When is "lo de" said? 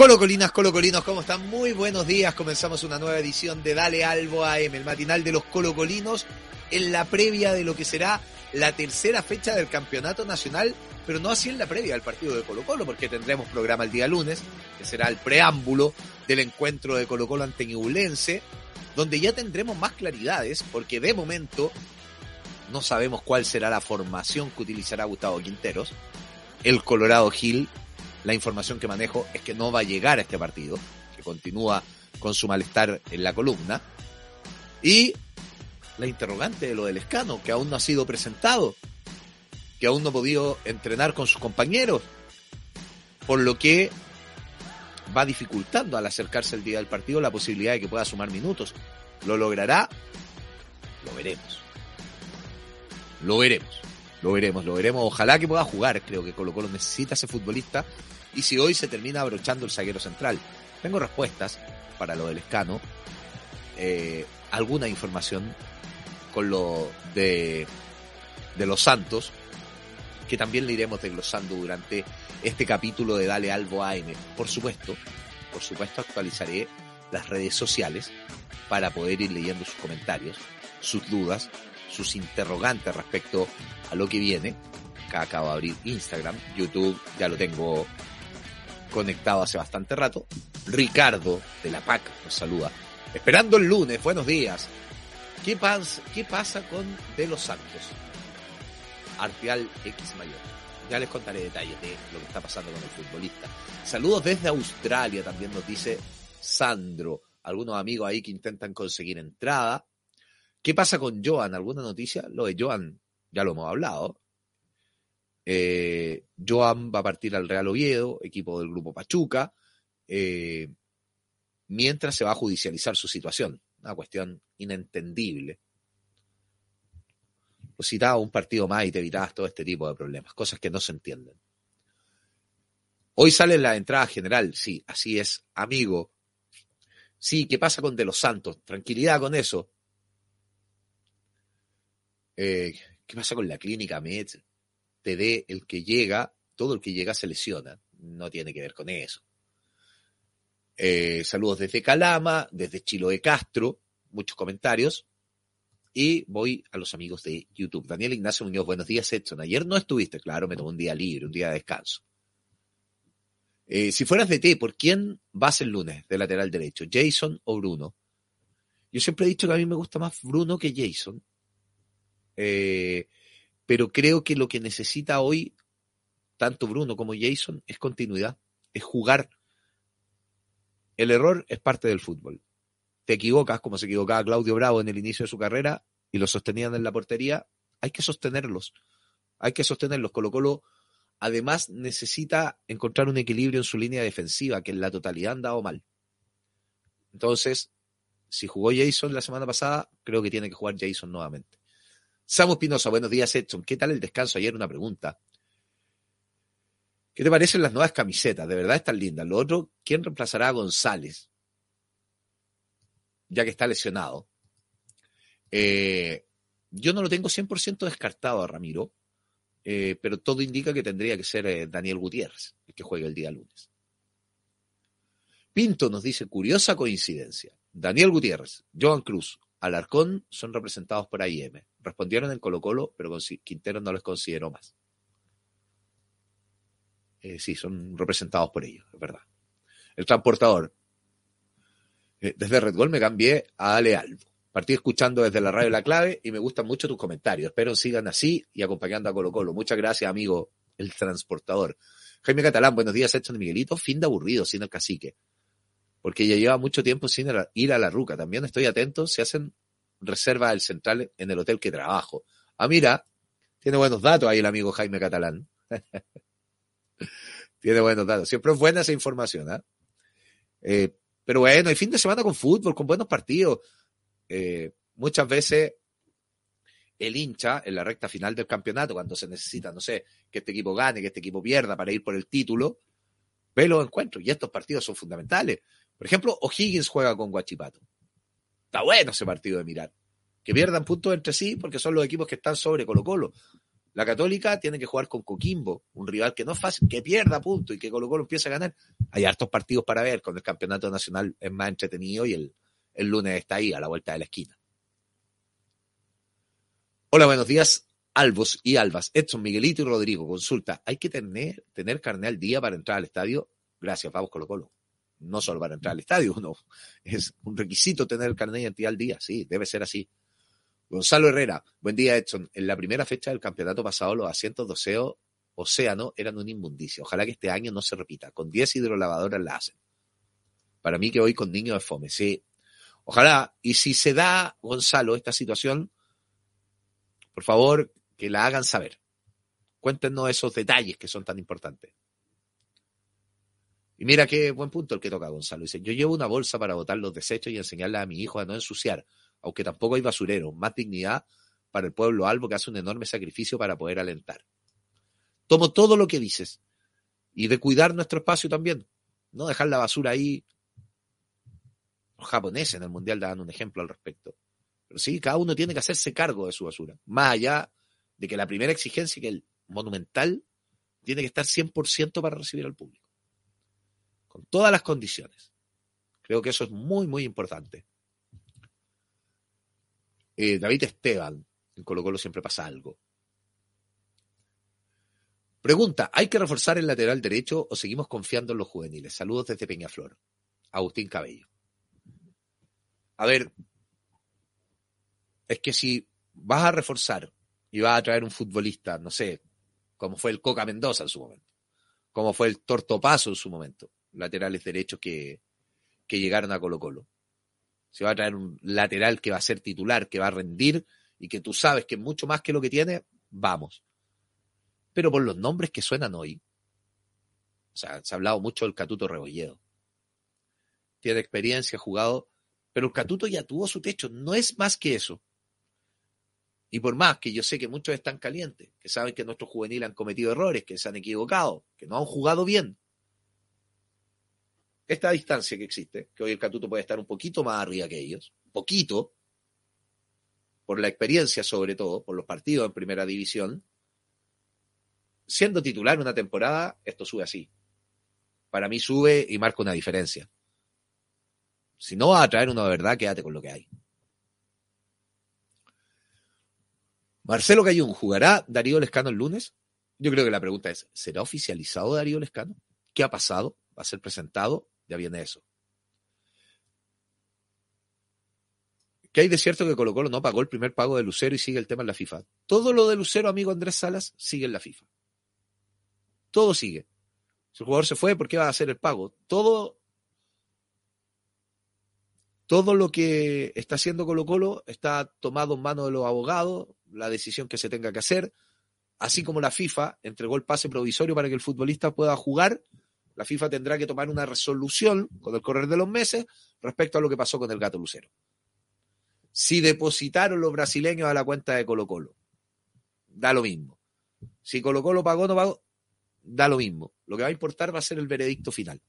66.50-67.66, 112.30-112.56, 472.72-472.96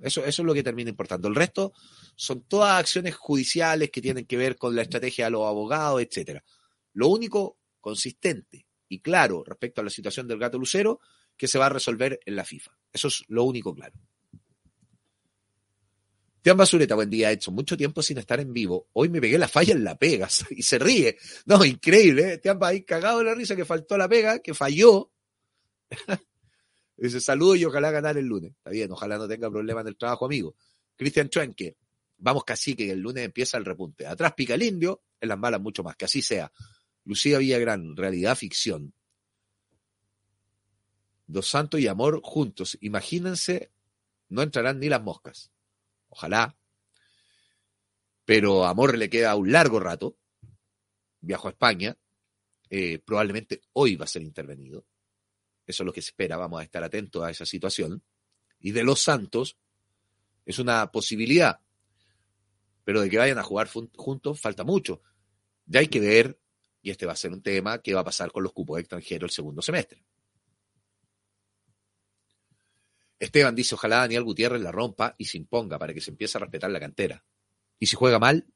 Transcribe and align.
Eso, 0.00 0.24
eso 0.24 0.40
es 0.40 0.46
lo 0.46 0.54
que 0.54 0.62
termina 0.62 0.88
importando. 0.88 1.28
El 1.28 1.34
resto 1.34 1.74
son 2.16 2.44
todas 2.44 2.80
acciones 2.80 3.16
judiciales 3.16 3.90
que 3.90 4.00
tienen 4.00 4.24
que 4.24 4.38
ver 4.38 4.56
con 4.56 4.74
la 4.74 4.80
estrategia 4.80 5.26
de 5.26 5.32
los 5.32 5.46
abogados, 5.46 6.00
etcétera. 6.00 6.42
Lo 6.94 7.08
único 7.08 7.58
consistente 7.82 8.64
y 8.88 9.00
claro 9.00 9.44
respecto 9.44 9.82
a 9.82 9.84
la 9.84 9.90
situación 9.90 10.26
del 10.26 10.38
gato 10.38 10.58
lucero 10.58 11.00
que 11.40 11.48
se 11.48 11.58
va 11.58 11.66
a 11.66 11.70
resolver 11.70 12.20
en 12.26 12.36
la 12.36 12.44
FIFA. 12.44 12.70
Eso 12.92 13.08
es 13.08 13.24
lo 13.28 13.44
único 13.44 13.74
claro. 13.74 13.98
Tean 16.42 16.58
Basureta, 16.58 16.94
buen 16.94 17.08
día, 17.08 17.30
hecho 17.30 17.50
mucho 17.50 17.78
tiempo 17.78 18.02
sin 18.02 18.18
estar 18.18 18.40
en 18.40 18.52
vivo. 18.52 18.90
Hoy 18.92 19.08
me 19.08 19.22
pegué 19.22 19.38
la 19.38 19.48
falla 19.48 19.72
en 19.72 19.82
la 19.82 19.96
pega 19.96 20.28
y 20.50 20.62
se 20.62 20.78
ríe. 20.78 21.16
No, 21.46 21.64
increíble, 21.64 22.34
¿eh? 22.34 22.56
Ahí 22.60 22.82
cagado 22.82 23.20
de 23.20 23.24
la 23.24 23.34
risa 23.34 23.56
que 23.56 23.64
faltó 23.64 23.96
la 23.96 24.06
pega, 24.06 24.40
que 24.40 24.52
falló. 24.52 25.12
Dice, 26.98 27.22
saludo 27.22 27.56
y 27.56 27.64
ojalá 27.64 27.90
ganar 27.90 28.18
el 28.18 28.26
lunes. 28.26 28.52
Está 28.58 28.68
bien, 28.68 28.92
ojalá 28.92 29.16
no 29.16 29.26
tenga 29.26 29.50
problema 29.50 29.80
en 29.80 29.86
el 29.88 29.96
trabajo, 29.96 30.26
amigo. 30.26 30.56
Cristian 30.94 31.30
Chuenque, 31.30 31.78
vamos 32.18 32.44
casi 32.44 32.74
que 32.74 32.90
el 32.90 33.00
lunes 33.00 33.24
empieza 33.24 33.56
el 33.56 33.64
repunte. 33.64 34.06
Atrás 34.06 34.34
pica 34.36 34.56
el 34.56 34.62
indio, 34.62 35.04
en 35.18 35.30
las 35.30 35.38
malas 35.38 35.62
mucho 35.62 35.82
más, 35.82 35.96
que 35.96 36.04
así 36.04 36.20
sea. 36.20 36.52
Lucía 37.06 37.38
Villagrán, 37.38 37.96
realidad 37.96 38.36
ficción. 38.36 38.92
Dos 41.30 41.48
Santos 41.48 41.80
y 41.80 41.86
Amor 41.86 42.20
juntos. 42.22 42.76
Imagínense, 42.80 43.70
no 44.28 44.42
entrarán 44.42 44.80
ni 44.80 44.88
las 44.88 45.02
moscas. 45.02 45.52
Ojalá. 46.08 46.56
Pero 48.24 48.64
Amor 48.64 48.98
le 48.98 49.08
queda 49.08 49.36
un 49.36 49.52
largo 49.52 49.78
rato. 49.78 50.16
Viajo 51.20 51.48
a 51.48 51.52
España. 51.52 51.96
Eh, 52.68 52.98
probablemente 52.98 53.62
hoy 53.72 53.96
va 53.96 54.04
a 54.04 54.08
ser 54.08 54.22
intervenido. 54.22 54.84
Eso 55.66 55.82
es 55.82 55.86
lo 55.86 55.92
que 55.92 56.02
se 56.02 56.10
espera. 56.10 56.36
Vamos 56.36 56.60
a 56.60 56.64
estar 56.64 56.82
atentos 56.82 57.22
a 57.22 57.30
esa 57.30 57.46
situación. 57.46 58.02
Y 58.58 58.72
de 58.72 58.82
los 58.82 59.00
Santos 59.00 59.56
es 60.44 60.58
una 60.58 60.90
posibilidad. 60.90 61.60
Pero 62.84 63.02
de 63.02 63.10
que 63.10 63.18
vayan 63.18 63.38
a 63.38 63.44
jugar 63.44 63.68
juntos 63.68 64.40
falta 64.40 64.64
mucho. 64.64 65.00
Ya 65.66 65.78
hay 65.78 65.86
que 65.86 66.00
ver, 66.00 66.40
y 66.82 66.90
este 66.90 67.06
va 67.06 67.12
a 67.12 67.16
ser 67.16 67.32
un 67.32 67.42
tema, 67.42 67.80
qué 67.80 67.94
va 67.94 68.00
a 68.00 68.04
pasar 68.04 68.32
con 68.32 68.42
los 68.42 68.52
cupos 68.52 68.80
extranjeros 68.80 69.30
el 69.30 69.34
segundo 69.34 69.62
semestre. 69.62 70.02
Esteban 73.20 73.54
dice, 73.54 73.74
ojalá 73.74 73.98
Daniel 73.98 74.24
Gutiérrez 74.24 74.62
la 74.62 74.72
rompa 74.72 75.14
y 75.18 75.26
se 75.26 75.36
imponga 75.36 75.78
para 75.78 75.92
que 75.92 76.00
se 76.00 76.10
empiece 76.10 76.38
a 76.38 76.40
respetar 76.40 76.70
la 76.70 76.80
cantera. 76.80 77.22
Y 77.78 77.86
si 77.86 77.94
juega 77.94 78.18
mal, 78.18 78.46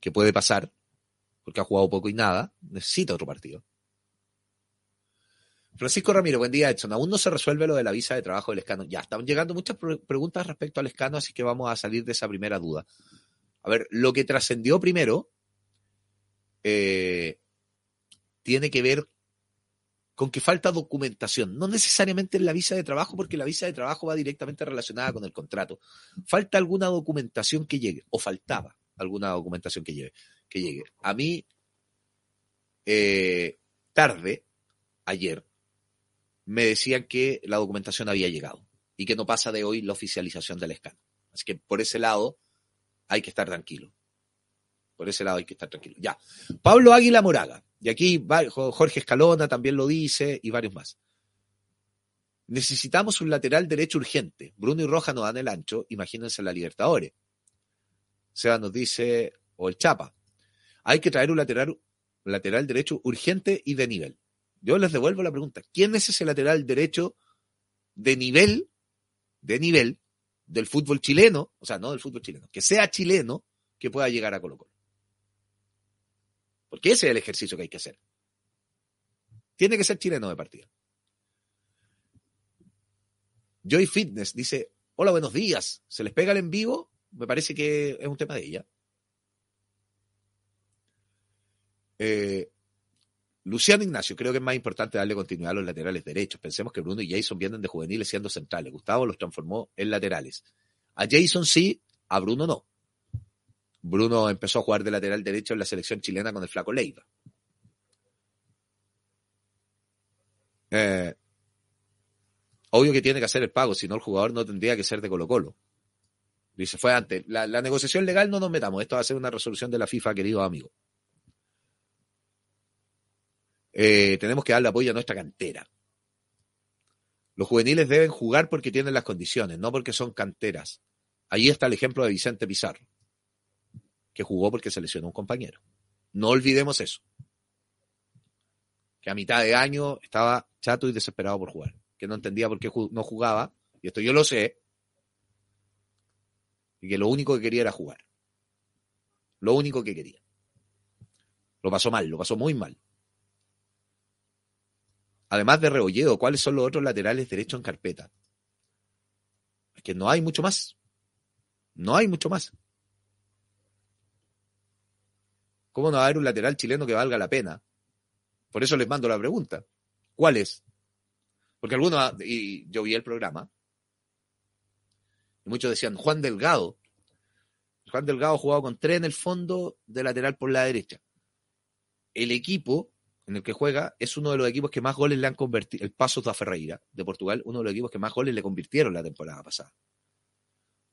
que 0.00 0.10
puede 0.10 0.32
pasar, 0.32 0.72
porque 1.44 1.60
ha 1.60 1.64
jugado 1.64 1.90
poco 1.90 2.08
y 2.08 2.14
nada, 2.14 2.54
necesita 2.62 3.12
otro 3.14 3.26
partido. 3.26 3.62
Francisco 5.76 6.12
Ramiro, 6.12 6.38
buen 6.38 6.52
día, 6.52 6.70
Edson. 6.70 6.92
Aún 6.92 7.10
no 7.10 7.18
se 7.18 7.28
resuelve 7.28 7.66
lo 7.66 7.74
de 7.74 7.84
la 7.84 7.90
visa 7.90 8.14
de 8.14 8.22
trabajo 8.22 8.52
del 8.52 8.60
escano. 8.60 8.84
Ya, 8.84 9.00
están 9.00 9.26
llegando 9.26 9.54
muchas 9.54 9.76
preguntas 10.06 10.46
respecto 10.46 10.80
al 10.80 10.86
escano, 10.86 11.18
así 11.18 11.32
que 11.34 11.42
vamos 11.42 11.70
a 11.70 11.76
salir 11.76 12.04
de 12.04 12.12
esa 12.12 12.28
primera 12.28 12.58
duda. 12.58 12.86
A 13.62 13.70
ver, 13.70 13.86
lo 13.90 14.12
que 14.12 14.24
trascendió 14.24 14.80
primero 14.80 15.30
eh, 16.62 17.38
tiene 18.42 18.70
que 18.70 18.82
ver 18.82 19.08
con 20.14 20.30
que 20.30 20.40
falta 20.40 20.70
documentación, 20.70 21.58
no 21.58 21.66
necesariamente 21.66 22.36
en 22.36 22.44
la 22.44 22.52
visa 22.52 22.74
de 22.74 22.84
trabajo, 22.84 23.16
porque 23.16 23.36
la 23.36 23.44
visa 23.44 23.66
de 23.66 23.72
trabajo 23.72 24.06
va 24.06 24.14
directamente 24.14 24.64
relacionada 24.64 25.12
con 25.12 25.24
el 25.24 25.32
contrato. 25.32 25.80
Falta 26.26 26.58
alguna 26.58 26.86
documentación 26.86 27.66
que 27.66 27.80
llegue, 27.80 28.04
o 28.10 28.18
faltaba 28.18 28.76
alguna 28.96 29.30
documentación 29.30 29.84
que 29.84 29.94
llegue. 29.94 30.12
Que 30.48 30.60
llegue. 30.60 30.84
A 31.00 31.14
mí, 31.14 31.44
eh, 32.86 33.58
tarde, 33.92 34.44
ayer, 35.04 35.44
me 36.44 36.64
decían 36.64 37.04
que 37.04 37.40
la 37.44 37.56
documentación 37.56 38.08
había 38.08 38.28
llegado 38.28 38.66
y 38.96 39.06
que 39.06 39.16
no 39.16 39.26
pasa 39.26 39.50
de 39.50 39.64
hoy 39.64 39.82
la 39.82 39.92
oficialización 39.92 40.58
del 40.58 40.72
escándalo. 40.72 41.04
Así 41.32 41.44
que 41.44 41.56
por 41.56 41.80
ese 41.80 41.98
lado 41.98 42.38
hay 43.08 43.22
que 43.22 43.30
estar 43.30 43.46
tranquilo. 43.46 43.92
Por 44.96 45.08
ese 45.08 45.24
lado 45.24 45.38
hay 45.38 45.44
que 45.44 45.54
estar 45.54 45.68
tranquilo. 45.68 45.96
Ya. 45.98 46.16
Pablo 46.62 46.92
Águila 46.92 47.22
Moraga. 47.22 47.64
Y 47.84 47.90
aquí 47.90 48.26
Jorge 48.48 49.00
Escalona 49.00 49.46
también 49.46 49.76
lo 49.76 49.86
dice 49.86 50.40
y 50.42 50.50
varios 50.50 50.72
más. 50.72 50.96
Necesitamos 52.46 53.20
un 53.20 53.28
lateral 53.28 53.68
derecho 53.68 53.98
urgente. 53.98 54.54
Bruno 54.56 54.82
y 54.82 54.86
Roja 54.86 55.12
no 55.12 55.20
dan 55.20 55.36
el 55.36 55.48
ancho. 55.48 55.84
Imagínense 55.90 56.42
la 56.42 56.54
Libertadores. 56.54 57.12
Seba 58.32 58.58
nos 58.58 58.72
dice, 58.72 59.34
o 59.56 59.68
el 59.68 59.76
Chapa. 59.76 60.14
Hay 60.82 60.98
que 61.00 61.10
traer 61.10 61.30
un 61.30 61.36
lateral, 61.36 61.78
lateral 62.24 62.66
derecho 62.66 63.02
urgente 63.04 63.60
y 63.66 63.74
de 63.74 63.86
nivel. 63.86 64.18
Yo 64.62 64.78
les 64.78 64.90
devuelvo 64.90 65.22
la 65.22 65.30
pregunta. 65.30 65.60
¿Quién 65.70 65.94
es 65.94 66.08
ese 66.08 66.24
lateral 66.24 66.64
derecho 66.64 67.16
de 67.96 68.16
nivel, 68.16 68.70
de 69.42 69.58
nivel 69.58 69.98
del 70.46 70.66
fútbol 70.66 71.02
chileno? 71.02 71.52
O 71.58 71.66
sea, 71.66 71.78
no 71.78 71.90
del 71.90 72.00
fútbol 72.00 72.22
chileno, 72.22 72.48
que 72.50 72.62
sea 72.62 72.88
chileno 72.88 73.44
que 73.78 73.90
pueda 73.90 74.08
llegar 74.08 74.32
a 74.32 74.40
Colo 74.40 74.56
Colo. 74.56 74.73
Porque 76.74 76.90
ese 76.90 77.06
es 77.06 77.10
el 77.12 77.16
ejercicio 77.18 77.56
que 77.56 77.62
hay 77.62 77.68
que 77.68 77.76
hacer. 77.76 77.96
Tiene 79.54 79.78
que 79.78 79.84
ser 79.84 79.96
chileno 79.96 80.28
de 80.28 80.34
partida. 80.34 80.68
Joy 83.62 83.86
Fitness 83.86 84.34
dice, 84.34 84.72
hola, 84.96 85.12
buenos 85.12 85.32
días. 85.32 85.84
¿Se 85.86 86.02
les 86.02 86.12
pega 86.12 86.32
el 86.32 86.38
en 86.38 86.50
vivo? 86.50 86.90
Me 87.12 87.28
parece 87.28 87.54
que 87.54 87.90
es 87.90 88.08
un 88.08 88.16
tema 88.16 88.34
de 88.34 88.44
ella. 88.44 88.66
Eh, 91.96 92.50
Luciano 93.44 93.84
Ignacio, 93.84 94.16
creo 94.16 94.32
que 94.32 94.38
es 94.38 94.44
más 94.44 94.56
importante 94.56 94.98
darle 94.98 95.14
continuidad 95.14 95.52
a 95.52 95.54
los 95.54 95.64
laterales 95.64 96.04
derechos. 96.04 96.40
Pensemos 96.40 96.72
que 96.72 96.80
Bruno 96.80 97.02
y 97.02 97.08
Jason 97.08 97.38
vienen 97.38 97.62
de 97.62 97.68
juveniles 97.68 98.08
siendo 98.08 98.28
centrales. 98.28 98.72
Gustavo 98.72 99.06
los 99.06 99.16
transformó 99.16 99.70
en 99.76 99.90
laterales. 99.90 100.42
A 100.96 101.06
Jason 101.08 101.46
sí, 101.46 101.80
a 102.08 102.18
Bruno 102.18 102.48
no. 102.48 102.66
Bruno 103.86 104.30
empezó 104.30 104.60
a 104.60 104.62
jugar 104.62 104.82
de 104.82 104.90
lateral 104.90 105.22
derecho 105.22 105.52
en 105.52 105.58
la 105.58 105.66
selección 105.66 106.00
chilena 106.00 106.32
con 106.32 106.42
el 106.42 106.48
flaco 106.48 106.72
Leiva. 106.72 107.04
Eh, 110.70 111.14
obvio 112.70 112.92
que 112.94 113.02
tiene 113.02 113.18
que 113.18 113.26
hacer 113.26 113.42
el 113.42 113.50
pago, 113.50 113.74
si 113.74 113.86
no 113.86 113.96
el 113.96 114.00
jugador 114.00 114.32
no 114.32 114.42
tendría 114.42 114.74
que 114.74 114.82
ser 114.82 115.02
de 115.02 115.10
Colo 115.10 115.28
Colo. 115.28 115.54
Dice, 116.56 116.78
fue 116.78 116.94
antes. 116.94 117.24
La, 117.26 117.46
negociación 117.60 118.06
legal 118.06 118.30
no 118.30 118.40
nos 118.40 118.50
metamos. 118.50 118.80
Esto 118.80 118.96
va 118.96 119.00
a 119.02 119.04
ser 119.04 119.18
una 119.18 119.30
resolución 119.30 119.70
de 119.70 119.78
la 119.78 119.86
FIFA, 119.86 120.14
querido 120.14 120.42
amigo. 120.42 120.72
Eh, 123.70 124.16
tenemos 124.18 124.44
que 124.44 124.54
darle 124.54 124.68
apoyo 124.68 124.92
a 124.92 124.94
nuestra 124.94 125.14
cantera. 125.14 125.68
Los 127.36 127.48
juveniles 127.48 127.86
deben 127.86 128.10
jugar 128.10 128.48
porque 128.48 128.72
tienen 128.72 128.94
las 128.94 129.04
condiciones, 129.04 129.58
no 129.58 129.70
porque 129.70 129.92
son 129.92 130.12
canteras. 130.12 130.80
Ahí 131.28 131.50
está 131.50 131.66
el 131.66 131.74
ejemplo 131.74 132.04
de 132.04 132.10
Vicente 132.10 132.46
Pizarro 132.46 132.86
que 134.14 134.22
jugó 134.22 134.50
porque 134.50 134.70
se 134.70 134.80
lesionó 134.80 135.08
un 135.08 135.12
compañero. 135.12 135.60
No 136.12 136.28
olvidemos 136.28 136.80
eso. 136.80 137.00
Que 139.00 139.10
a 139.10 139.14
mitad 139.14 139.42
de 139.42 139.54
año 139.54 139.98
estaba 140.00 140.48
chato 140.60 140.88
y 140.88 140.92
desesperado 140.92 141.38
por 141.38 141.50
jugar. 141.50 141.74
Que 141.98 142.06
no 142.06 142.14
entendía 142.14 142.48
por 142.48 142.60
qué 142.60 142.70
no 142.92 143.02
jugaba. 143.02 143.52
Y 143.82 143.88
esto 143.88 144.00
yo 144.00 144.12
lo 144.12 144.24
sé. 144.24 144.60
Y 146.80 146.88
que 146.88 146.96
lo 146.96 147.08
único 147.08 147.34
que 147.34 147.42
quería 147.42 147.62
era 147.62 147.72
jugar. 147.72 147.98
Lo 149.40 149.54
único 149.54 149.82
que 149.82 149.94
quería. 149.94 150.22
Lo 151.62 151.70
pasó 151.70 151.90
mal, 151.90 152.06
lo 152.06 152.16
pasó 152.16 152.36
muy 152.36 152.54
mal. 152.54 152.78
Además 155.28 155.60
de 155.60 155.70
Rebolledo, 155.70 156.18
¿cuáles 156.18 156.40
son 156.40 156.54
los 156.54 156.66
otros 156.66 156.84
laterales 156.84 157.28
derechos 157.28 157.58
en 157.58 157.62
carpeta? 157.62 158.12
Es 159.74 159.82
que 159.82 159.94
no 159.94 160.08
hay 160.08 160.20
mucho 160.20 160.42
más. 160.42 160.76
No 161.74 161.96
hay 161.96 162.06
mucho 162.06 162.28
más. 162.28 162.52
¿Cómo 165.74 165.90
no 165.90 165.96
va 165.96 166.04
a 166.04 166.06
haber 166.06 166.18
un 166.18 166.24
lateral 166.24 166.56
chileno 166.56 166.86
que 166.86 166.94
valga 166.94 167.18
la 167.18 167.28
pena? 167.28 167.60
Por 168.52 168.62
eso 168.62 168.76
les 168.76 168.86
mando 168.86 169.08
la 169.08 169.18
pregunta. 169.18 169.66
¿Cuál 170.14 170.36
es? 170.36 170.62
Porque 171.58 171.74
algunos, 171.74 172.14
y 172.20 172.70
yo 172.70 172.84
vi 172.84 172.94
el 172.94 173.02
programa, 173.02 173.50
y 175.44 175.50
muchos 175.50 175.70
decían 175.70 175.96
Juan 175.96 176.22
Delgado. 176.22 176.78
Juan 177.90 178.06
Delgado 178.06 178.36
ha 178.36 178.38
jugado 178.38 178.62
con 178.62 178.78
tres 178.78 178.98
en 178.98 179.04
el 179.04 179.12
fondo 179.12 179.76
de 179.84 180.04
lateral 180.04 180.36
por 180.36 180.52
la 180.52 180.62
derecha. 180.62 181.00
El 182.14 182.30
equipo 182.30 182.92
en 183.26 183.34
el 183.34 183.42
que 183.42 183.52
juega 183.52 183.96
es 183.98 184.16
uno 184.16 184.30
de 184.30 184.36
los 184.36 184.46
equipos 184.46 184.70
que 184.70 184.80
más 184.80 184.94
goles 184.94 185.18
le 185.18 185.26
han 185.26 185.34
convertido, 185.34 185.84
el 185.84 185.90
Paso 185.90 186.20
da 186.20 186.34
Ferreira 186.34 186.80
de 186.92 187.04
Portugal, 187.04 187.42
uno 187.46 187.58
de 187.58 187.64
los 187.64 187.72
equipos 187.72 187.90
que 187.90 187.98
más 187.98 188.14
goles 188.14 188.32
le 188.32 188.44
convirtieron 188.44 188.94
la 188.94 189.02
temporada 189.02 189.42
pasada. 189.42 189.74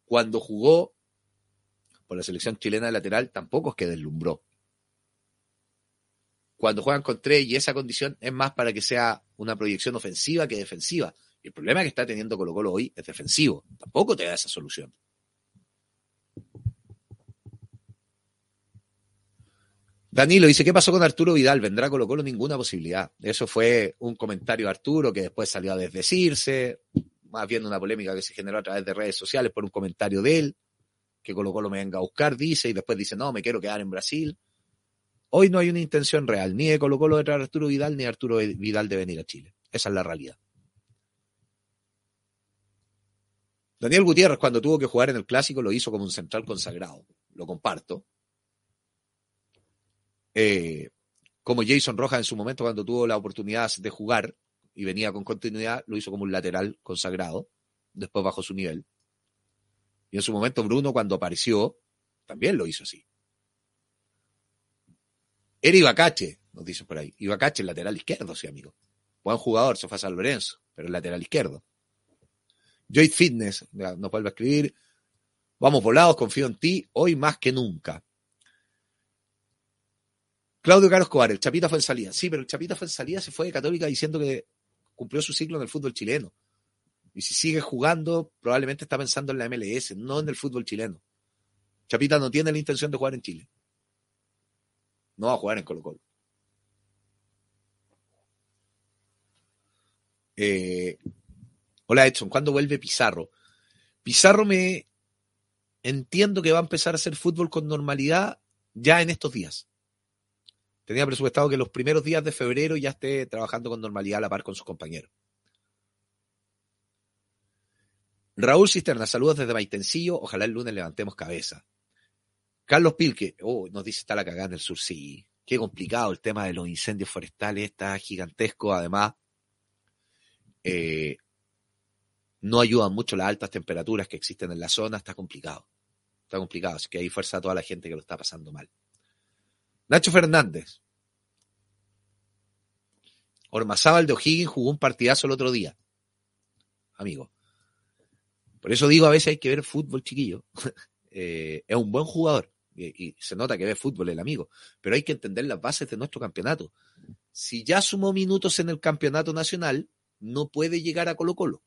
Cuando 0.06 0.40
jugó 0.40 0.96
por 2.08 2.18
la 2.18 2.24
selección 2.24 2.58
chilena 2.58 2.88
de 2.88 2.94
lateral, 2.94 3.30
tampoco 3.30 3.70
es 3.70 3.76
que 3.76 3.86
deslumbró 3.86 4.42
cuando 6.62 6.84
juegan 6.84 7.02
con 7.02 7.20
tres 7.20 7.44
y 7.48 7.56
esa 7.56 7.74
condición 7.74 8.16
es 8.22 8.32
más 8.32 8.52
para 8.52 8.72
que 8.72 8.84
sea 8.84 9.24
una 9.38 9.56
proyección 9.56 9.96
ofensiva 9.96 10.48
que 10.48 10.58
defensiva. 10.58 11.12
Y 11.42 11.48
el 11.48 11.54
problema 11.54 11.82
que 11.82 11.88
está 11.88 12.06
teniendo 12.06 12.38
Colo 12.38 12.54
Colo 12.54 12.72
hoy 12.72 12.94
es 12.96 13.04
defensivo. 13.04 13.66
Tampoco 13.80 14.16
te 14.16 14.26
da 14.26 14.36
esa 14.36 14.48
solución. 14.48 14.94
Danilo 20.12 20.46
dice, 20.46 20.64
¿qué 20.64 20.72
pasó 20.72 20.92
con 20.92 21.02
Arturo 21.02 21.34
Vidal? 21.34 21.62
¿Vendrá 21.62 21.90
Colo 21.90 22.08
Colo? 22.08 22.22
Ninguna 22.22 22.58
posibilidad. 22.58 23.12
Eso 23.20 23.48
fue 23.48 23.96
un 23.98 24.16
comentario 24.16 24.68
de 24.68 24.70
Arturo 24.70 25.12
que 25.12 25.22
después 25.24 25.50
salió 25.50 25.74
a 25.74 25.78
desdecirse, 25.78 26.82
más 27.32 27.48
bien 27.48 27.66
una 27.66 27.80
polémica 27.80 28.14
que 28.14 28.22
se 28.22 28.36
generó 28.36 28.60
a 28.60 28.64
través 28.64 28.86
de 28.86 28.94
redes 28.94 29.16
sociales 29.16 29.52
por 29.52 29.64
un 29.64 29.72
comentario 29.72 30.22
de 30.22 30.38
él, 30.38 30.58
que 31.24 31.34
Colo 31.34 31.52
Colo 31.54 31.72
me 31.72 31.80
venga 31.80 31.98
a 31.98 32.02
buscar, 32.02 32.38
dice, 32.38 32.70
y 32.70 32.74
después 32.74 33.00
dice, 33.00 33.16
no, 33.16 33.34
me 33.34 33.42
quiero 33.42 33.60
quedar 33.60 33.82
en 33.82 33.90
Brasil. 33.90 34.38
Hoy 35.34 35.50
no 35.50 35.60
hay 35.60 35.70
una 35.70 35.80
intención 35.80 36.28
real, 36.28 36.58
ni 36.58 36.68
de 36.68 36.78
Colo 36.78 37.00
Colo 37.00 37.24
de 37.24 37.32
a 37.32 37.36
Arturo 37.36 37.68
Vidal, 37.68 37.96
ni 37.96 38.04
Arturo 38.04 38.38
Vidal 38.38 38.90
de 38.90 38.98
venir 38.98 39.18
a 39.18 39.24
Chile. 39.24 39.56
Esa 39.72 39.88
es 39.88 39.96
la 39.96 40.04
realidad. 40.04 40.38
Daniel 43.80 44.04
Gutiérrez, 44.04 44.38
cuando 44.38 44.60
tuvo 44.60 44.78
que 44.78 44.88
jugar 44.88 45.10
en 45.10 45.16
el 45.16 45.26
clásico, 45.26 45.62
lo 45.62 45.72
hizo 45.72 45.90
como 45.90 46.04
un 46.04 46.12
central 46.12 46.44
consagrado. 46.44 47.06
Lo 47.34 47.48
comparto. 47.48 48.06
Eh, 50.34 50.90
como 51.44 51.64
Jason 51.66 51.98
Rojas 51.98 52.20
en 52.20 52.26
su 52.26 52.36
momento, 52.36 52.66
cuando 52.66 52.84
tuvo 52.84 53.08
la 53.08 53.16
oportunidad 53.16 53.72
de 53.78 53.90
jugar 53.90 54.36
y 54.76 54.84
venía 54.84 55.14
con 55.14 55.24
continuidad, 55.24 55.82
lo 55.88 55.96
hizo 55.96 56.12
como 56.12 56.24
un 56.24 56.34
lateral 56.34 56.78
consagrado. 56.84 57.48
Después 57.94 58.26
bajó 58.26 58.44
su 58.44 58.54
nivel. 58.54 58.86
Y 60.12 60.18
en 60.18 60.24
su 60.24 60.34
momento, 60.34 60.62
Bruno, 60.62 60.92
cuando 60.92 61.16
apareció, 61.16 61.78
también 62.26 62.58
lo 62.58 62.68
hizo 62.68 62.84
así. 62.84 63.06
Era 65.62 65.78
Ibacache, 65.78 66.40
nos 66.54 66.66
dicen 66.66 66.88
por 66.88 66.98
ahí. 66.98 67.14
Ibacache, 67.18 67.64
lateral 67.64 67.96
izquierdo, 67.96 68.36
sí, 68.36 68.48
amigo. 68.48 68.76
Buen 69.24 69.38
jugador, 69.38 69.78
se 69.78 69.88
fue 69.88 69.96
a 69.96 70.00
San 70.00 70.16
Lorenzo. 70.16 70.60
pero 70.74 70.88
el 70.88 70.92
lateral 70.92 71.22
izquierdo. 71.22 71.64
Joy 72.90 73.08
Fitness 73.08 73.68
nos 73.72 74.12
vuelve 74.12 74.30
a 74.30 74.32
escribir. 74.32 74.76
Vamos 75.60 75.84
volados, 75.84 76.16
confío 76.16 76.48
en 76.48 76.56
ti, 76.56 76.90
hoy 76.94 77.16
más 77.16 77.38
que 77.38 77.52
nunca. 77.52 78.04
Claudio 80.62 80.90
Carlos 80.90 81.10
Cobar, 81.10 81.32
el 81.32 81.40
Chapita 81.40 81.70
fue 81.70 81.78
en 81.78 81.84
salida. 81.84 82.14
Sí, 82.14 82.30
pero 82.30 82.42
el 82.42 82.48
Chapita 82.48 82.76
fue 82.76 82.86
en 82.86 82.90
salida, 82.90 83.22
se 83.22 83.32
fue 83.32 83.46
de 83.48 83.52
Católica 83.52 83.86
diciendo 83.86 84.20
que 84.20 84.48
cumplió 84.96 85.22
su 85.22 85.34
ciclo 85.34 85.58
en 85.58 85.64
el 85.64 85.70
fútbol 85.70 85.94
chileno. 85.94 86.34
Y 87.14 87.22
si 87.22 87.34
sigue 87.34 87.62
jugando, 87.62 88.32
probablemente 88.40 88.86
está 88.86 88.98
pensando 88.98 89.32
en 89.32 89.38
la 89.38 89.50
MLS, 89.50 89.96
no 89.96 90.20
en 90.20 90.30
el 90.30 90.36
fútbol 90.36 90.66
chileno. 90.66 91.02
Chapita 91.88 92.20
no 92.20 92.32
tiene 92.32 92.52
la 92.52 92.58
intención 92.58 92.90
de 92.90 92.98
jugar 92.98 93.14
en 93.14 93.22
Chile. 93.22 93.50
No 95.22 95.28
va 95.28 95.34
a 95.34 95.38
jugar 95.38 95.60
en 95.60 95.64
Colo 95.64 95.84
Colo. 95.84 96.00
Eh, 100.36 100.98
hola 101.86 102.08
Edson, 102.08 102.28
¿cuándo 102.28 102.52
vuelve 102.52 102.80
Pizarro? 102.80 103.30
Pizarro 104.02 104.46
me 104.46 104.88
entiendo 105.84 106.42
que 106.42 106.52
va 106.52 106.58
a 106.58 106.64
empezar 106.64 106.96
a 106.96 106.98
hacer 106.98 107.16
fútbol 107.16 107.52
con 107.52 107.68
normalidad 107.68 108.40
ya 108.74 109.00
en 109.04 109.12
estos 109.12 109.32
días. 109.32 109.68
Tenía 110.86 111.06
presupuestado 111.06 111.50
que 111.50 111.58
los 111.58 111.70
primeros 111.70 112.04
días 112.04 112.24
de 112.24 112.32
febrero 112.32 112.76
ya 112.76 112.90
esté 112.90 113.28
trabajando 113.28 113.70
con 113.70 113.80
normalidad 113.80 114.18
a 114.18 114.22
la 114.22 114.30
par 114.30 114.42
con 114.42 114.56
sus 114.56 114.66
compañeros. 114.66 115.12
Raúl 118.36 118.68
Cisterna, 118.68 119.06
saludos 119.06 119.38
desde 119.38 119.54
Maitencillo. 119.54 120.20
Ojalá 120.20 120.46
el 120.46 120.52
lunes 120.52 120.74
levantemos 120.74 121.14
cabeza. 121.14 121.64
Carlos 122.72 122.94
Pilque, 122.94 123.36
oh, 123.42 123.68
nos 123.70 123.84
dice 123.84 124.00
está 124.00 124.16
la 124.16 124.24
cagada 124.24 124.46
en 124.46 124.54
el 124.54 124.60
sur. 124.62 124.80
Sí, 124.80 125.28
qué 125.46 125.58
complicado 125.58 126.10
el 126.10 126.22
tema 126.22 126.46
de 126.46 126.54
los 126.54 126.70
incendios 126.70 127.10
forestales, 127.10 127.66
está 127.66 127.98
gigantesco. 127.98 128.74
Además, 128.74 129.12
eh, 130.64 131.18
no 132.40 132.62
ayudan 132.62 132.94
mucho 132.94 133.18
las 133.18 133.28
altas 133.28 133.50
temperaturas 133.50 134.08
que 134.08 134.16
existen 134.16 134.54
en 134.54 134.60
la 134.62 134.70
zona, 134.70 134.96
está 134.96 135.14
complicado. 135.14 135.68
Está 136.24 136.38
complicado, 136.38 136.78
así 136.78 136.88
que 136.88 137.00
hay 137.00 137.10
fuerza 137.10 137.36
a 137.36 137.42
toda 137.42 137.56
la 137.56 137.62
gente 137.62 137.90
que 137.90 137.96
lo 137.96 138.00
está 138.00 138.16
pasando 138.16 138.54
mal. 138.54 138.70
Nacho 139.90 140.10
Fernández. 140.10 140.80
Ormazábal 143.50 144.08
de 144.08 144.14
O'Higgins 144.14 144.48
jugó 144.48 144.70
un 144.70 144.80
partidazo 144.80 145.28
el 145.28 145.34
otro 145.34 145.52
día. 145.52 145.78
Amigo. 146.94 147.34
Por 148.62 148.72
eso 148.72 148.88
digo, 148.88 149.08
a 149.08 149.10
veces 149.10 149.28
hay 149.28 149.40
que 149.40 149.50
ver 149.50 149.62
fútbol, 149.62 150.06
chiquillo. 150.06 150.46
Eh, 151.14 151.66
es 151.68 151.76
un 151.76 151.92
buen 151.92 152.06
jugador. 152.06 152.50
Y, 152.76 153.16
se 153.20 153.36
nota 153.36 153.58
que 153.58 153.66
ve 153.66 153.76
fútbol 153.76 154.10
el 154.10 154.20
amigo. 154.20 154.50
Pero 154.80 154.96
hay 154.96 155.04
que 155.04 155.12
entender 155.12 155.46
las 155.46 155.60
bases 155.60 155.90
de 155.90 155.98
nuestro 155.98 156.22
campeonato. 156.22 156.72
Si 157.32 157.64
ya 157.64 157.82
sumó 157.82 158.14
minutos 158.14 158.60
en 158.60 158.70
el 158.70 158.80
campeonato 158.80 159.34
nacional, 159.34 159.90
no 160.20 160.48
puede 160.48 160.82
llegar 160.82 161.10
a 161.10 161.16
Colo 161.16 161.36
Colo 161.36 161.64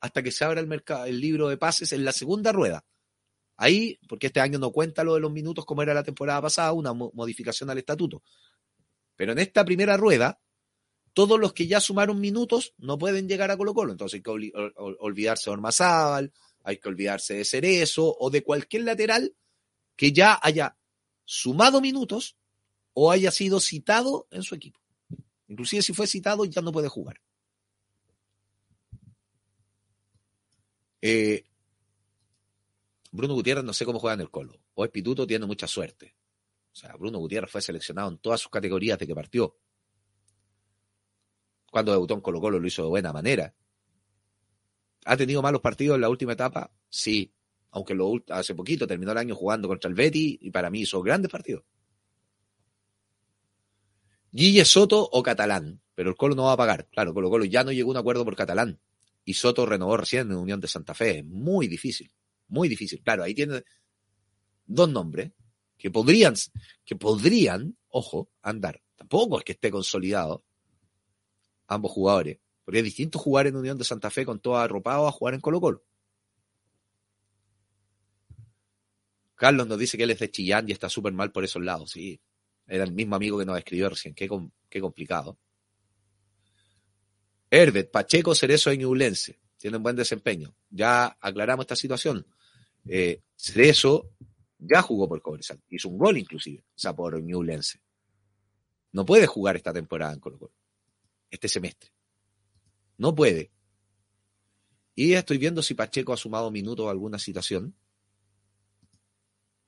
hasta 0.00 0.22
que 0.22 0.30
se 0.30 0.44
abra 0.44 0.60
el, 0.60 0.66
mercado, 0.66 1.06
el 1.06 1.20
libro 1.20 1.48
de 1.48 1.56
pases 1.56 1.92
en 1.92 2.04
la 2.04 2.12
segunda 2.12 2.52
rueda. 2.52 2.84
Ahí, 3.56 3.98
porque 4.08 4.28
este 4.28 4.40
año 4.40 4.58
no 4.58 4.70
cuenta 4.70 5.02
lo 5.02 5.14
de 5.14 5.20
los 5.20 5.32
minutos 5.32 5.64
como 5.64 5.82
era 5.82 5.92
la 5.92 6.04
temporada 6.04 6.40
pasada, 6.40 6.72
una 6.72 6.92
modificación 6.92 7.68
al 7.70 7.78
estatuto. 7.78 8.22
Pero 9.16 9.32
en 9.32 9.40
esta 9.40 9.64
primera 9.64 9.96
rueda, 9.96 10.40
todos 11.12 11.40
los 11.40 11.52
que 11.52 11.66
ya 11.66 11.80
sumaron 11.80 12.20
minutos 12.20 12.74
no 12.78 12.98
pueden 12.98 13.28
llegar 13.28 13.50
a 13.50 13.56
Colo 13.56 13.74
Colo. 13.74 13.90
Entonces 13.90 14.18
hay 14.18 14.22
que 14.22 14.52
olvidarse 14.76 15.50
de 15.50 15.54
Ormazábal, 15.54 16.32
hay 16.62 16.78
que 16.78 16.88
olvidarse 16.88 17.34
de 17.34 17.44
Cerezo 17.44 18.16
o 18.16 18.30
de 18.30 18.44
cualquier 18.44 18.84
lateral 18.84 19.34
que 19.98 20.12
ya 20.12 20.38
haya 20.40 20.78
sumado 21.24 21.80
minutos 21.80 22.36
o 22.94 23.10
haya 23.10 23.32
sido 23.32 23.58
citado 23.58 24.28
en 24.30 24.44
su 24.44 24.54
equipo. 24.54 24.80
Inclusive 25.48 25.82
si 25.82 25.92
fue 25.92 26.06
citado 26.06 26.44
ya 26.44 26.62
no 26.62 26.70
puede 26.70 26.88
jugar. 26.88 27.20
Eh, 31.02 31.44
Bruno 33.10 33.34
Gutiérrez 33.34 33.64
no 33.64 33.72
sé 33.72 33.84
cómo 33.84 33.98
juega 33.98 34.14
en 34.14 34.20
el 34.20 34.30
Colo. 34.30 34.60
O 34.74 34.84
Espituto 34.84 35.26
tiene 35.26 35.46
mucha 35.46 35.66
suerte. 35.66 36.14
O 36.72 36.76
sea, 36.76 36.94
Bruno 36.94 37.18
Gutiérrez 37.18 37.50
fue 37.50 37.60
seleccionado 37.60 38.08
en 38.08 38.18
todas 38.18 38.40
sus 38.40 38.52
categorías 38.52 39.00
de 39.00 39.06
que 39.08 39.14
partió. 39.16 39.58
Cuando 41.72 41.90
debutó 41.90 42.14
en 42.14 42.20
Colo 42.20 42.40
Colo 42.40 42.60
lo 42.60 42.68
hizo 42.68 42.84
de 42.84 42.88
buena 42.88 43.12
manera. 43.12 43.52
¿Ha 45.06 45.16
tenido 45.16 45.42
malos 45.42 45.60
partidos 45.60 45.96
en 45.96 46.02
la 46.02 46.08
última 46.08 46.34
etapa? 46.34 46.70
Sí. 46.88 47.34
Aunque 47.70 47.94
lo, 47.94 48.12
hace 48.28 48.54
poquito 48.54 48.86
terminó 48.86 49.12
el 49.12 49.18
año 49.18 49.34
jugando 49.34 49.68
contra 49.68 49.88
el 49.88 49.94
Betty 49.94 50.38
y 50.40 50.50
para 50.50 50.70
mí 50.70 50.80
hizo 50.80 51.02
grandes 51.02 51.30
partidos. 51.30 51.64
Guille 54.30 54.64
Soto 54.64 55.08
o 55.10 55.22
Catalán. 55.22 55.80
Pero 55.94 56.10
el 56.10 56.16
Colo 56.16 56.36
no 56.36 56.44
va 56.44 56.52
a 56.52 56.56
pagar. 56.56 56.86
Claro, 56.92 57.12
Colo 57.12 57.28
Colo 57.28 57.44
ya 57.44 57.64
no 57.64 57.72
llegó 57.72 57.90
a 57.90 57.94
un 57.94 57.96
acuerdo 57.96 58.24
por 58.24 58.36
Catalán 58.36 58.78
y 59.28 59.34
Soto 59.34 59.66
renovó 59.66 59.96
recién 59.96 60.30
en 60.30 60.38
Unión 60.38 60.58
de 60.58 60.68
Santa 60.68 60.94
Fe. 60.94 61.22
Muy 61.22 61.68
difícil, 61.68 62.10
muy 62.46 62.66
difícil. 62.66 63.02
Claro, 63.02 63.24
ahí 63.24 63.34
tiene 63.34 63.62
dos 64.64 64.88
nombres 64.88 65.32
que 65.76 65.90
podrían, 65.90 66.34
que 66.82 66.96
podrían, 66.96 67.76
ojo, 67.88 68.30
andar. 68.40 68.80
Tampoco 68.96 69.38
es 69.38 69.44
que 69.44 69.52
esté 69.52 69.70
consolidado 69.70 70.44
ambos 71.66 71.92
jugadores, 71.92 72.38
porque 72.64 72.78
es 72.78 72.84
distinto 72.84 73.18
jugar 73.18 73.48
en 73.48 73.56
Unión 73.56 73.76
de 73.76 73.84
Santa 73.84 74.08
Fe 74.08 74.24
con 74.24 74.40
todo 74.40 74.56
arropado 74.56 75.06
a 75.06 75.12
jugar 75.12 75.34
en 75.34 75.40
Colo 75.40 75.60
Colo. 75.60 75.84
Carlos 79.38 79.68
nos 79.68 79.78
dice 79.78 79.96
que 79.96 80.02
él 80.02 80.10
es 80.10 80.18
de 80.18 80.30
Chillán 80.32 80.68
y 80.68 80.72
está 80.72 80.88
súper 80.88 81.12
mal 81.12 81.30
por 81.30 81.44
esos 81.44 81.62
lados, 81.62 81.92
sí. 81.92 82.20
Era 82.66 82.82
el 82.82 82.92
mismo 82.92 83.14
amigo 83.14 83.38
que 83.38 83.46
nos 83.46 83.56
escribió 83.56 83.88
recién, 83.88 84.12
qué, 84.12 84.28
qué 84.68 84.80
complicado. 84.80 85.38
Herbert, 87.48 87.90
Pacheco, 87.92 88.34
Cerezo 88.34 88.72
e 88.72 88.76
Ñublense. 88.76 89.38
Tienen 89.56 89.80
buen 89.80 89.94
desempeño. 89.94 90.54
Ya 90.68 91.16
aclaramos 91.20 91.62
esta 91.62 91.76
situación. 91.76 92.26
Eh, 92.84 93.22
Cerezo 93.36 94.10
ya 94.58 94.82
jugó 94.82 95.08
por 95.08 95.22
Cobresal. 95.22 95.62
Hizo 95.70 95.88
un 95.88 95.98
gol 95.98 96.18
inclusive. 96.18 96.64
O 96.74 96.78
sea, 96.78 96.94
por 96.94 97.22
Ñublense. 97.22 97.80
No 98.90 99.06
puede 99.06 99.28
jugar 99.28 99.54
esta 99.54 99.72
temporada 99.72 100.12
en 100.12 100.20
Colo 100.20 100.38
Colo. 100.38 100.52
Este 101.30 101.48
semestre. 101.48 101.92
No 102.96 103.14
puede. 103.14 103.52
Y 104.96 105.12
estoy 105.12 105.38
viendo 105.38 105.62
si 105.62 105.74
Pacheco 105.74 106.12
ha 106.12 106.16
sumado 106.16 106.50
minutos 106.50 106.88
a 106.88 106.90
alguna 106.90 107.20
situación. 107.20 107.76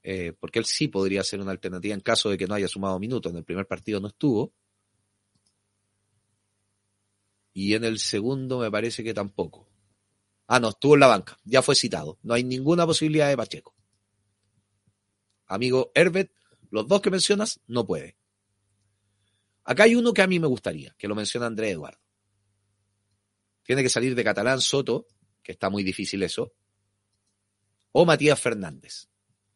Eh, 0.03 0.33
porque 0.39 0.59
él 0.59 0.65
sí 0.65 0.89
podría 0.89 1.23
ser 1.23 1.41
una 1.41 1.51
alternativa 1.51 1.95
en 1.95 2.01
caso 2.01 2.31
de 2.31 2.39
que 2.39 2.47
no 2.47 2.55
haya 2.55 2.69
sumado 2.69 2.99
minutos. 2.99 3.33
En 3.33 3.39
el 3.39 3.45
primer 3.45 3.67
partido 3.67 4.01
no 4.01 4.09
estuvo. 4.09 4.53
Y 7.53 7.75
en 7.75 7.85
el 7.85 7.99
segundo 7.99 8.61
me 8.61 8.71
parece 8.71 9.05
que 9.05 9.13
tampoco. 9.13 9.69
Ah, 10.47 10.61
no, 10.61 10.71
estuvo 10.71 10.95
en 10.95 11.01
la 11.01 11.07
banca. 11.07 11.39
Ya 11.45 11.63
fue 11.63 11.75
citado. 11.75 12.19
No 12.23 12.35
hay 12.35 12.45
ninguna 12.45 12.87
posibilidad 12.87 13.29
de 13.29 13.37
Pacheco. 13.37 13.75
Amigo 15.47 15.91
Herbert, 15.95 16.33
los 16.71 16.87
dos 16.87 17.01
que 17.01 17.11
mencionas, 17.11 17.61
no 17.67 17.85
puede. 17.85 18.17
Acá 19.65 19.85
hay 19.85 19.95
uno 19.95 20.13
que 20.13 20.23
a 20.23 20.27
mí 20.27 20.39
me 20.39 20.47
gustaría, 20.47 20.95
que 20.97 21.09
lo 21.09 21.15
menciona 21.15 21.47
Andrés 21.47 21.73
Eduardo. 21.73 22.01
Tiene 23.65 23.83
que 23.83 23.89
salir 23.89 24.15
de 24.15 24.25
Catalán 24.25 24.61
Soto, 24.61 25.07
que 25.43 25.53
está 25.53 25.71
muy 25.71 25.83
difícil 25.83 26.23
eso, 26.23 26.53
o 27.93 28.05
Matías 28.05 28.41
Fernández. 28.41 29.10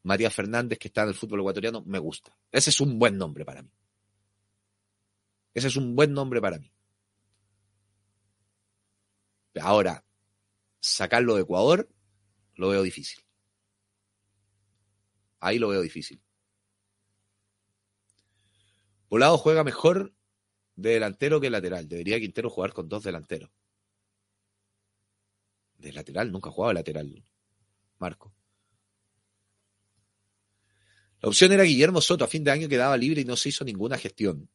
Matías 0.05 0.35
Fernández, 0.35 0.79
que 0.79 0.89
está 0.89 1.03
en 1.03 1.09
el 1.09 1.15
fútbol 1.15 1.41
ecuatoriano, 1.41 1.83
me 1.87 1.99
gusta. 1.99 2.37
Ese 2.53 2.71
es 2.71 2.81
un 2.81 2.99
buen 2.99 3.17
nombre 3.17 3.45
para 3.45 3.63
mí. 3.63 3.71
Ese 5.55 5.69
es 5.69 5.77
un 5.77 5.97
buen 5.97 6.13
nombre 6.13 6.41
para 6.41 6.59
mí. 6.59 6.71
Ahora, 9.61 10.05
sacarlo 10.81 11.37
de 11.37 11.43
Ecuador, 11.43 11.89
lo 12.55 12.69
veo 12.69 12.83
difícil. 12.83 13.25
Ahí 15.41 15.59
lo 15.59 15.69
veo 15.69 15.81
difícil. 15.81 16.23
Volado 19.09 19.39
juega 19.39 19.65
mejor 19.65 20.15
de 20.77 20.91
delantero 20.91 21.41
que 21.41 21.51
lateral. 21.51 21.89
Debería 21.89 22.21
Quintero 22.21 22.51
jugar 22.51 22.73
con 22.73 22.89
dos 22.89 23.05
delanteros. 23.05 23.51
De 25.79 25.93
lateral, 25.93 26.31
nunca 26.31 26.51
ha 26.51 26.53
jugado 26.53 26.71
de 26.71 26.75
lateral, 26.75 27.25
Marco. 27.99 28.35
La 31.25 31.31
opción 31.31 31.53
era 31.53 31.65
Guillermo 31.65 32.01
Soto. 32.01 32.25
A 32.25 32.29
fin 32.29 32.45
de 32.45 32.51
año 32.51 32.69
quedaba 32.69 32.97
libre 32.97 33.23
y 33.23 33.25
no 33.25 33.37
se 33.37 33.49
hizo 33.49 33.65
ninguna 33.65 33.99
gestión. 33.99 34.49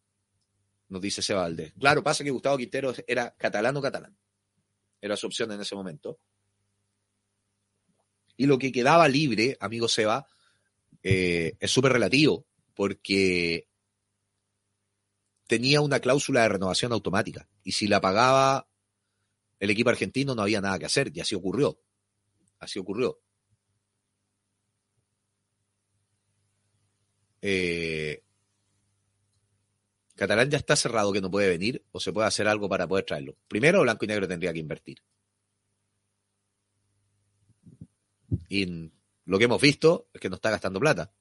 Nos 0.88 1.02
dice 1.02 1.22
Seba 1.22 1.42
Valdés. 1.42 1.74
Claro, 1.80 2.04
pasa 2.04 2.24
que 2.24 2.32
Gustavo 2.32 2.58
Quintero 2.58 2.94
era 3.08 3.36
catalán 3.38 3.78
o 3.78 3.82
catalán 3.82 4.18
era 5.02 5.16
su 5.16 5.28
opción 5.28 5.52
en 5.52 5.62
ese 5.62 5.76
momento. 5.76 6.20
Y 8.38 8.46
lo 8.46 8.58
que 8.58 8.72
quedaba 8.72 9.08
libre, 9.08 9.58
amigo 9.60 9.88
Seba, 9.88 10.28
eh, 11.04 11.56
es 11.60 11.72
súper 11.72 11.94
relativo, 11.94 12.46
porque 12.74 13.68
tenía 15.48 15.82
una 15.82 16.00
cláusula 16.00 16.44
de 16.44 16.50
renovación 16.50 16.94
automática. 16.94 17.50
Y 17.64 17.74
si 17.74 17.88
la 17.88 18.00
pagaba 18.00 18.70
el 19.60 19.70
equipo 19.70 19.90
argentino, 19.90 20.36
no 20.36 20.42
había 20.42 20.62
nada 20.62 20.80
que 20.80 20.86
hacer. 20.86 21.12
Y 21.14 21.20
así 21.20 21.36
ocurrió. 21.36 21.82
Así 22.60 22.80
ocurrió. 22.80 23.20
Eh, 27.41 28.23
Catalán 30.15 30.49
ya 30.49 30.58
está 30.58 30.75
cerrado 30.75 31.13
que 31.13 31.21
no 31.21 31.32
puede 31.32 31.47
venir 31.47 31.86
o 31.91 31.99
se 31.99 32.12
puede 32.12 32.28
hacer 32.28 32.47
algo 32.47 32.67
para 32.67 32.88
poder 32.88 33.06
traerlo. 33.06 33.38
Primero, 33.47 33.82
Blanco 33.82 34.04
y 34.04 34.08
Negro 34.10 34.28
tendría 34.28 34.52
que 34.52 34.60
invertir. 34.60 35.02
Y 38.49 38.91
lo 39.25 39.38
que 39.38 39.45
hemos 39.45 39.62
visto 39.62 40.10
es 40.13 40.19
que 40.19 40.30
no 40.30 40.36
está 40.36 40.49
gastando 40.49 40.80
plata. 40.80 41.13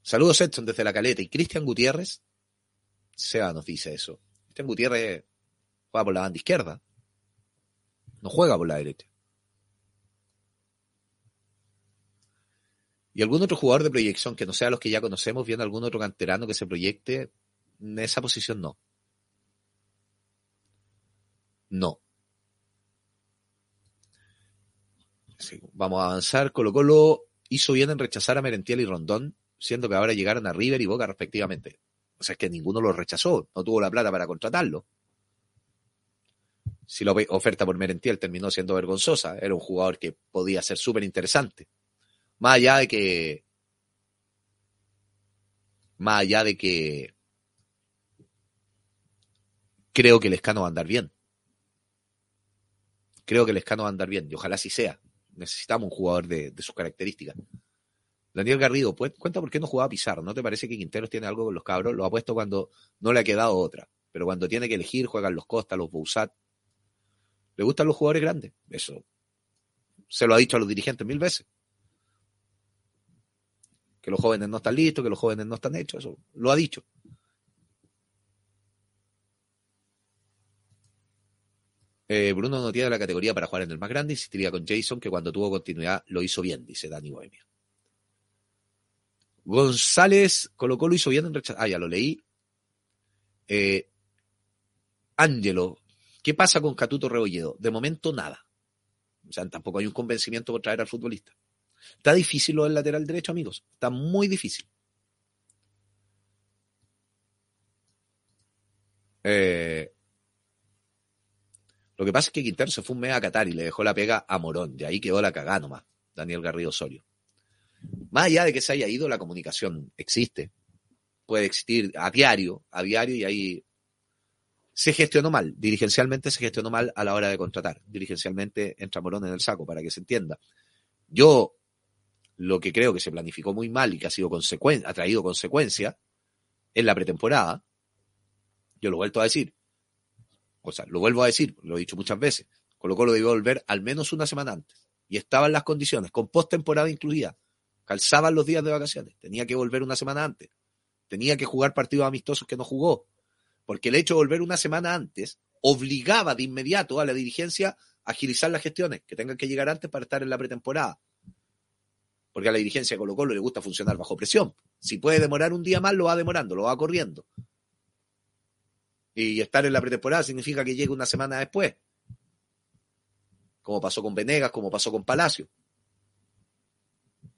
Saludos 0.00 0.40
Edson 0.40 0.64
desde 0.64 0.84
la 0.84 0.92
caleta. 0.92 1.20
Y 1.20 1.28
Cristian 1.28 1.64
Gutiérrez, 1.64 2.22
Seba 3.14 3.52
nos 3.52 3.66
dice 3.66 3.92
eso. 3.92 4.20
Cristian 4.46 4.66
Gutiérrez 4.66 5.24
juega 5.90 6.04
por 6.04 6.14
la 6.14 6.20
banda 6.20 6.36
izquierda. 6.36 6.80
No 8.22 8.30
juega 8.30 8.56
por 8.56 8.66
la 8.66 8.76
derecha. 8.76 9.07
¿Y 13.18 13.22
algún 13.22 13.42
otro 13.42 13.56
jugador 13.56 13.82
de 13.82 13.90
proyección 13.90 14.36
que 14.36 14.46
no 14.46 14.52
sea 14.52 14.70
los 14.70 14.78
que 14.78 14.90
ya 14.90 15.00
conocemos, 15.00 15.44
viendo 15.44 15.64
algún 15.64 15.82
otro 15.82 15.98
canterano 15.98 16.46
que 16.46 16.54
se 16.54 16.68
proyecte 16.68 17.32
en 17.80 17.98
esa 17.98 18.20
posición? 18.20 18.60
No. 18.60 18.78
No. 21.68 22.00
vamos 25.72 26.00
a 26.00 26.06
avanzar. 26.06 26.52
Colo 26.52 26.72
Colo 26.72 27.24
hizo 27.48 27.72
bien 27.72 27.90
en 27.90 27.98
rechazar 27.98 28.38
a 28.38 28.42
Merentiel 28.42 28.82
y 28.82 28.86
Rondón, 28.86 29.34
siendo 29.58 29.88
que 29.88 29.96
ahora 29.96 30.12
llegaron 30.12 30.46
a 30.46 30.52
River 30.52 30.80
y 30.80 30.86
Boca 30.86 31.08
respectivamente. 31.08 31.80
O 32.18 32.22
sea, 32.22 32.34
es 32.34 32.38
que 32.38 32.48
ninguno 32.48 32.80
lo 32.80 32.92
rechazó, 32.92 33.48
no 33.52 33.64
tuvo 33.64 33.80
la 33.80 33.90
plata 33.90 34.12
para 34.12 34.28
contratarlo. 34.28 34.86
Si 36.86 37.04
la 37.04 37.16
oferta 37.30 37.66
por 37.66 37.76
Merentiel 37.76 38.20
terminó 38.20 38.48
siendo 38.52 38.76
vergonzosa, 38.76 39.36
era 39.38 39.54
un 39.54 39.60
jugador 39.60 39.98
que 39.98 40.16
podía 40.30 40.62
ser 40.62 40.78
súper 40.78 41.02
interesante. 41.02 41.66
Más 42.38 42.54
allá 42.54 42.78
de 42.78 42.88
que. 42.88 43.44
Más 45.96 46.20
allá 46.20 46.44
de 46.44 46.56
que. 46.56 47.14
Creo 49.92 50.20
que 50.20 50.28
el 50.28 50.34
escano 50.34 50.60
va 50.60 50.68
a 50.68 50.70
andar 50.70 50.86
bien. 50.86 51.12
Creo 53.24 53.44
que 53.44 53.50
el 53.50 53.56
escano 53.56 53.82
va 53.82 53.88
a 53.88 53.90
andar 53.90 54.08
bien 54.08 54.28
y 54.30 54.34
ojalá 54.34 54.54
así 54.54 54.70
sea. 54.70 55.00
Necesitamos 55.34 55.90
un 55.90 55.96
jugador 55.96 56.28
de, 56.28 56.54
sus 56.58 56.74
características. 56.74 57.36
Daniel 58.32 58.58
Garrido, 58.58 58.94
pues, 58.94 59.12
cuenta 59.18 59.40
por 59.40 59.50
qué 59.50 59.58
no 59.58 59.66
jugaba 59.66 59.88
Pizarro. 59.88 60.22
¿No 60.22 60.32
te 60.32 60.42
parece 60.42 60.68
que 60.68 60.78
Quinteros 60.78 61.10
tiene 61.10 61.26
algo 61.26 61.46
con 61.46 61.54
los 61.54 61.64
cabros? 61.64 61.94
Lo 61.94 62.04
ha 62.04 62.10
puesto 62.10 62.34
cuando 62.34 62.70
no 63.00 63.12
le 63.12 63.20
ha 63.20 63.24
quedado 63.24 63.56
otra. 63.56 63.88
Pero 64.12 64.24
cuando 64.24 64.48
tiene 64.48 64.68
que 64.68 64.76
elegir, 64.76 65.06
juegan 65.06 65.34
los 65.34 65.46
Costa, 65.46 65.76
los 65.76 65.90
Bousat. 65.90 66.32
Le 67.56 67.64
gustan 67.64 67.88
los 67.88 67.96
jugadores 67.96 68.22
grandes. 68.22 68.52
Eso 68.70 69.04
se 70.08 70.26
lo 70.26 70.34
ha 70.34 70.38
dicho 70.38 70.56
a 70.56 70.60
los 70.60 70.68
dirigentes 70.68 71.06
mil 71.06 71.18
veces. 71.18 71.46
Que 74.08 74.12
los 74.12 74.20
jóvenes 74.20 74.48
no 74.48 74.56
están 74.56 74.74
listos, 74.74 75.02
que 75.04 75.10
los 75.10 75.18
jóvenes 75.18 75.44
no 75.44 75.56
están 75.56 75.76
hechos. 75.76 76.02
Eso 76.02 76.16
lo 76.32 76.50
ha 76.50 76.56
dicho. 76.56 76.82
Eh, 82.08 82.32
Bruno 82.32 82.58
no 82.58 82.72
tiene 82.72 82.88
la 82.88 82.98
categoría 82.98 83.34
para 83.34 83.46
jugar 83.46 83.64
en 83.64 83.70
el 83.70 83.78
más 83.78 83.90
grande, 83.90 84.14
insistiría 84.14 84.50
con 84.50 84.66
Jason, 84.66 84.98
que 84.98 85.10
cuando 85.10 85.30
tuvo 85.30 85.50
continuidad 85.50 86.02
lo 86.06 86.22
hizo 86.22 86.40
bien, 86.40 86.64
dice 86.64 86.88
Dani 86.88 87.10
Bohemia. 87.10 87.46
González 89.44 90.52
colocó 90.56 90.88
lo 90.88 90.94
hizo 90.94 91.10
bien 91.10 91.26
en 91.26 91.34
rechazo. 91.34 91.58
Ah, 91.60 91.68
ya 91.68 91.78
lo 91.78 91.86
leí. 91.86 92.18
Eh, 93.46 93.90
Ángelo, 95.18 95.76
¿qué 96.22 96.32
pasa 96.32 96.62
con 96.62 96.74
Catuto 96.74 97.10
Rebolledo? 97.10 97.56
De 97.58 97.70
momento 97.70 98.10
nada. 98.14 98.46
O 99.28 99.32
sea, 99.34 99.46
tampoco 99.50 99.80
hay 99.80 99.86
un 99.86 99.92
convencimiento 99.92 100.50
por 100.52 100.62
traer 100.62 100.80
al 100.80 100.86
futbolista. 100.86 101.32
Está 101.96 102.14
difícil 102.14 102.56
lo 102.56 102.64
del 102.64 102.74
lateral 102.74 103.06
derecho, 103.06 103.32
amigos. 103.32 103.64
Está 103.74 103.90
muy 103.90 104.28
difícil. 104.28 104.66
Eh, 109.24 109.92
lo 111.96 112.04
que 112.04 112.12
pasa 112.12 112.28
es 112.28 112.32
que 112.32 112.42
Quintero 112.42 112.70
se 112.70 112.82
fue 112.82 112.94
un 112.94 113.00
mes 113.00 113.12
a 113.12 113.20
Qatar 113.20 113.48
y 113.48 113.52
le 113.52 113.64
dejó 113.64 113.82
la 113.82 113.92
pega 113.92 114.24
a 114.28 114.38
Morón. 114.38 114.76
De 114.76 114.86
ahí 114.86 115.00
quedó 115.00 115.20
la 115.20 115.32
cagada 115.32 115.60
nomás, 115.60 115.82
Daniel 116.14 116.40
Garrido 116.40 116.70
Osorio. 116.70 117.04
Más 118.10 118.26
allá 118.26 118.44
de 118.44 118.52
que 118.52 118.60
se 118.60 118.72
haya 118.72 118.86
ido, 118.86 119.08
la 119.08 119.18
comunicación 119.18 119.92
existe. 119.96 120.52
Puede 121.26 121.46
existir 121.46 121.92
a 121.96 122.10
diario, 122.10 122.64
a 122.70 122.82
diario, 122.82 123.16
y 123.16 123.24
ahí 123.24 123.64
se 124.72 124.92
gestionó 124.92 125.30
mal. 125.30 125.54
Dirigencialmente 125.58 126.30
se 126.30 126.38
gestionó 126.38 126.70
mal 126.70 126.92
a 126.94 127.04
la 127.04 127.14
hora 127.14 127.28
de 127.28 127.36
contratar. 127.36 127.82
Dirigencialmente 127.84 128.76
entra 128.82 129.02
Morón 129.02 129.26
en 129.26 129.32
el 129.32 129.40
saco, 129.40 129.66
para 129.66 129.82
que 129.82 129.90
se 129.90 130.00
entienda. 130.00 130.38
Yo 131.08 131.57
lo 132.38 132.60
que 132.60 132.72
creo 132.72 132.94
que 132.94 133.00
se 133.00 133.10
planificó 133.10 133.52
muy 133.52 133.68
mal 133.68 133.92
y 133.92 133.98
que 133.98 134.06
ha 134.06 134.10
sido 134.10 134.30
ha 134.32 134.94
traído 134.94 135.22
consecuencia 135.22 135.98
en 136.72 136.86
la 136.86 136.94
pretemporada, 136.94 137.64
yo 138.80 138.90
lo 138.90 138.96
he 138.96 138.98
vuelto 138.98 139.20
a 139.20 139.24
decir, 139.24 139.54
o 140.62 140.70
sea, 140.70 140.86
lo 140.88 141.00
vuelvo 141.00 141.24
a 141.24 141.26
decir, 141.26 141.56
lo 141.62 141.76
he 141.76 141.80
dicho 141.80 141.96
muchas 141.96 142.18
veces, 142.18 142.46
Colo 142.78 142.94
Colo 142.94 143.12
debió 143.12 143.28
volver 143.28 143.64
al 143.66 143.82
menos 143.82 144.12
una 144.12 144.26
semana 144.26 144.52
antes. 144.52 144.88
Y 145.08 145.16
estaban 145.16 145.50
las 145.50 145.64
condiciones, 145.64 146.12
con 146.12 146.28
postemporada 146.28 146.88
incluida. 146.88 147.36
Calzaban 147.84 148.34
los 148.34 148.46
días 148.46 148.62
de 148.62 148.70
vacaciones. 148.70 149.16
Tenía 149.18 149.46
que 149.46 149.56
volver 149.56 149.82
una 149.82 149.96
semana 149.96 150.22
antes. 150.22 150.50
Tenía 151.08 151.36
que 151.36 151.44
jugar 151.44 151.74
partidos 151.74 152.06
amistosos 152.06 152.46
que 152.46 152.56
no 152.56 152.62
jugó. 152.62 153.06
Porque 153.64 153.88
el 153.88 153.96
hecho 153.96 154.14
de 154.14 154.18
volver 154.18 154.42
una 154.42 154.56
semana 154.56 154.94
antes 154.94 155.40
obligaba 155.60 156.34
de 156.34 156.44
inmediato 156.44 157.00
a 157.00 157.06
la 157.06 157.14
dirigencia 157.14 157.76
a 158.04 158.12
agilizar 158.12 158.50
las 158.50 158.62
gestiones, 158.62 159.02
que 159.06 159.16
tengan 159.16 159.36
que 159.36 159.48
llegar 159.48 159.68
antes 159.68 159.90
para 159.90 160.04
estar 160.04 160.22
en 160.22 160.30
la 160.30 160.38
pretemporada. 160.38 161.00
Porque 162.38 162.50
a 162.50 162.52
la 162.52 162.58
dirigencia 162.58 162.94
de 162.94 162.98
Colo 162.98 163.16
Colo 163.16 163.34
le 163.34 163.40
gusta 163.40 163.60
funcionar 163.60 163.96
bajo 163.96 164.16
presión. 164.16 164.54
Si 164.78 164.98
puede 164.98 165.18
demorar 165.18 165.52
un 165.52 165.64
día 165.64 165.80
más, 165.80 165.92
lo 165.94 166.04
va 166.04 166.14
demorando, 166.14 166.54
lo 166.54 166.62
va 166.62 166.76
corriendo. 166.76 167.26
Y 169.12 169.40
estar 169.40 169.66
en 169.66 169.72
la 169.72 169.80
pretemporada 169.80 170.22
significa 170.22 170.64
que 170.64 170.76
llegue 170.76 170.92
una 170.92 171.04
semana 171.04 171.40
después. 171.40 171.74
Como 173.60 173.80
pasó 173.80 174.04
con 174.04 174.14
Venegas, 174.14 174.52
como 174.52 174.70
pasó 174.70 174.92
con 174.92 175.02
Palacio. 175.02 175.48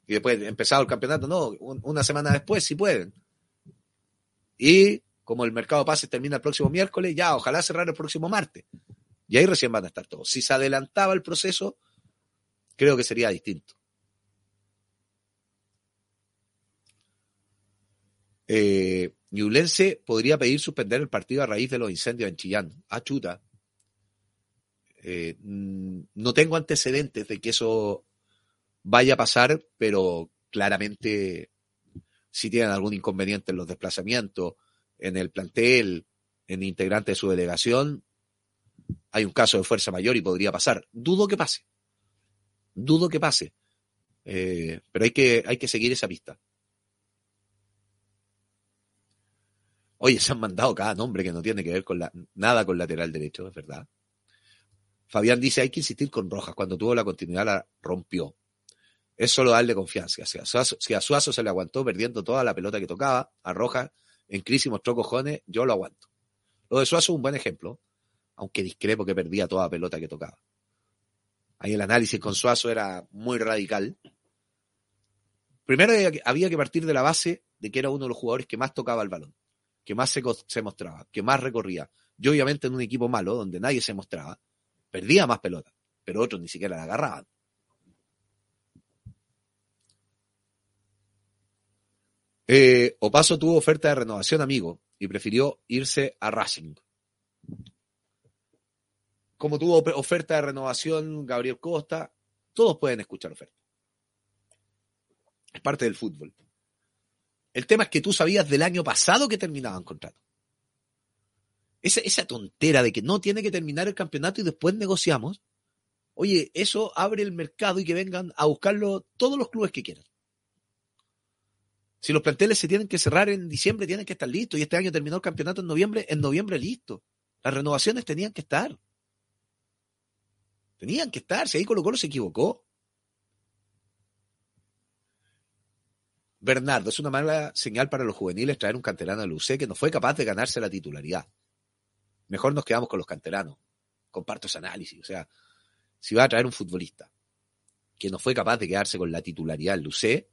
Y 0.07 0.13
después, 0.13 0.43
empezado 0.43 0.83
el 0.83 0.87
campeonato, 0.87 1.27
no, 1.27 1.49
una 1.49 2.05
semana 2.05 2.33
después, 2.33 2.63
si 2.63 2.75
pueden. 2.75 3.15
Y 4.59 5.03
como 5.25 5.47
el 5.47 5.53
mercado 5.53 5.81
de 5.81 5.87
pases 5.87 6.11
termina 6.11 6.37
el 6.37 6.43
próximo 6.43 6.69
miércoles, 6.69 7.15
ya, 7.15 7.35
ojalá 7.37 7.63
cerrar 7.63 7.89
el 7.89 7.95
próximo 7.95 8.29
martes. 8.29 8.67
Y 9.29 9.39
ahí 9.39 9.47
recién 9.47 9.73
van 9.73 9.85
a 9.85 9.87
estar 9.87 10.07
todos. 10.07 10.29
Si 10.29 10.43
se 10.43 10.53
adelantaba 10.53 11.15
el 11.15 11.23
proceso, 11.23 11.79
creo 12.77 12.99
que 12.99 13.05
sería 13.05 13.31
distinto. 13.31 13.80
Eh, 18.53 19.15
podría 20.05 20.37
pedir 20.37 20.59
suspender 20.59 21.01
el 21.01 21.09
partido 21.09 21.45
a 21.45 21.47
raíz 21.47 21.71
de 21.71 21.79
los 21.79 21.89
incendios 21.89 22.29
en 22.29 22.37
Chillán. 22.37 22.85
Ah, 22.89 23.01
chuta. 23.01 23.41
Eh, 25.05 25.37
mm, 25.39 26.01
no 26.15 26.35
tengo 26.35 26.57
antecedentes 26.57 27.29
de 27.29 27.41
que 27.41 27.51
eso 27.51 28.05
vaya 28.83 29.15
a 29.15 29.17
pasar, 29.17 29.65
pero 29.79 30.33
claramente 30.51 31.53
si 32.33 32.51
tienen 32.51 32.71
algún 32.71 32.93
inconveniente 32.93 33.53
en 33.53 33.57
los 33.57 33.69
desplazamientos, 33.69 34.55
en 34.99 35.17
el 35.17 35.31
plantel, 35.31 36.07
en 36.49 36.65
integrante 36.65 37.13
de 37.13 37.17
su 37.17 37.31
delegación, 37.31 38.03
hay 39.13 39.25
un 39.25 39.33
caso 39.33 39.59
de 39.59 39.65
fuerza 39.65 39.93
mayor 39.93 40.17
y 40.17 40.23
podría 40.23 40.51
pasar. 40.51 40.89
Dudo 40.91 41.29
que 41.29 41.37
pase. 41.37 41.67
Dudo 42.75 43.09
que 43.09 43.21
pase. 43.21 43.53
Eh, 44.25 44.81
pero 44.91 45.05
hay 45.05 45.13
que, 45.13 45.45
hay 45.47 45.57
que 45.57 45.69
seguir 45.69 45.93
esa 45.93 46.09
pista. 46.09 46.37
Oye, 50.03 50.19
se 50.19 50.33
han 50.33 50.41
mandado 50.41 50.75
cada 50.75 50.95
nombre 50.95 51.23
que 51.23 51.31
no 51.31 51.43
tiene 51.43 51.63
que 51.63 51.73
ver 51.75 51.85
con 51.85 52.01
nada 52.35 52.65
con 52.65 52.79
lateral 52.79 53.13
derecho, 53.13 53.47
es 53.47 53.55
verdad. 53.55 53.87
Fabián 55.07 55.39
dice, 55.39 55.61
hay 55.61 55.69
que 55.69 55.81
insistir 55.81 56.11
con 56.11 56.31
Rojas. 56.31 56.55
Cuando 56.55 56.79
tuvo 56.79 56.95
la 56.95 57.05
continuidad 57.05 57.45
la 57.45 57.69
rompió. 57.83 58.35
Es 59.15 59.31
solo 59.31 59.51
darle 59.51 59.75
confianza. 59.75 60.25
Si 60.25 60.39
a, 60.39 60.47
Suazo, 60.47 60.79
si 60.81 60.95
a 60.95 61.03
Suazo 61.03 61.35
se 61.35 61.43
le 61.43 61.51
aguantó 61.51 61.85
perdiendo 61.85 62.25
toda 62.25 62.43
la 62.43 62.55
pelota 62.55 62.81
que 62.81 62.87
tocaba, 62.87 63.31
a 63.43 63.53
Rojas 63.53 63.91
en 64.27 64.41
crisis 64.41 64.71
mostró 64.71 64.95
cojones, 64.95 65.43
yo 65.47 65.67
lo 65.67 65.75
aguanto. 65.75 66.09
Lo 66.71 66.79
de 66.79 66.87
Suazo 66.87 67.13
es 67.13 67.17
un 67.17 67.21
buen 67.21 67.35
ejemplo, 67.35 67.79
aunque 68.37 68.63
discrepo 68.63 69.05
que 69.05 69.15
perdía 69.15 69.49
toda 69.49 69.65
la 69.65 69.71
pelota 69.71 70.01
que 70.01 70.09
tocaba. 70.09 70.39
Ahí 71.59 71.75
el 71.75 71.81
análisis 71.83 72.19
con 72.19 72.35
Suazo 72.35 72.71
era 72.71 73.07
muy 73.11 73.39
radical. 73.39 73.99
Primero 75.67 75.93
había 76.25 76.49
que 76.49 76.57
partir 76.57 76.87
de 76.87 76.95
la 76.95 77.03
base 77.03 77.45
de 77.59 77.71
que 77.71 77.81
era 77.81 77.91
uno 77.91 78.07
de 78.07 78.09
los 78.09 78.17
jugadores 78.17 78.47
que 78.47 78.57
más 78.57 78.73
tocaba 78.73 79.03
el 79.03 79.11
balón 79.11 79.35
que 79.85 79.95
más 79.95 80.11
se, 80.11 80.63
mostraba, 80.63 81.07
que 81.11 81.23
más 81.23 81.41
recorría. 81.41 81.91
Yo 82.17 82.33
obviamente 82.33 82.67
en 82.67 82.75
un 82.75 82.81
equipo 82.81 83.09
malo, 83.09 83.35
donde 83.35 83.61
nadie 83.61 83.81
se 83.81 83.95
mostraba, 83.95 84.39
perdía 84.91 85.27
más 85.27 85.41
pelota, 85.41 85.75
pero 86.05 86.23
otros 86.23 86.41
ni 86.41 86.49
siquiera 86.49 86.77
la 86.77 86.85
agarraban. 86.85 87.27
Eh, 92.47 92.97
Opaso 92.99 93.39
tuvo 93.39 93.57
oferta 93.57 93.89
de 93.89 93.95
renovación, 93.95 94.41
amigo, 94.41 94.81
y 94.99 95.07
prefirió 95.07 95.61
irse 95.69 96.17
a 96.19 96.31
Racing. 96.31 96.75
Como 99.37 99.59
tuvo 99.59 99.79
oferta 99.95 100.35
de 100.35 100.43
renovación 100.43 101.25
Gabriel 101.25 101.59
Costa, 101.61 102.13
todos 102.53 102.77
pueden 102.79 103.01
escuchar 103.01 103.33
oferta. 103.33 103.57
Es 105.53 105.61
parte 105.61 105.85
del 105.85 105.95
fútbol. 105.95 106.35
El 107.53 107.67
tema 107.67 107.85
es 107.85 107.91
que 107.91 108.01
tú 108.01 108.13
sabías 108.13 108.49
del 108.49 108.63
año 108.63 108.85
pasado 108.85 109.29
que 109.29 109.39
terminaban 109.39 109.83
contrato. 109.83 110.21
Esa, 111.83 112.27
tontera 112.27 112.83
de 112.83 112.93
que 112.93 113.03
no 113.03 113.21
tiene 113.21 113.43
que 113.43 113.51
terminar 113.51 113.89
el 113.89 113.95
campeonato 113.95 114.41
y 114.41 114.45
después 114.45 114.75
negociamos. 114.75 115.41
Oye, 116.15 116.51
eso 116.53 116.93
abre 116.97 117.23
el 117.23 117.33
mercado 117.33 117.81
y 117.81 117.85
que 117.85 117.95
vengan 117.95 118.33
a 118.37 118.45
buscarlo 118.45 119.07
todos 119.17 119.39
los 119.39 119.49
clubes 119.49 119.73
que 119.73 119.83
quieran. 119.83 120.05
Si 122.01 122.13
los 122.13 122.23
planteles 122.23 122.59
se 122.59 122.69
tienen 122.69 122.89
que 122.89 122.99
cerrar 122.99 123.29
en 123.29 123.49
diciembre, 123.49 123.87
tienen 123.87 124.07
que 124.07 124.13
estar 124.13 124.29
listos. 124.29 124.59
Y 124.59 124.63
este 124.63 124.77
año 124.77 124.93
terminó 124.93 125.17
el 125.17 125.23
campeonato 125.23 125.63
en 125.63 125.67
noviembre, 125.67 126.07
en 126.09 126.21
noviembre 126.21 126.59
listo. 126.59 127.03
Las 127.43 127.55
renovaciones 127.55 128.05
tenían 128.05 128.33
que 128.33 128.43
estar. 128.43 128.79
Tenían 130.79 131.11
que 131.11 131.19
estar. 131.19 131.49
Si 131.49 131.59
ahí 131.59 131.65
Colo 131.65 131.83
Colo 131.83 131.97
se 131.97 132.07
equivocó. 132.07 132.65
Bernardo, 136.41 136.89
es 136.89 136.99
una 136.99 137.11
mala 137.11 137.53
señal 137.55 137.91
para 137.91 138.03
los 138.03 138.17
juveniles 138.17 138.59
traer 138.59 138.75
un 138.75 138.81
canterano 138.83 139.21
a 139.21 139.27
Lucé 139.27 139.59
que 139.59 139.67
no 139.67 139.75
fue 139.75 139.91
capaz 139.91 140.15
de 140.15 140.25
ganarse 140.25 140.59
la 140.59 140.71
titularidad. 140.71 141.29
Mejor 142.29 142.55
nos 142.55 142.65
quedamos 142.65 142.89
con 142.89 142.99
los 142.99 143.07
canteranos. 143.07 143.59
Comparto 144.11 144.47
ese 144.47 144.59
análisis. 144.59 144.99
O 145.01 145.05
sea, 145.05 145.29
si 145.99 146.15
va 146.15 146.25
a 146.25 146.29
traer 146.29 146.47
un 146.47 146.53
futbolista 146.53 147.13
que 147.99 148.09
no 148.09 148.19
fue 148.19 148.35
capaz 148.35 148.57
de 148.57 148.67
quedarse 148.67 148.97
con 148.97 149.13
la 149.13 149.21
titularidad 149.21 149.75
en 149.75 149.85
Lucé, 149.85 150.31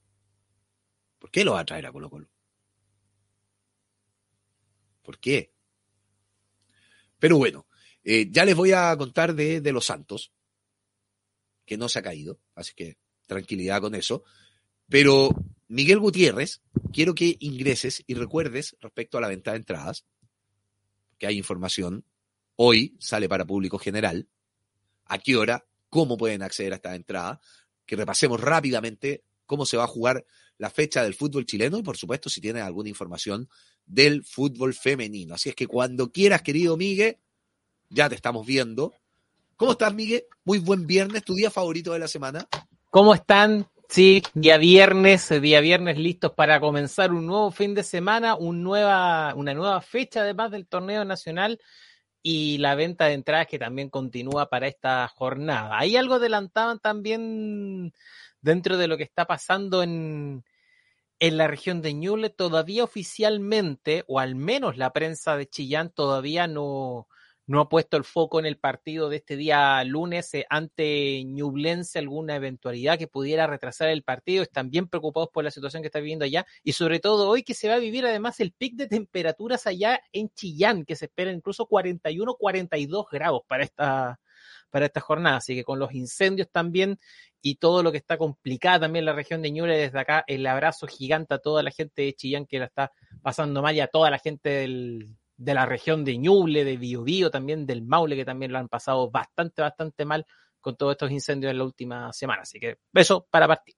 ¿por 1.20 1.30
qué 1.30 1.44
lo 1.44 1.54
va 1.54 1.60
a 1.60 1.66
traer 1.66 1.86
a 1.86 1.92
Colo 1.92 2.10
Colo? 2.10 2.30
¿Por 5.02 5.20
qué? 5.20 5.54
Pero 7.20 7.38
bueno, 7.38 7.68
eh, 8.04 8.30
ya 8.32 8.46
les 8.46 8.56
voy 8.56 8.72
a 8.72 8.96
contar 8.96 9.34
de, 9.34 9.60
de 9.60 9.72
los 9.74 9.86
Santos, 9.86 10.32
que 11.66 11.78
no 11.78 11.90
se 11.90 12.00
ha 12.00 12.04
caído, 12.04 12.40
así 12.56 12.74
que 12.74 12.98
tranquilidad 13.26 13.82
con 13.82 13.96
eso. 13.96 14.24
Pero 14.88 15.30
Miguel 15.70 16.00
Gutiérrez, 16.00 16.62
quiero 16.94 17.14
que 17.14 17.36
ingreses 17.40 18.04
y 18.08 18.14
recuerdes 18.14 18.78
respecto 18.80 19.18
a 19.18 19.22
la 19.22 19.28
venta 19.28 19.52
de 19.52 19.58
entradas, 19.58 20.06
que 21.18 21.28
hay 21.28 21.38
información, 21.38 22.06
hoy 22.56 22.96
sale 23.00 23.28
para 23.28 23.46
público 23.46 23.78
general, 23.78 24.28
a 25.06 25.18
qué 25.18 25.36
hora, 25.36 25.66
cómo 25.90 26.18
pueden 26.18 26.42
acceder 26.42 26.74
a 26.74 26.78
esta 26.78 26.96
entrada, 26.96 27.42
que 27.86 27.96
repasemos 27.96 28.40
rápidamente 28.40 29.24
cómo 29.46 29.66
se 29.66 29.78
va 29.78 29.86
a 29.86 29.88
jugar 29.88 30.26
la 30.58 30.70
fecha 30.70 31.04
del 31.04 31.14
fútbol 31.14 31.46
chileno 31.46 31.78
y 31.78 31.84
por 31.84 31.98
supuesto 31.98 32.30
si 32.30 32.42
tienes 32.42 32.64
alguna 32.64 32.90
información 32.90 33.50
del 33.86 34.24
fútbol 34.24 34.74
femenino. 34.74 35.36
Así 35.36 35.50
es 35.50 35.56
que 35.56 35.68
cuando 35.68 36.12
quieras, 36.12 36.42
querido 36.42 36.78
Miguel, 36.78 37.18
ya 37.90 38.10
te 38.10 38.16
estamos 38.16 38.46
viendo. 38.46 38.94
¿Cómo 39.56 39.74
estás, 39.74 39.94
Miguel? 39.94 40.26
Muy 40.44 40.60
buen 40.60 40.88
viernes, 40.88 41.24
tu 41.24 41.34
día 41.34 41.52
favorito 41.52 41.94
de 41.94 42.00
la 42.00 42.08
semana. 42.08 42.48
¿Cómo 42.90 43.14
están? 43.14 43.68
Sí, 43.90 44.22
día 44.34 44.58
viernes, 44.58 45.30
día 45.42 45.62
viernes 45.62 45.98
listos 45.98 46.34
para 46.34 46.60
comenzar 46.60 47.14
un 47.14 47.26
nuevo 47.26 47.52
fin 47.52 47.74
de 47.74 47.84
semana, 47.84 48.36
una 48.36 49.54
nueva 49.54 49.82
fecha 49.82 50.22
además 50.22 50.52
del 50.52 50.68
torneo 50.68 51.06
nacional 51.06 51.60
y 52.22 52.58
la 52.58 52.76
venta 52.76 53.06
de 53.06 53.14
entradas 53.14 53.48
que 53.48 53.58
también 53.58 53.90
continúa 53.90 54.50
para 54.50 54.68
esta 54.68 55.08
jornada. 55.08 55.80
Ahí 55.80 55.96
algo 55.96 56.16
adelantaban 56.16 56.80
también 56.80 57.94
dentro 58.42 58.78
de 58.78 58.88
lo 58.88 58.98
que 58.98 59.04
está 59.04 59.26
pasando 59.26 59.82
en, 59.82 60.44
en 61.20 61.38
la 61.38 61.48
región 61.48 61.82
de 61.82 61.94
Ñuble, 61.94 62.30
todavía 62.30 62.84
oficialmente, 62.84 64.04
o 64.08 64.20
al 64.20 64.36
menos 64.36 64.78
la 64.78 64.92
prensa 64.92 65.38
de 65.38 65.48
Chillán 65.48 65.92
todavía 65.92 66.48
no, 66.48 67.08
no 67.48 67.62
ha 67.62 67.70
puesto 67.70 67.96
el 67.96 68.04
foco 68.04 68.40
en 68.40 68.46
el 68.46 68.58
partido 68.58 69.10
de 69.10 69.18
este 69.18 69.38
día 69.38 69.82
lunes 69.86 70.34
eh, 70.34 70.46
ante 70.50 71.24
Ñublense, 71.24 71.98
alguna 71.98 72.36
eventualidad 72.36 73.00
que 73.00 73.08
pudiera 73.08 73.48
retrasar 73.48 73.88
el 73.88 74.04
partido. 74.04 74.44
Están 74.44 74.70
bien 74.70 74.88
preocupados 74.90 75.30
por 75.34 75.46
la 75.46 75.52
situación 75.52 75.82
que 75.82 75.88
está 75.88 76.00
viviendo 76.00 76.26
allá 76.26 76.46
y 76.62 76.74
sobre 76.74 77.00
todo 77.00 77.30
hoy 77.30 77.44
que 77.44 77.54
se 77.54 77.70
va 77.70 77.76
a 77.76 77.80
vivir 77.80 78.06
además 78.06 78.42
el 78.42 78.52
pic 78.52 78.76
de 78.76 78.88
temperaturas 78.88 79.66
allá 79.66 80.02
en 80.12 80.30
Chillán, 80.30 80.84
que 80.84 80.98
se 80.98 81.06
espera 81.06 81.32
incluso 81.32 81.66
41, 81.68 82.36
42 82.36 83.06
grados 83.10 83.42
para 83.48 83.64
esta, 83.64 84.20
para 84.70 84.88
esta 84.88 85.00
jornada. 85.00 85.38
Así 85.38 85.56
que 85.56 85.64
con 85.64 85.80
los 85.80 85.94
incendios 85.94 86.50
también 86.52 87.00
y 87.42 87.56
todo 87.56 87.82
lo 87.82 87.94
que 87.94 87.98
está 87.98 88.18
complicado 88.18 88.82
también 88.82 89.04
en 89.04 89.06
la 89.08 89.14
región 89.14 89.42
de 89.42 89.52
Ñuble, 89.52 89.78
desde 89.78 90.00
acá 90.00 90.26
el 90.28 90.46
abrazo 90.48 90.86
gigante 90.86 91.36
a 91.36 91.38
toda 91.38 91.64
la 91.64 91.72
gente 91.72 92.02
de 92.02 92.14
Chillán 92.14 92.46
que 92.46 92.60
la 92.60 92.66
está 92.66 92.92
pasando 93.22 93.62
mal 93.62 93.74
y 93.74 93.80
a 93.80 93.88
toda 93.88 94.10
la 94.10 94.20
gente 94.20 94.50
del 94.50 95.16
de 95.38 95.54
la 95.54 95.66
región 95.66 96.04
de 96.04 96.18
Ñuble, 96.18 96.66
de 96.66 96.78
Biobío, 96.78 97.30
también 97.30 97.66
del 97.66 97.84
Maule, 97.84 98.16
que 98.16 98.26
también 98.26 98.52
lo 98.52 98.58
han 98.58 98.68
pasado 98.68 99.10
bastante, 99.10 99.62
bastante 99.62 100.04
mal 100.04 100.26
con 100.60 100.76
todos 100.76 100.94
estos 100.94 101.12
incendios 101.12 101.52
en 101.52 101.60
la 101.60 101.64
última 101.64 102.12
semana. 102.12 102.42
Así 102.42 102.60
que 102.60 102.80
eso 102.94 103.28
para 103.30 103.48
partir. 103.48 103.76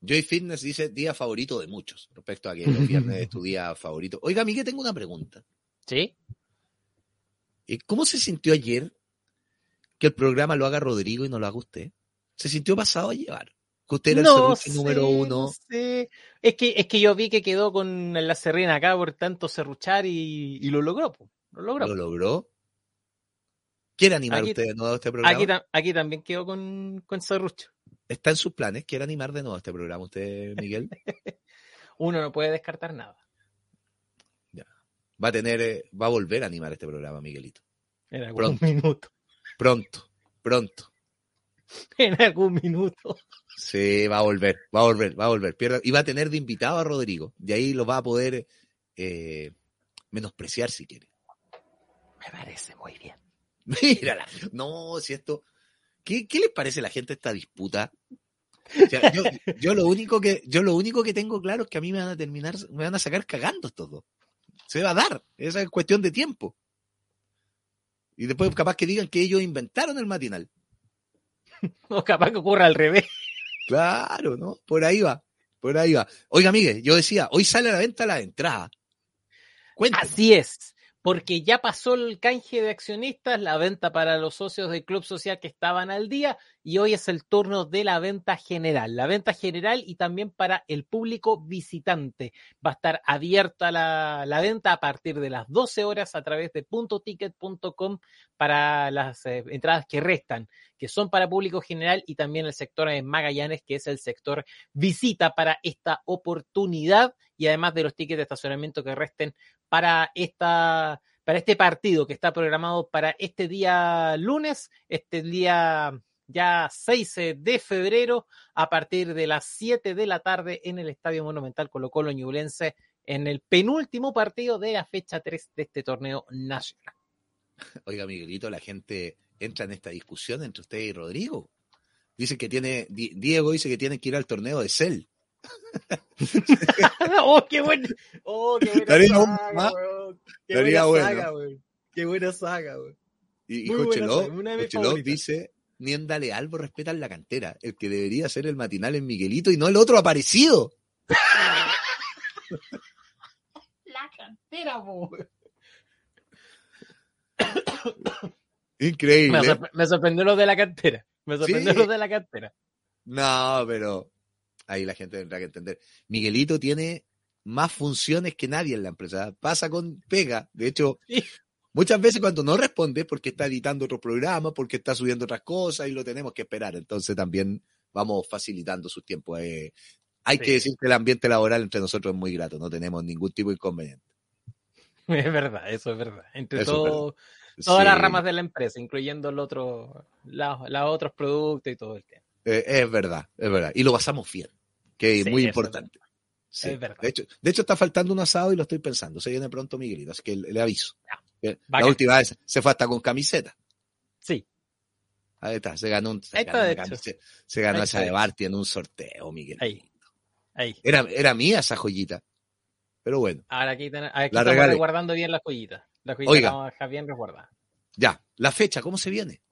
Joy 0.00 0.22
Fitness 0.22 0.60
dice 0.60 0.88
día 0.90 1.14
favorito 1.14 1.58
de 1.58 1.66
muchos, 1.66 2.08
respecto 2.12 2.48
a 2.48 2.54
que 2.54 2.66
los 2.66 2.86
viernes 2.86 3.22
es 3.22 3.28
tu 3.28 3.42
día 3.42 3.74
favorito. 3.74 4.18
Oiga, 4.22 4.44
Miguel, 4.44 4.64
tengo 4.64 4.80
una 4.80 4.92
pregunta. 4.92 5.44
¿Sí? 5.86 6.16
Eh, 7.66 7.78
¿Cómo 7.86 8.04
se 8.04 8.18
sintió 8.18 8.52
ayer 8.52 8.94
que 9.98 10.08
el 10.08 10.14
programa 10.14 10.56
lo 10.56 10.66
haga 10.66 10.80
Rodrigo 10.80 11.24
y 11.24 11.28
no 11.28 11.38
lo 11.38 11.46
haga 11.46 11.56
usted? 11.56 11.92
¿Se 12.36 12.48
sintió 12.48 12.76
pasado 12.76 13.10
a 13.10 13.14
llevar? 13.14 13.52
Que 13.88 13.94
usted 13.94 14.12
era 14.12 14.22
No 14.22 14.52
el 14.52 14.56
serrucho 14.56 14.78
número 14.82 15.08
uno. 15.08 15.48
sé. 15.68 16.10
Es 16.42 16.54
que, 16.54 16.74
es 16.76 16.86
que 16.86 17.00
yo 17.00 17.14
vi 17.14 17.28
que 17.30 17.42
quedó 17.42 17.72
con 17.72 18.12
la 18.14 18.34
serrina 18.34 18.74
acá 18.76 18.96
por 18.96 19.12
tanto 19.12 19.48
serruchar 19.48 20.06
y, 20.06 20.58
y 20.60 20.70
lo 20.70 20.82
logró. 20.82 21.12
po, 21.12 21.30
Lo 21.52 21.62
logró. 21.62 21.86
¿Lo 21.88 21.94
logró? 21.94 22.50
¿Quiere 23.96 24.14
animar 24.16 24.40
Aquí- 24.40 24.50
usted 24.50 24.64
de 24.64 24.74
nuevo 24.74 24.92
a 24.92 24.96
este 24.96 25.10
programa? 25.12 25.34
Aquí, 25.36 25.46
ta- 25.46 25.66
aquí 25.72 25.92
también 25.94 26.22
quedó 26.22 26.44
con, 26.44 27.02
con 27.06 27.20
serrucho. 27.22 27.70
¿Está 28.08 28.30
en 28.30 28.36
sus 28.36 28.52
planes? 28.52 28.84
¿Quiere 28.84 29.04
animar 29.04 29.32
de 29.32 29.42
nuevo 29.42 29.54
a 29.54 29.58
este 29.58 29.72
programa 29.72 30.04
usted, 30.04 30.54
Miguel? 30.60 30.90
Uno 31.98 32.20
no 32.20 32.30
puede 32.32 32.50
descartar 32.50 32.92
nada. 32.92 33.16
Va 35.22 35.28
a 35.28 35.32
tener, 35.32 35.60
eh, 35.62 35.84
va 35.98 36.06
a 36.06 36.10
volver 36.10 36.42
a 36.42 36.46
animar 36.46 36.70
este 36.72 36.86
programa, 36.86 37.22
Miguelito. 37.22 37.62
En 38.10 38.24
algún 38.24 38.36
Pronto. 38.58 38.66
minuto. 38.66 39.08
Pronto, 39.56 40.10
pronto. 40.42 40.92
En 41.98 42.20
algún 42.20 42.52
minuto. 42.62 43.16
Sí, 43.56 44.06
va 44.06 44.18
a 44.18 44.22
volver, 44.22 44.56
va 44.74 44.80
a 44.80 44.84
volver, 44.84 45.18
va 45.18 45.24
a 45.24 45.28
volver. 45.28 45.56
Pierda- 45.56 45.80
Y 45.82 45.90
va 45.90 46.00
a 46.00 46.04
tener 46.04 46.28
de 46.30 46.36
invitado 46.36 46.78
a 46.78 46.84
Rodrigo. 46.84 47.32
De 47.38 47.54
ahí 47.54 47.72
lo 47.72 47.86
va 47.86 47.96
a 47.98 48.02
poder 48.02 48.46
eh, 48.96 49.52
menospreciar 50.10 50.70
si 50.70 50.86
quiere. 50.86 51.08
Me 52.20 52.30
parece 52.30 52.74
muy 52.76 52.98
bien. 52.98 53.16
Mírala. 53.82 54.26
No, 54.52 55.00
si 55.00 55.14
esto. 55.14 55.42
¿Qué, 56.04 56.26
qué 56.28 56.38
les 56.40 56.50
parece 56.50 56.80
a 56.80 56.82
la 56.82 56.90
gente 56.90 57.14
esta 57.14 57.32
disputa? 57.32 57.90
O 58.84 58.88
sea, 58.88 59.10
yo, 59.12 59.22
yo 59.60 59.74
lo 59.74 59.86
único 59.86 60.20
que, 60.20 60.42
yo 60.46 60.62
lo 60.62 60.74
único 60.74 61.02
que 61.02 61.14
tengo 61.14 61.40
claro 61.40 61.62
es 61.64 61.68
que 61.70 61.78
a 61.78 61.80
mí 61.80 61.92
me 61.92 61.98
van 61.98 62.08
a 62.08 62.16
terminar, 62.16 62.54
me 62.70 62.84
van 62.84 62.94
a 62.94 62.98
sacar 62.98 63.24
cagando 63.26 63.68
estos 63.68 63.90
dos. 63.90 64.04
Se 64.68 64.82
va 64.82 64.90
a 64.90 64.94
dar. 64.94 65.24
Esa 65.36 65.62
es 65.62 65.68
cuestión 65.70 66.02
de 66.02 66.10
tiempo. 66.10 66.54
Y 68.16 68.26
después 68.26 68.54
capaz 68.54 68.76
que 68.76 68.86
digan 68.86 69.08
que 69.08 69.20
ellos 69.20 69.40
inventaron 69.42 69.96
el 69.98 70.06
matinal. 70.06 70.48
O 71.88 72.04
capaz 72.04 72.30
que 72.32 72.36
ocurra 72.38 72.66
al 72.66 72.74
revés. 72.74 73.04
Claro, 73.66 74.36
¿no? 74.36 74.58
Por 74.66 74.84
ahí 74.84 75.02
va. 75.02 75.22
Por 75.60 75.76
ahí 75.76 75.94
va. 75.94 76.06
Oiga, 76.28 76.52
Miguel, 76.52 76.82
yo 76.82 76.94
decía, 76.94 77.28
hoy 77.32 77.44
sale 77.44 77.70
a 77.70 77.72
la 77.72 77.78
venta 77.80 78.06
la 78.06 78.20
entrada. 78.20 78.70
Así 80.00 80.32
es, 80.32 80.75
porque 81.06 81.42
ya 81.42 81.58
pasó 81.58 81.94
el 81.94 82.18
canje 82.18 82.60
de 82.60 82.70
accionistas, 82.70 83.40
la 83.40 83.56
venta 83.58 83.92
para 83.92 84.18
los 84.18 84.34
socios 84.34 84.72
del 84.72 84.84
club 84.84 85.04
social 85.04 85.38
que 85.38 85.46
estaban 85.46 85.88
al 85.92 86.08
día 86.08 86.36
y 86.64 86.78
hoy 86.78 86.94
es 86.94 87.06
el 87.06 87.24
turno 87.24 87.64
de 87.64 87.84
la 87.84 88.00
venta 88.00 88.36
general. 88.36 88.96
La 88.96 89.06
venta 89.06 89.32
general 89.32 89.84
y 89.86 89.94
también 89.94 90.32
para 90.32 90.64
el 90.66 90.82
público 90.82 91.40
visitante. 91.40 92.32
Va 92.54 92.70
a 92.70 92.74
estar 92.74 93.02
abierta 93.06 93.70
la, 93.70 94.26
venta 94.42 94.72
a 94.72 94.80
partir 94.80 95.20
de 95.20 95.30
las 95.30 95.46
12 95.46 95.84
horas 95.84 96.16
a 96.16 96.22
través 96.24 96.52
de 96.52 96.64
puntoticket.com 96.64 98.00
para 98.36 98.90
las 98.90 99.24
eh, 99.26 99.44
entradas 99.46 99.86
que 99.88 100.00
restan, 100.00 100.48
que 100.76 100.88
son 100.88 101.08
para 101.08 101.28
público 101.28 101.60
general 101.60 102.02
y 102.08 102.16
también 102.16 102.46
el 102.46 102.52
sector 102.52 102.88
en 102.88 103.06
Magallanes, 103.06 103.62
que 103.62 103.76
es 103.76 103.86
el 103.86 104.00
sector 104.00 104.44
visita 104.72 105.36
para 105.36 105.60
esta 105.62 106.02
oportunidad 106.04 107.14
y 107.36 107.46
además 107.46 107.74
de 107.74 107.84
los 107.84 107.94
tickets 107.94 108.16
de 108.16 108.22
estacionamiento 108.22 108.82
que 108.82 108.94
resten 108.94 109.34
para 109.68 110.10
esta 110.14 111.00
para 111.24 111.38
este 111.38 111.56
partido 111.56 112.06
que 112.06 112.12
está 112.12 112.32
programado 112.32 112.88
para 112.88 113.16
este 113.18 113.48
día 113.48 114.16
lunes, 114.16 114.70
este 114.88 115.22
día 115.22 115.90
ya 116.28 116.68
6 116.72 117.14
de 117.38 117.58
febrero, 117.58 118.26
a 118.54 118.68
partir 118.70 119.12
de 119.12 119.26
las 119.26 119.44
7 119.44 119.94
de 119.96 120.06
la 120.06 120.20
tarde 120.20 120.60
en 120.64 120.78
el 120.78 120.88
Estadio 120.88 121.24
Monumental 121.24 121.68
Colo 121.68 121.90
Colo 121.90 122.12
Ñublense, 122.12 122.76
en 123.04 123.26
el 123.26 123.40
penúltimo 123.40 124.12
partido 124.12 124.58
de 124.60 124.72
la 124.74 124.84
fecha 124.84 125.18
3 125.20 125.50
de 125.56 125.62
este 125.64 125.82
torneo 125.82 126.26
nacional. 126.30 126.94
Oiga, 127.86 128.06
Miguelito, 128.06 128.48
la 128.50 128.60
gente 128.60 129.16
entra 129.40 129.64
en 129.64 129.72
esta 129.72 129.90
discusión 129.90 130.42
entre 130.44 130.60
usted 130.62 130.78
y 130.78 130.92
Rodrigo. 130.92 131.50
Dice 132.16 132.38
que 132.38 132.48
tiene, 132.48 132.86
Di- 132.88 133.12
Diego 133.16 133.50
dice 133.50 133.68
que 133.68 133.78
tiene 133.78 133.98
que 133.98 134.08
ir 134.10 134.16
al 134.16 134.26
torneo 134.26 134.60
de 134.60 134.68
Cell. 134.68 135.02
¡Oh, 137.22 137.46
qué 137.48 137.60
bueno! 137.60 137.88
¡Oh, 138.24 138.58
qué 138.60 138.84
buena 138.86 139.16
aún 139.16 139.36
saga, 139.36 139.72
weón! 139.72 140.20
¡Qué 140.46 140.52
estaría 140.54 140.84
buena 140.84 141.04
bueno. 141.06 141.20
saga, 141.20 141.32
weón! 141.32 141.64
¡Qué 141.92 142.04
buena 142.04 142.32
saga, 142.32 142.78
weón! 142.78 142.96
Y, 143.48 143.70
y 143.72 145.02
dice, 145.02 145.52
ni 145.78 145.92
en 145.92 146.06
Dale 146.06 146.32
Albo 146.32 146.58
respetan 146.58 146.98
la 146.98 147.08
cantera. 147.08 147.56
El 147.62 147.76
que 147.76 147.88
debería 147.88 148.28
ser 148.28 148.46
el 148.46 148.56
matinal 148.56 148.94
es 148.96 149.02
Miguelito 149.02 149.50
y 149.50 149.56
no 149.56 149.68
el 149.68 149.76
otro 149.76 149.98
aparecido. 149.98 150.72
La 153.84 154.10
cantera, 154.16 154.82
po. 154.84 155.10
Increíble. 158.78 159.40
Me, 159.40 159.46
sorpre- 159.46 159.70
me 159.72 159.86
sorprendió 159.86 160.24
lo 160.24 160.36
de 160.36 160.46
la 160.46 160.56
cantera. 160.56 161.06
Me 161.24 161.36
sorprendió 161.38 161.72
Sí. 161.72 161.78
lo 161.78 161.86
de 161.86 161.98
la 161.98 162.08
cantera. 162.08 162.52
No, 163.04 163.64
pero 163.66 164.10
ahí 164.66 164.84
la 164.84 164.94
gente 164.94 165.18
tendrá 165.18 165.38
que 165.38 165.44
entender. 165.44 165.78
Miguelito 166.08 166.58
tiene 166.60 167.04
más 167.44 167.70
funciones 167.72 168.34
que 168.34 168.48
nadie 168.48 168.74
en 168.74 168.82
la 168.82 168.88
empresa. 168.90 169.32
Pasa 169.38 169.68
con 169.70 170.02
pega. 170.08 170.48
De 170.52 170.66
hecho, 170.66 170.98
Sí. 171.06 171.22
muchas 171.72 172.00
veces 172.00 172.20
cuando 172.20 172.42
no 172.42 172.56
responde 172.56 173.02
es 173.02 173.06
porque 173.06 173.28
está 173.30 173.46
editando 173.46 173.84
otro 173.84 174.00
programa, 174.00 174.52
porque 174.52 174.76
está 174.76 174.94
subiendo 174.94 175.24
otras 175.24 175.42
cosas 175.42 175.88
y 175.88 175.92
lo 175.92 176.02
tenemos 176.04 176.32
que 176.32 176.42
esperar. 176.42 176.74
Entonces 176.76 177.14
también 177.14 177.62
vamos 177.92 178.26
facilitando 178.28 178.88
sus 178.88 179.04
tiempos. 179.04 179.38
Eh, 179.40 179.72
hay 180.24 180.38
Sí. 180.38 180.44
que 180.44 180.52
decir 180.52 180.72
que 180.80 180.86
el 180.86 180.92
ambiente 180.92 181.28
laboral 181.28 181.62
entre 181.62 181.80
nosotros 181.80 182.12
es 182.12 182.18
muy 182.18 182.32
grato. 182.34 182.58
No 182.58 182.68
tenemos 182.68 183.04
ningún 183.04 183.30
tipo 183.30 183.50
de 183.50 183.54
inconveniente. 183.54 184.04
Es 185.08 185.32
verdad, 185.32 185.70
eso 185.72 185.92
es 185.92 185.98
verdad. 185.98 186.24
Entre 186.34 186.62
Eso 186.62 187.14
todas 187.64 187.84
las 187.84 187.96
ramas 187.98 188.24
de 188.24 188.32
la 188.32 188.40
empresa, 188.40 188.80
incluyendo 188.80 189.28
el 189.28 189.38
otro, 189.38 190.04
la- 190.24 190.58
los 190.68 190.82
otros 190.90 191.12
productos 191.12 191.72
y 191.72 191.76
todo 191.76 191.96
el 191.96 192.02
tema. 192.04 192.22
eh, 192.44 192.64
es 192.66 192.90
verdad, 192.90 193.28
es 193.38 193.50
verdad. 193.50 193.72
Y 193.74 193.82
lo 193.84 193.92
pasamos 193.92 194.30
bien, 194.32 194.48
que 194.96 195.18
es 195.18 195.24
Sí, 195.24 195.30
muy 195.30 195.44
importante. 195.44 195.98
Sí. 196.48 196.70
Es 196.70 196.80
verdad. 196.80 196.96
De 197.02 197.08
hecho, 197.08 197.22
de 197.42 197.50
hecho, 197.50 197.62
está 197.62 197.76
faltando 197.76 198.12
un 198.12 198.20
asado 198.20 198.52
y 198.52 198.56
lo 198.56 198.62
estoy 198.62 198.78
pensando. 198.78 199.20
Se 199.20 199.30
viene 199.30 199.48
pronto 199.48 199.76
Miguelito, 199.78 200.12
así 200.12 200.22
que 200.22 200.36
le, 200.36 200.52
le 200.52 200.60
aviso. 200.60 200.94
Que 201.40 201.58
La 201.68 201.84
última 201.86 202.16
vez 202.18 202.36
se 202.44 202.62
fue 202.62 202.70
hasta 202.70 202.86
con 202.86 203.00
camiseta. 203.00 203.56
Sí, 204.18 204.46
Ahí 205.38 205.56
está, 205.56 205.76
se 205.76 205.90
ganó, 205.90 206.12
un, 206.12 206.22
se 206.22 206.42
ganó, 206.44 206.60
una 206.64 206.74
camiseta. 206.76 207.22
Se 207.46 207.60
ganó 207.60 207.82
esa 207.82 208.00
de 208.00 208.10
Barty 208.10 208.46
en 208.46 208.54
un 208.54 208.64
sorteo, 208.64 209.30
Miguel. 209.32 209.58
Ahí. 209.60 209.82
ahí. 210.54 210.74
Era, 210.82 211.06
era 211.10 211.34
mía 211.34 211.58
esa 211.58 211.76
joyita. 211.76 212.24
Pero 213.02 213.20
bueno, 213.20 213.44
Ahora 213.48 213.72
aquí, 213.72 213.90
ten- 213.90 214.04
aquí 214.04 214.14
La 214.14 214.24
estamos 214.40 214.46
regalé. 214.46 214.68
resguardando 214.72 215.12
bien 215.12 215.30
las 215.30 215.42
joyitas. 215.44 215.82
Las 216.04 216.16
joyitas 216.16 216.32
Oiga. 216.32 216.86
bien 216.88 217.06
resguardadas. 217.06 217.50
ya. 217.96 218.20
La 218.36 218.50
fecha, 218.50 218.80
¿cómo 218.80 218.96
se 218.98 219.10
viene? 219.10 219.42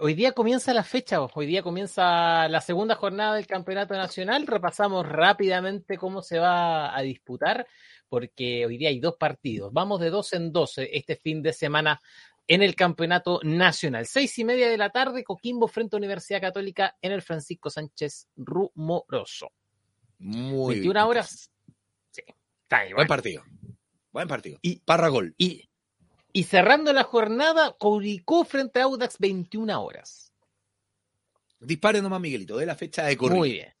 Hoy 0.00 0.14
día 0.14 0.32
comienza 0.32 0.74
la 0.74 0.82
fecha, 0.82 1.20
hoy 1.22 1.46
día 1.46 1.62
comienza 1.62 2.48
la 2.48 2.60
segunda 2.60 2.96
jornada 2.96 3.36
del 3.36 3.46
Campeonato 3.46 3.94
Nacional. 3.94 4.44
Repasamos 4.46 5.06
rápidamente 5.08 5.96
cómo 5.96 6.22
se 6.22 6.40
va 6.40 6.96
a 6.96 7.00
disputar, 7.02 7.66
porque 8.08 8.66
hoy 8.66 8.78
día 8.78 8.88
hay 8.88 8.98
dos 8.98 9.14
partidos. 9.16 9.72
Vamos 9.72 10.00
de 10.00 10.10
dos 10.10 10.32
en 10.32 10.50
dos 10.52 10.78
eh, 10.78 10.90
este 10.92 11.14
fin 11.14 11.40
de 11.40 11.52
semana 11.52 12.02
en 12.48 12.62
el 12.62 12.74
Campeonato 12.74 13.38
Nacional. 13.44 14.06
Seis 14.06 14.36
y 14.40 14.44
media 14.44 14.68
de 14.68 14.76
la 14.76 14.90
tarde, 14.90 15.22
Coquimbo 15.22 15.68
frente 15.68 15.94
a 15.94 15.98
Universidad 15.98 16.40
Católica 16.40 16.96
en 17.00 17.12
el 17.12 17.22
Francisco 17.22 17.70
Sánchez 17.70 18.26
Rumoroso. 18.36 19.52
Muy 20.18 20.74
21 20.74 20.94
bien. 20.94 21.06
horas. 21.06 21.50
Sí, 22.10 22.22
está 22.62 22.78
ahí, 22.78 22.92
Buen 22.92 23.06
partido. 23.06 23.44
Buen 24.10 24.26
partido. 24.26 24.58
Y- 24.62 24.80
Parra 24.80 25.08
gol. 25.08 25.32
Y, 25.38 25.68
y 26.36 26.44
cerrando 26.44 26.92
la 26.92 27.02
jornada, 27.02 27.74
Curicó 27.78 28.44
frente 28.44 28.78
a 28.80 28.84
Audax 28.84 29.16
21 29.18 29.82
horas. 29.82 30.34
Dispare 31.58 32.02
nomás, 32.02 32.20
Miguelito, 32.20 32.58
de 32.58 32.66
la 32.66 32.74
fecha 32.74 33.04
de 33.04 33.16
corrido. 33.16 33.38
Muy 33.38 33.52
bien. 33.52 33.72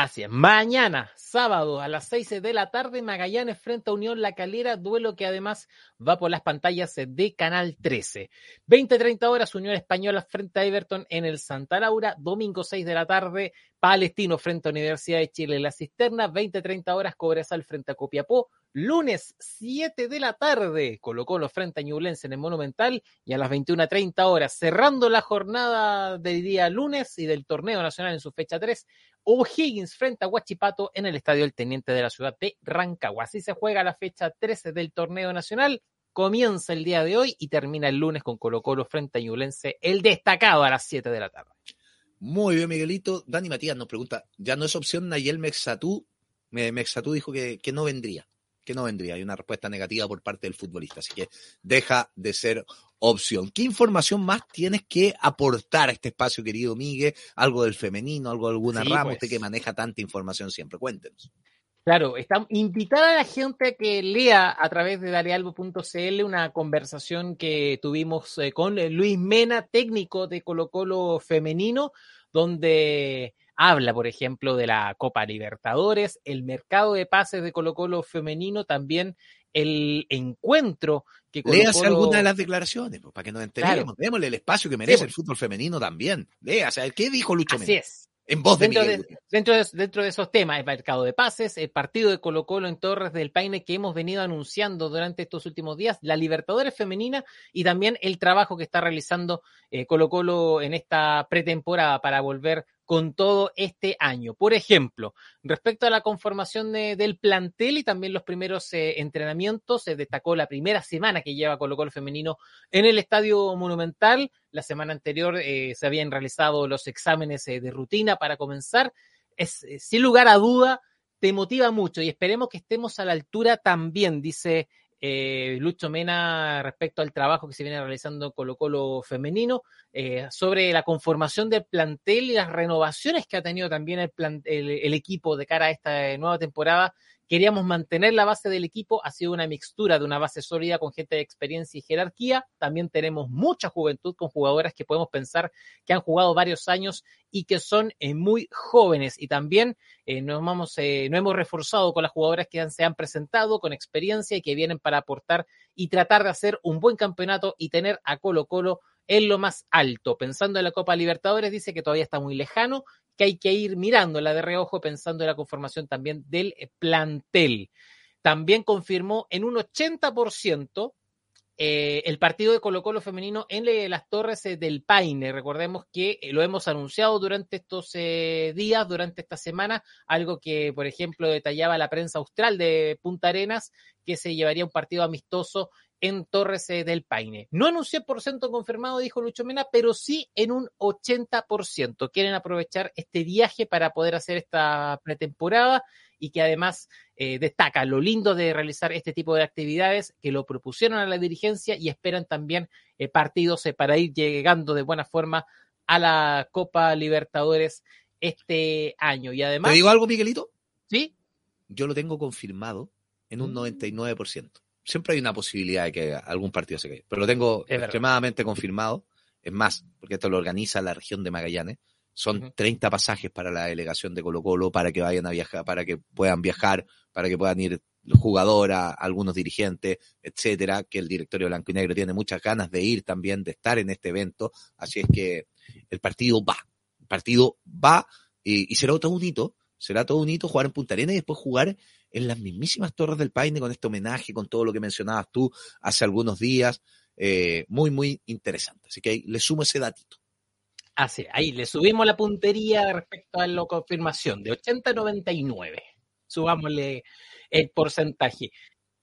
Así 0.00 0.22
es. 0.22 0.30
Mañana, 0.30 1.10
sábado, 1.16 1.80
a 1.80 1.88
las 1.88 2.06
6 2.06 2.40
de 2.40 2.52
la 2.52 2.70
tarde, 2.70 3.02
Magallanes 3.02 3.58
frente 3.58 3.90
a 3.90 3.94
Unión 3.94 4.22
La 4.22 4.30
Calera, 4.30 4.76
duelo 4.76 5.16
que 5.16 5.26
además 5.26 5.66
va 6.00 6.20
por 6.20 6.30
las 6.30 6.42
pantallas 6.42 6.94
de 6.94 7.34
Canal 7.34 7.76
13. 7.82 8.30
20-30 8.68 9.26
horas, 9.26 9.56
Unión 9.56 9.74
Española 9.74 10.22
frente 10.22 10.60
a 10.60 10.64
Everton 10.64 11.04
en 11.10 11.24
el 11.24 11.40
Santa 11.40 11.80
Laura. 11.80 12.14
Domingo 12.16 12.62
6 12.62 12.86
de 12.86 12.94
la 12.94 13.06
tarde, 13.06 13.52
Palestino 13.80 14.38
frente 14.38 14.68
a 14.68 14.70
Universidad 14.70 15.18
de 15.18 15.32
Chile 15.32 15.56
en 15.56 15.64
la 15.64 15.72
Cisterna. 15.72 16.32
20-30 16.32 16.94
horas, 16.94 17.16
Cobresal 17.16 17.64
frente 17.64 17.90
a 17.90 17.94
Copiapó. 17.96 18.50
Lunes 18.72 19.34
7 19.40 20.08
de 20.08 20.20
la 20.20 20.34
tarde, 20.34 20.98
Colo 21.00 21.24
Colo 21.24 21.48
frente 21.48 21.80
a 21.80 21.82
Ñublense 21.82 22.28
en 22.28 22.34
el 22.34 22.38
Monumental. 22.38 23.02
Y 23.24 23.32
a 23.32 23.38
las 23.38 23.50
21.30 23.50 24.24
horas, 24.26 24.52
cerrando 24.56 25.08
la 25.08 25.22
jornada 25.22 26.18
del 26.18 26.42
día 26.42 26.70
lunes 26.70 27.18
y 27.18 27.26
del 27.26 27.46
torneo 27.46 27.82
nacional 27.82 28.12
en 28.12 28.20
su 28.20 28.30
fecha 28.30 28.60
3, 28.60 28.86
O'Higgins 29.30 29.94
frente 29.94 30.24
a 30.24 30.28
Huachipato 30.28 30.90
en 30.94 31.04
el 31.04 31.14
Estadio 31.14 31.44
El 31.44 31.52
Teniente 31.52 31.92
de 31.92 32.00
la 32.00 32.08
ciudad 32.08 32.34
de 32.40 32.56
Rancagua. 32.62 33.24
Así 33.24 33.42
se 33.42 33.52
juega 33.52 33.84
la 33.84 33.94
fecha 33.94 34.30
13 34.30 34.72
del 34.72 34.90
torneo 34.90 35.34
nacional. 35.34 35.82
Comienza 36.14 36.72
el 36.72 36.82
día 36.82 37.04
de 37.04 37.18
hoy 37.18 37.36
y 37.38 37.48
termina 37.48 37.90
el 37.90 37.96
lunes 37.98 38.22
con 38.22 38.38
Colo 38.38 38.62
Colo 38.62 38.86
frente 38.86 39.18
a 39.18 39.20
Ñublense, 39.20 39.76
el 39.82 40.00
destacado 40.00 40.62
a 40.64 40.70
las 40.70 40.82
7 40.84 41.10
de 41.10 41.20
la 41.20 41.28
tarde. 41.28 41.50
Muy 42.20 42.56
bien, 42.56 42.70
Miguelito. 42.70 43.22
Dani 43.26 43.50
Matías 43.50 43.76
nos 43.76 43.86
pregunta, 43.86 44.24
¿ya 44.38 44.56
no 44.56 44.64
es 44.64 44.74
opción 44.74 45.10
Nayel 45.10 45.38
Mexatú? 45.38 46.06
Me- 46.50 46.72
Mexatú 46.72 47.12
dijo 47.12 47.30
que 47.30 47.60
no 47.72 47.84
vendría, 47.84 48.26
que 48.68 48.74
no 48.74 48.84
vendría. 48.84 49.14
Hay 49.14 49.22
una 49.22 49.34
respuesta 49.34 49.70
negativa 49.70 50.06
por 50.06 50.22
parte 50.22 50.46
del 50.46 50.54
futbolista, 50.54 51.00
así 51.00 51.14
que 51.14 51.28
deja 51.62 52.10
de 52.14 52.34
ser 52.34 52.66
opción. 52.98 53.50
¿Qué 53.50 53.62
información 53.62 54.20
más 54.20 54.42
tienes 54.52 54.82
que 54.86 55.14
aportar 55.20 55.88
a 55.88 55.92
este 55.92 56.08
espacio, 56.10 56.44
querido 56.44 56.76
Miguel? 56.76 57.14
Algo 57.34 57.64
del 57.64 57.74
femenino, 57.74 58.30
algo 58.30 58.48
de 58.48 58.52
alguna 58.52 58.82
Sí, 58.82 58.90
rama, 58.90 59.04
pues. 59.04 59.14
usted 59.16 59.28
que 59.30 59.38
maneja 59.38 59.72
tanta 59.72 60.02
información 60.02 60.50
siempre. 60.50 60.78
Cuéntenos. 60.78 61.32
Claro, 61.82 62.18
está, 62.18 62.46
invitar 62.50 63.02
a 63.02 63.14
la 63.14 63.24
gente 63.24 63.68
a 63.68 63.72
que 63.72 64.02
lea 64.02 64.54
a 64.58 64.68
través 64.68 65.00
de 65.00 65.10
darealbo.cl 65.10 66.22
una 66.22 66.52
conversación 66.52 67.36
que 67.36 67.78
tuvimos 67.80 68.36
eh, 68.36 68.52
con 68.52 68.78
eh, 68.78 68.90
Luis 68.90 69.18
Mena, 69.18 69.66
técnico 69.66 70.26
de 70.26 70.42
Colo 70.42 70.68
Colo 70.68 71.18
femenino, 71.18 71.92
donde 72.30 73.34
habla, 73.58 73.92
por 73.92 74.06
ejemplo, 74.06 74.56
de 74.56 74.68
la 74.68 74.94
Copa 74.96 75.26
Libertadores, 75.26 76.20
el 76.24 76.44
mercado 76.44 76.94
de 76.94 77.06
pases 77.06 77.42
de 77.42 77.52
Colo 77.52 77.74
Colo 77.74 78.04
femenino, 78.04 78.64
también 78.64 79.16
el 79.52 80.06
encuentro 80.08 81.04
que 81.32 81.42
Colo 81.42 81.56
Léase 81.56 81.80
Colo... 81.80 81.88
alguna 81.88 82.18
de 82.18 82.22
las 82.22 82.36
declaraciones, 82.36 83.00
pues, 83.00 83.12
para 83.12 83.24
que 83.24 83.32
nos 83.32 83.42
enteremos. 83.42 83.74
Claro. 83.74 83.94
Démosle 83.98 84.28
el 84.28 84.34
espacio 84.34 84.70
que 84.70 84.76
merece 84.76 84.98
Sí, 84.98 85.04
el 85.04 85.10
fútbol 85.10 85.36
femenino 85.36 85.80
también. 85.80 86.28
Léase, 86.40 86.88
¿qué 86.92 87.10
dijo 87.10 87.34
Lucho 87.34 87.56
Así 87.56 87.74
es. 87.74 88.08
En 88.30 88.42
voz 88.42 88.58
de 88.58 88.66
Dentro 88.66 88.84
de, 88.84 88.96
Gutiérrez. 88.98 89.18
dentro, 89.30 89.54
de, 89.54 89.66
dentro 89.72 90.02
de 90.02 90.08
esos 90.10 90.30
temas, 90.30 90.60
el 90.60 90.66
mercado 90.66 91.02
de 91.02 91.14
pases, 91.14 91.56
el 91.56 91.70
partido 91.70 92.10
de 92.10 92.20
Colo 92.20 92.46
Colo 92.46 92.68
en 92.68 92.76
Torres 92.76 93.12
del 93.12 93.32
Paine 93.32 93.64
que 93.64 93.74
hemos 93.74 93.94
venido 93.94 94.22
anunciando 94.22 94.90
durante 94.90 95.22
estos 95.22 95.46
últimos 95.46 95.78
días, 95.78 95.98
la 96.02 96.14
Libertadores 96.14 96.76
femenina 96.76 97.24
y 97.52 97.64
también 97.64 97.98
el 98.02 98.18
trabajo 98.18 98.56
que 98.56 98.64
está 98.64 98.82
realizando 98.82 99.42
eh, 99.70 99.86
Colo 99.86 100.10
Colo 100.10 100.60
en 100.60 100.74
esta 100.74 101.26
pretemporada 101.28 102.00
para 102.02 102.20
volver 102.20 102.66
con 102.88 103.12
todo 103.12 103.52
este 103.54 103.98
año. 104.00 104.32
Por 104.32 104.54
ejemplo, 104.54 105.12
respecto 105.42 105.86
a 105.86 105.90
la 105.90 106.00
conformación 106.00 106.72
de- 106.72 106.96
del 106.96 107.18
plantel 107.18 107.76
y 107.76 107.84
también 107.84 108.14
los 108.14 108.22
primeros 108.22 108.72
eh, 108.72 108.98
entrenamientos, 109.00 109.82
se 109.82 109.94
destacó 109.94 110.34
la 110.34 110.46
primera 110.46 110.80
semana 110.80 111.20
que 111.20 111.34
lleva 111.34 111.58
Colo 111.58 111.76
Colo 111.76 111.90
femenino 111.90 112.38
en 112.70 112.86
el 112.86 112.98
Estadio 112.98 113.54
Monumental. 113.56 114.32
La 114.52 114.62
semana 114.62 114.94
anterior 114.94 115.36
eh, 115.36 115.74
se 115.74 115.86
habían 115.86 116.10
realizado 116.10 116.66
los 116.66 116.86
exámenes 116.86 117.46
eh, 117.48 117.60
de 117.60 117.70
rutina 117.70 118.16
para 118.16 118.38
comenzar. 118.38 118.94
Sin 119.36 120.00
lugar 120.00 120.26
a 120.26 120.36
duda, 120.36 120.80
te 121.20 121.34
motiva 121.34 121.70
mucho 121.70 122.00
y 122.00 122.08
esperemos 122.08 122.48
que 122.48 122.56
estemos 122.56 122.98
a 122.98 123.04
la 123.04 123.12
altura 123.12 123.58
también, 123.58 124.22
dice 124.22 124.66
eh, 125.00 125.56
Lucho 125.60 125.88
Mena 125.90 126.62
respecto 126.62 127.02
al 127.02 127.12
trabajo 127.12 127.46
que 127.48 127.54
se 127.54 127.62
viene 127.62 127.78
realizando 127.80 128.32
Colo 128.32 128.56
Colo 128.56 129.02
femenino, 129.02 129.62
eh, 129.92 130.26
sobre 130.30 130.72
la 130.72 130.82
conformación 130.82 131.48
del 131.50 131.64
plantel 131.64 132.24
y 132.30 132.34
las 132.34 132.50
renovaciones 132.50 133.26
que 133.26 133.36
ha 133.36 133.42
tenido 133.42 133.68
también 133.68 133.98
el, 134.00 134.10
plan- 134.10 134.42
el- 134.44 134.70
el 134.70 134.94
equipo 134.94 135.36
de 135.36 135.46
cara 135.46 135.66
a 135.66 135.70
esta 135.70 136.16
nueva 136.18 136.38
temporada. 136.38 136.94
Queríamos 137.28 137.64
mantener 137.64 138.14
la 138.14 138.24
base 138.24 138.48
del 138.48 138.64
equipo, 138.64 139.04
ha 139.04 139.10
sido 139.10 139.32
una 139.32 139.46
mixtura 139.46 139.98
de 139.98 140.04
una 140.06 140.18
base 140.18 140.40
sólida 140.40 140.78
con 140.78 140.92
gente 140.92 141.16
de 141.16 141.20
experiencia 141.20 141.76
y 141.76 141.82
jerarquía. 141.82 142.46
También 142.56 142.88
tenemos 142.88 143.28
mucha 143.28 143.68
juventud 143.68 144.14
con 144.16 144.28
jugadoras 144.28 144.72
que 144.72 144.86
podemos 144.86 145.08
pensar 145.10 145.52
que 145.84 145.92
han 145.92 146.00
jugado 146.00 146.32
varios 146.32 146.68
años 146.68 147.04
y 147.30 147.44
que 147.44 147.60
son 147.60 147.92
eh, 148.00 148.14
muy 148.14 148.48
jóvenes. 148.50 149.20
Y 149.20 149.28
también 149.28 149.76
eh, 150.06 150.22
nos 150.22 150.42
vamos, 150.42 150.78
eh, 150.78 151.04
hemos 151.04 151.36
reforzado 151.36 151.92
con 151.92 152.02
las 152.02 152.12
jugadoras 152.12 152.46
que 152.50 152.70
se 152.70 152.84
han 152.84 152.94
presentado 152.94 153.60
con 153.60 153.74
experiencia 153.74 154.36
y 154.36 154.42
que 154.42 154.54
vienen 154.54 154.78
para 154.78 154.96
aportar 154.96 155.46
y 155.74 155.88
tratar 155.88 156.24
de 156.24 156.30
hacer 156.30 156.58
un 156.62 156.80
buen 156.80 156.96
campeonato 156.96 157.54
y 157.58 157.68
tener 157.68 158.00
a 158.04 158.16
Colo 158.16 158.46
Colo 158.46 158.80
en 159.06 159.28
lo 159.28 159.38
más 159.38 159.66
alto. 159.70 160.16
Pensando 160.16 160.58
en 160.58 160.64
la 160.64 160.72
Copa 160.72 160.96
Libertadores, 160.96 161.50
dice 161.50 161.74
que 161.74 161.82
todavía 161.82 162.04
está 162.04 162.20
muy 162.20 162.34
lejano, 162.34 162.84
que 163.18 163.24
hay 163.24 163.36
que 163.36 163.52
ir 163.52 163.76
mirándola 163.76 164.32
de 164.32 164.40
reojo, 164.40 164.80
pensando 164.80 165.24
en 165.24 165.28
la 165.28 165.36
conformación 165.36 165.86
también 165.86 166.24
del 166.28 166.54
eh, 166.56 166.70
plantel. 166.78 167.70
También 168.22 168.62
confirmó 168.62 169.26
en 169.28 169.44
un 169.44 169.56
80% 169.56 170.94
eh, 171.60 172.04
el 172.06 172.20
partido 172.20 172.52
de 172.52 172.60
Colo 172.60 172.84
Colo 172.84 173.00
femenino 173.00 173.44
en 173.48 173.90
las 173.90 174.08
Torres 174.08 174.46
eh, 174.46 174.56
del 174.56 174.84
Paine. 174.84 175.32
Recordemos 175.32 175.86
que 175.92 176.20
eh, 176.22 176.32
lo 176.32 176.40
hemos 176.40 176.68
anunciado 176.68 177.18
durante 177.18 177.56
estos 177.56 177.90
días, 177.92 178.86
durante 178.88 179.22
esta 179.22 179.36
semana, 179.36 179.82
algo 180.06 180.38
que, 180.38 180.72
por 180.72 180.86
ejemplo, 180.86 181.28
detallaba 181.28 181.76
la 181.76 181.90
prensa 181.90 182.20
austral 182.20 182.58
de 182.58 182.96
Punta 183.02 183.30
Arenas, 183.30 183.72
que 184.06 184.16
se 184.16 184.36
llevaría 184.36 184.64
un 184.64 184.70
partido 184.70 185.02
amistoso 185.02 185.70
en 186.00 186.24
Torres 186.24 186.66
del 186.68 187.02
Paine. 187.02 187.48
No 187.50 187.68
en 187.68 187.76
un 187.76 187.84
100% 187.84 188.50
confirmado, 188.50 188.98
dijo 188.98 189.20
Lucho 189.20 189.44
Mena, 189.44 189.66
pero 189.70 189.94
sí 189.94 190.30
en 190.34 190.52
un 190.52 190.68
80%. 190.78 192.10
Quieren 192.12 192.34
aprovechar 192.34 192.92
este 192.96 193.24
viaje 193.24 193.66
para 193.66 193.90
poder 193.90 194.14
hacer 194.14 194.36
esta 194.36 195.00
pretemporada 195.02 195.84
y 196.18 196.30
que 196.30 196.42
además 196.42 196.88
eh, 197.16 197.38
destaca 197.38 197.84
lo 197.84 198.00
lindo 198.00 198.34
de 198.34 198.52
realizar 198.52 198.92
este 198.92 199.12
tipo 199.12 199.34
de 199.34 199.42
actividades, 199.42 200.14
que 200.20 200.32
lo 200.32 200.46
propusieron 200.46 200.98
a 200.98 201.06
la 201.06 201.18
dirigencia 201.18 201.76
y 201.76 201.88
esperan 201.88 202.24
también 202.24 202.68
eh, 202.98 203.08
partidos 203.08 203.64
eh, 203.66 203.72
para 203.72 203.96
ir 203.98 204.12
llegando 204.12 204.74
de 204.74 204.82
buena 204.82 205.04
forma 205.04 205.46
a 205.86 205.98
la 205.98 206.48
Copa 206.50 206.94
Libertadores 206.94 207.82
este 208.20 208.94
año. 208.98 209.32
Y 209.32 209.42
además... 209.42 209.70
¿Te 209.70 209.76
digo 209.76 209.88
algo, 209.88 210.06
Miguelito? 210.06 210.50
Sí. 210.90 211.14
Yo 211.68 211.86
lo 211.86 211.94
tengo 211.94 212.18
confirmado 212.18 212.90
en 213.30 213.42
un 213.42 213.52
Mm. 213.52 213.58
99%. 213.58 214.62
Siempre 214.88 215.12
hay 215.14 215.20
una 215.20 215.34
posibilidad 215.34 215.84
de 215.84 215.92
que 215.92 216.14
algún 216.14 216.50
partido 216.50 216.78
se 216.78 216.88
caiga, 216.88 217.04
pero 217.08 217.20
lo 217.20 217.26
tengo 217.26 217.64
Es 217.64 217.72
verdad. 217.72 217.84
extremadamente 217.88 218.42
confirmado. 218.42 219.04
Es 219.42 219.52
más, 219.52 219.84
porque 220.00 220.14
esto 220.14 220.30
lo 220.30 220.38
organiza 220.38 220.80
la 220.80 220.94
región 220.94 221.22
de 221.22 221.30
Magallanes. 221.30 221.76
Son 222.14 222.38
Ujú. 222.38 222.52
30 222.56 222.88
pasajes 222.88 223.30
para 223.30 223.50
la 223.50 223.66
delegación 223.66 224.14
de 224.14 224.22
Colo 224.22 224.42
Colo, 224.42 224.72
para 224.72 224.90
que 224.90 225.02
vayan 225.02 225.26
a 225.26 225.30
viajar, 225.30 225.62
para 225.64 225.84
que 225.84 225.98
puedan 225.98 226.40
viajar, 226.40 226.86
para 227.12 227.28
que 227.28 227.36
puedan 227.36 227.60
ir 227.60 227.82
los 228.02 228.18
jugadores, 228.18 228.76
algunos 228.96 229.34
dirigentes, 229.34 229.98
etcétera, 230.22 230.82
que 230.84 230.98
el 230.98 231.06
directorio 231.06 231.48
blanco 231.48 231.70
y 231.70 231.74
negro 231.74 231.94
tiene 231.94 232.14
muchas 232.14 232.40
ganas 232.40 232.70
de 232.70 232.80
ir 232.80 233.02
también, 233.02 233.44
de 233.44 233.50
estar 233.50 233.78
en 233.78 233.90
este 233.90 234.08
evento. 234.08 234.52
Así 234.78 235.00
es 235.00 235.06
que 235.12 235.48
el 235.90 236.00
partido 236.00 236.42
va. 236.42 236.56
El 236.98 237.06
partido 237.06 237.58
va 237.66 238.06
y, 238.42 238.72
y 238.72 238.74
será 238.76 238.98
todo 238.98 239.12
un 239.12 239.22
hito. 239.22 239.54
Será 239.76 240.04
todo 240.04 240.18
un 240.18 240.28
hito 240.28 240.48
jugar 240.48 240.66
en 240.66 240.72
Punta 240.72 240.94
Arenas 240.94 241.12
y 241.12 241.16
después 241.18 241.38
jugar 241.38 241.76
en 242.10 242.28
las 242.28 242.38
mismísimas 242.38 242.94
Torres 242.94 243.18
del 243.18 243.30
Paine 243.30 243.60
con 243.60 243.70
este 243.70 243.86
homenaje, 243.86 244.32
con 244.32 244.48
todo 244.48 244.64
lo 244.64 244.72
que 244.72 244.80
mencionabas 244.80 245.30
tú 245.30 245.50
hace 245.80 246.04
algunos 246.04 246.38
días. 246.38 246.82
Eh, 247.16 247.64
muy, 247.68 247.90
muy 247.90 248.22
interesante. 248.26 248.88
Así 248.88 249.00
que 249.00 249.10
ahí 249.10 249.22
le 249.26 249.40
sumo 249.40 249.62
ese 249.62 249.78
datito. 249.78 250.18
Así, 250.94 251.26
ahí 251.32 251.52
le 251.52 251.66
subimos 251.66 252.06
la 252.06 252.16
puntería 252.16 252.92
respecto 252.92 253.40
a 253.40 253.46
la 253.46 253.64
confirmación, 253.66 254.42
de 254.42 254.52
80 254.52 254.90
a 254.90 254.94
99. 254.94 255.82
Subámosle 256.26 257.04
el 257.50 257.70
porcentaje. 257.70 258.50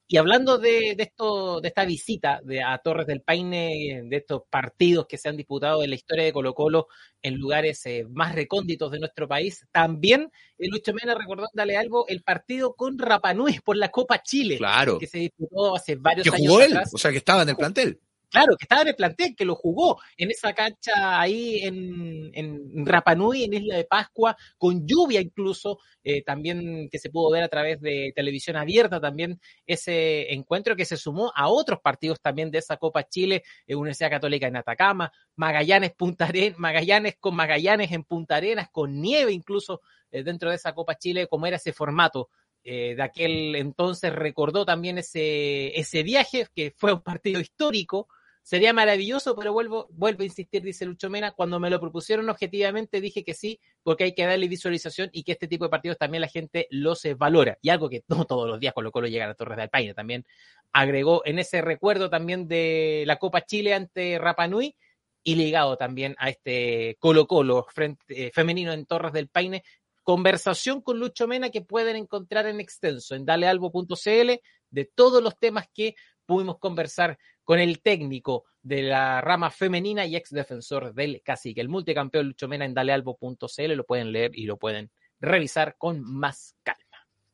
Y 0.07 0.17
hablando 0.17 0.59
de, 0.59 0.93
de 0.95 1.03
esto, 1.03 1.59
de 1.61 1.67
esta 1.69 1.83
visita 1.83 2.39
de, 2.43 2.61
a 2.61 2.77
Torres 2.77 3.07
del 3.07 3.21
Paine, 3.21 4.03
de 4.05 4.17
estos 4.17 4.43
partidos 4.49 5.07
que 5.07 5.17
se 5.17 5.29
han 5.29 5.35
disputado 5.37 5.83
en 5.83 5.89
la 5.89 5.95
historia 5.95 6.23
de 6.25 6.31
Colo 6.31 6.53
Colo 6.53 6.87
en 7.23 7.35
lugares 7.35 7.83
eh, 7.87 8.05
más 8.11 8.35
recónditos 8.35 8.91
de 8.91 8.99
nuestro 8.99 9.27
país, 9.27 9.65
también 9.71 10.31
el 10.59 10.69
Lucho 10.69 10.93
Mena 10.93 11.15
recordó, 11.15 11.47
dale 11.53 11.75
algo, 11.75 12.07
el 12.07 12.21
partido 12.21 12.75
con 12.75 12.99
Rapanui 12.99 13.59
por 13.63 13.77
la 13.77 13.89
Copa 13.89 14.21
Chile, 14.21 14.57
Claro. 14.57 14.99
que 14.99 15.07
se 15.07 15.17
disputó 15.17 15.75
hace 15.75 15.95
varios 15.95 16.23
Que 16.23 16.35
años 16.35 16.47
jugó 16.49 16.61
él, 16.61 16.71
atrás. 16.77 16.91
o 16.93 16.97
sea 16.99 17.09
que 17.11 17.17
estaba 17.17 17.41
en 17.41 17.49
el 17.49 17.55
plantel. 17.55 17.99
Claro, 18.35 18.57
que 18.57 18.65
estaba 18.65 18.81
en 18.81 18.89
el 18.89 18.95
plantel, 18.95 19.33
que 19.33 19.45
lo 19.45 19.55
jugó 19.55 19.97
en 20.17 20.29
esa 20.29 20.51
cancha 20.51 21.21
ahí 21.21 21.61
en, 21.63 22.85
Rapanui, 22.85 23.45
en 23.45 23.53
Isla 23.53 23.77
de 23.77 23.85
Pascua, 23.85 24.35
con 24.57 24.85
lluvia 24.85 25.21
incluso, 25.21 25.79
eh, 26.03 26.21
también 26.21 26.89
que 26.91 26.99
se 26.99 27.09
pudo 27.09 27.31
ver 27.31 27.43
a 27.43 27.47
través 27.47 27.79
de 27.79 28.11
televisión 28.13 28.57
abierta 28.57 28.99
también 28.99 29.39
ese 29.65 30.33
encuentro 30.33 30.75
que 30.75 30.83
se 30.83 30.97
sumó 30.97 31.31
a 31.33 31.47
otros 31.47 31.79
partidos 31.79 32.19
también 32.19 32.51
de 32.51 32.57
esa 32.57 32.75
Copa 32.75 33.07
Chile, 33.07 33.43
eh, 33.65 33.75
Universidad 33.75 34.09
Católica 34.09 34.47
en 34.47 34.57
Atacama, 34.57 35.13
Magallanes, 35.37 35.93
Punta 35.93 36.25
Arenas, 36.25 36.59
Magallanes 36.59 37.15
con 37.17 37.37
Magallanes 37.37 37.93
en 37.93 38.03
Punta 38.03 38.35
Arenas, 38.35 38.67
con 38.69 38.99
nieve 38.99 39.31
incluso 39.31 39.79
eh, 40.11 40.23
dentro 40.23 40.49
de 40.49 40.57
esa 40.57 40.73
Copa 40.73 40.95
Chile, 40.95 41.27
como 41.27 41.47
era 41.47 41.55
ese 41.55 41.71
formato 41.71 42.27
eh, 42.67 42.95
de 42.95 43.03
aquel 43.03 43.55
entonces 43.55 44.11
recordó 44.11 44.65
también 44.65 44.97
ese, 44.97 45.79
ese 45.79 46.01
viaje, 46.01 46.47
que 46.55 46.73
fue 46.75 46.93
un 46.93 47.01
partido 47.01 47.39
histórico. 47.39 48.07
Sería 48.45 48.73
maravilloso, 48.73 49.35
pero 49.35 49.53
vuelvo, 49.53 49.87
vuelvo 49.89 50.21
a 50.21 50.25
insistir, 50.25 50.61
dice 50.61 50.85
Lucho 50.85 51.09
Mena, 51.09 51.31
cuando 51.31 51.59
me 51.59 51.71
lo 51.71 51.79
propusieron 51.79 52.29
objetivamente 52.29 53.01
dije 53.01 53.23
que 53.23 53.33
sí, 53.33 53.59
porque 53.81 54.03
hay 54.03 54.13
que 54.13 54.23
darle 54.23 54.47
visualización 54.47 55.09
y 55.13 55.23
que 55.23 55.31
este 55.31 55.47
tipo 55.47 55.65
de 55.65 55.71
partidos 55.71 55.97
también 55.97 56.21
la 56.21 56.27
gente 56.27 56.67
los 56.69 57.01
valora. 57.17 57.57
Y 57.63 57.69
algo 57.69 57.89
que 57.89 58.03
no 58.07 58.25
todos 58.25 58.47
los 58.47 58.59
días 58.59 58.75
Colo 58.75 58.91
Colo 58.91 59.07
llega 59.07 59.27
a 59.27 59.33
Torres 59.33 59.57
del 59.57 59.69
Paine 59.69 59.95
también 59.95 60.27
agregó 60.71 61.23
en 61.25 61.39
ese 61.39 61.63
recuerdo 61.63 62.11
también 62.11 62.47
de 62.47 63.03
la 63.07 63.15
Copa 63.15 63.43
Chile 63.45 63.73
ante 63.73 64.19
Rapanui 64.19 64.75
y 65.23 65.33
ligado 65.33 65.75
también 65.75 66.13
a 66.19 66.29
este 66.29 66.97
Colo 66.99 67.25
Colo 67.25 67.65
eh, 68.09 68.29
femenino 68.31 68.73
en 68.73 68.85
Torres 68.85 69.11
del 69.11 69.27
Paine 69.27 69.63
conversación 70.03 70.81
con 70.81 70.99
Lucho 70.99 71.27
Mena 71.27 71.49
que 71.49 71.61
pueden 71.61 71.95
encontrar 71.95 72.45
en 72.45 72.59
extenso 72.59 73.15
en 73.15 73.25
dalealbo.cl 73.25 74.31
de 74.69 74.85
todos 74.93 75.23
los 75.23 75.35
temas 75.39 75.67
que 75.73 75.95
pudimos 76.25 76.59
conversar 76.59 77.17
con 77.43 77.59
el 77.59 77.81
técnico 77.81 78.45
de 78.61 78.81
la 78.81 79.21
rama 79.21 79.51
femenina 79.51 80.05
y 80.05 80.15
ex 80.15 80.31
defensor 80.31 80.93
del 80.93 81.21
cacique, 81.23 81.61
el 81.61 81.69
multicampeón 81.69 82.27
Lucho 82.27 82.47
Mena 82.47 82.65
en 82.65 82.73
dalealbo.cl, 82.73 83.71
lo 83.73 83.85
pueden 83.85 84.11
leer 84.11 84.31
y 84.33 84.45
lo 84.45 84.57
pueden 84.57 84.91
revisar 85.19 85.75
con 85.77 86.01
más 86.01 86.55
calma. 86.63 86.81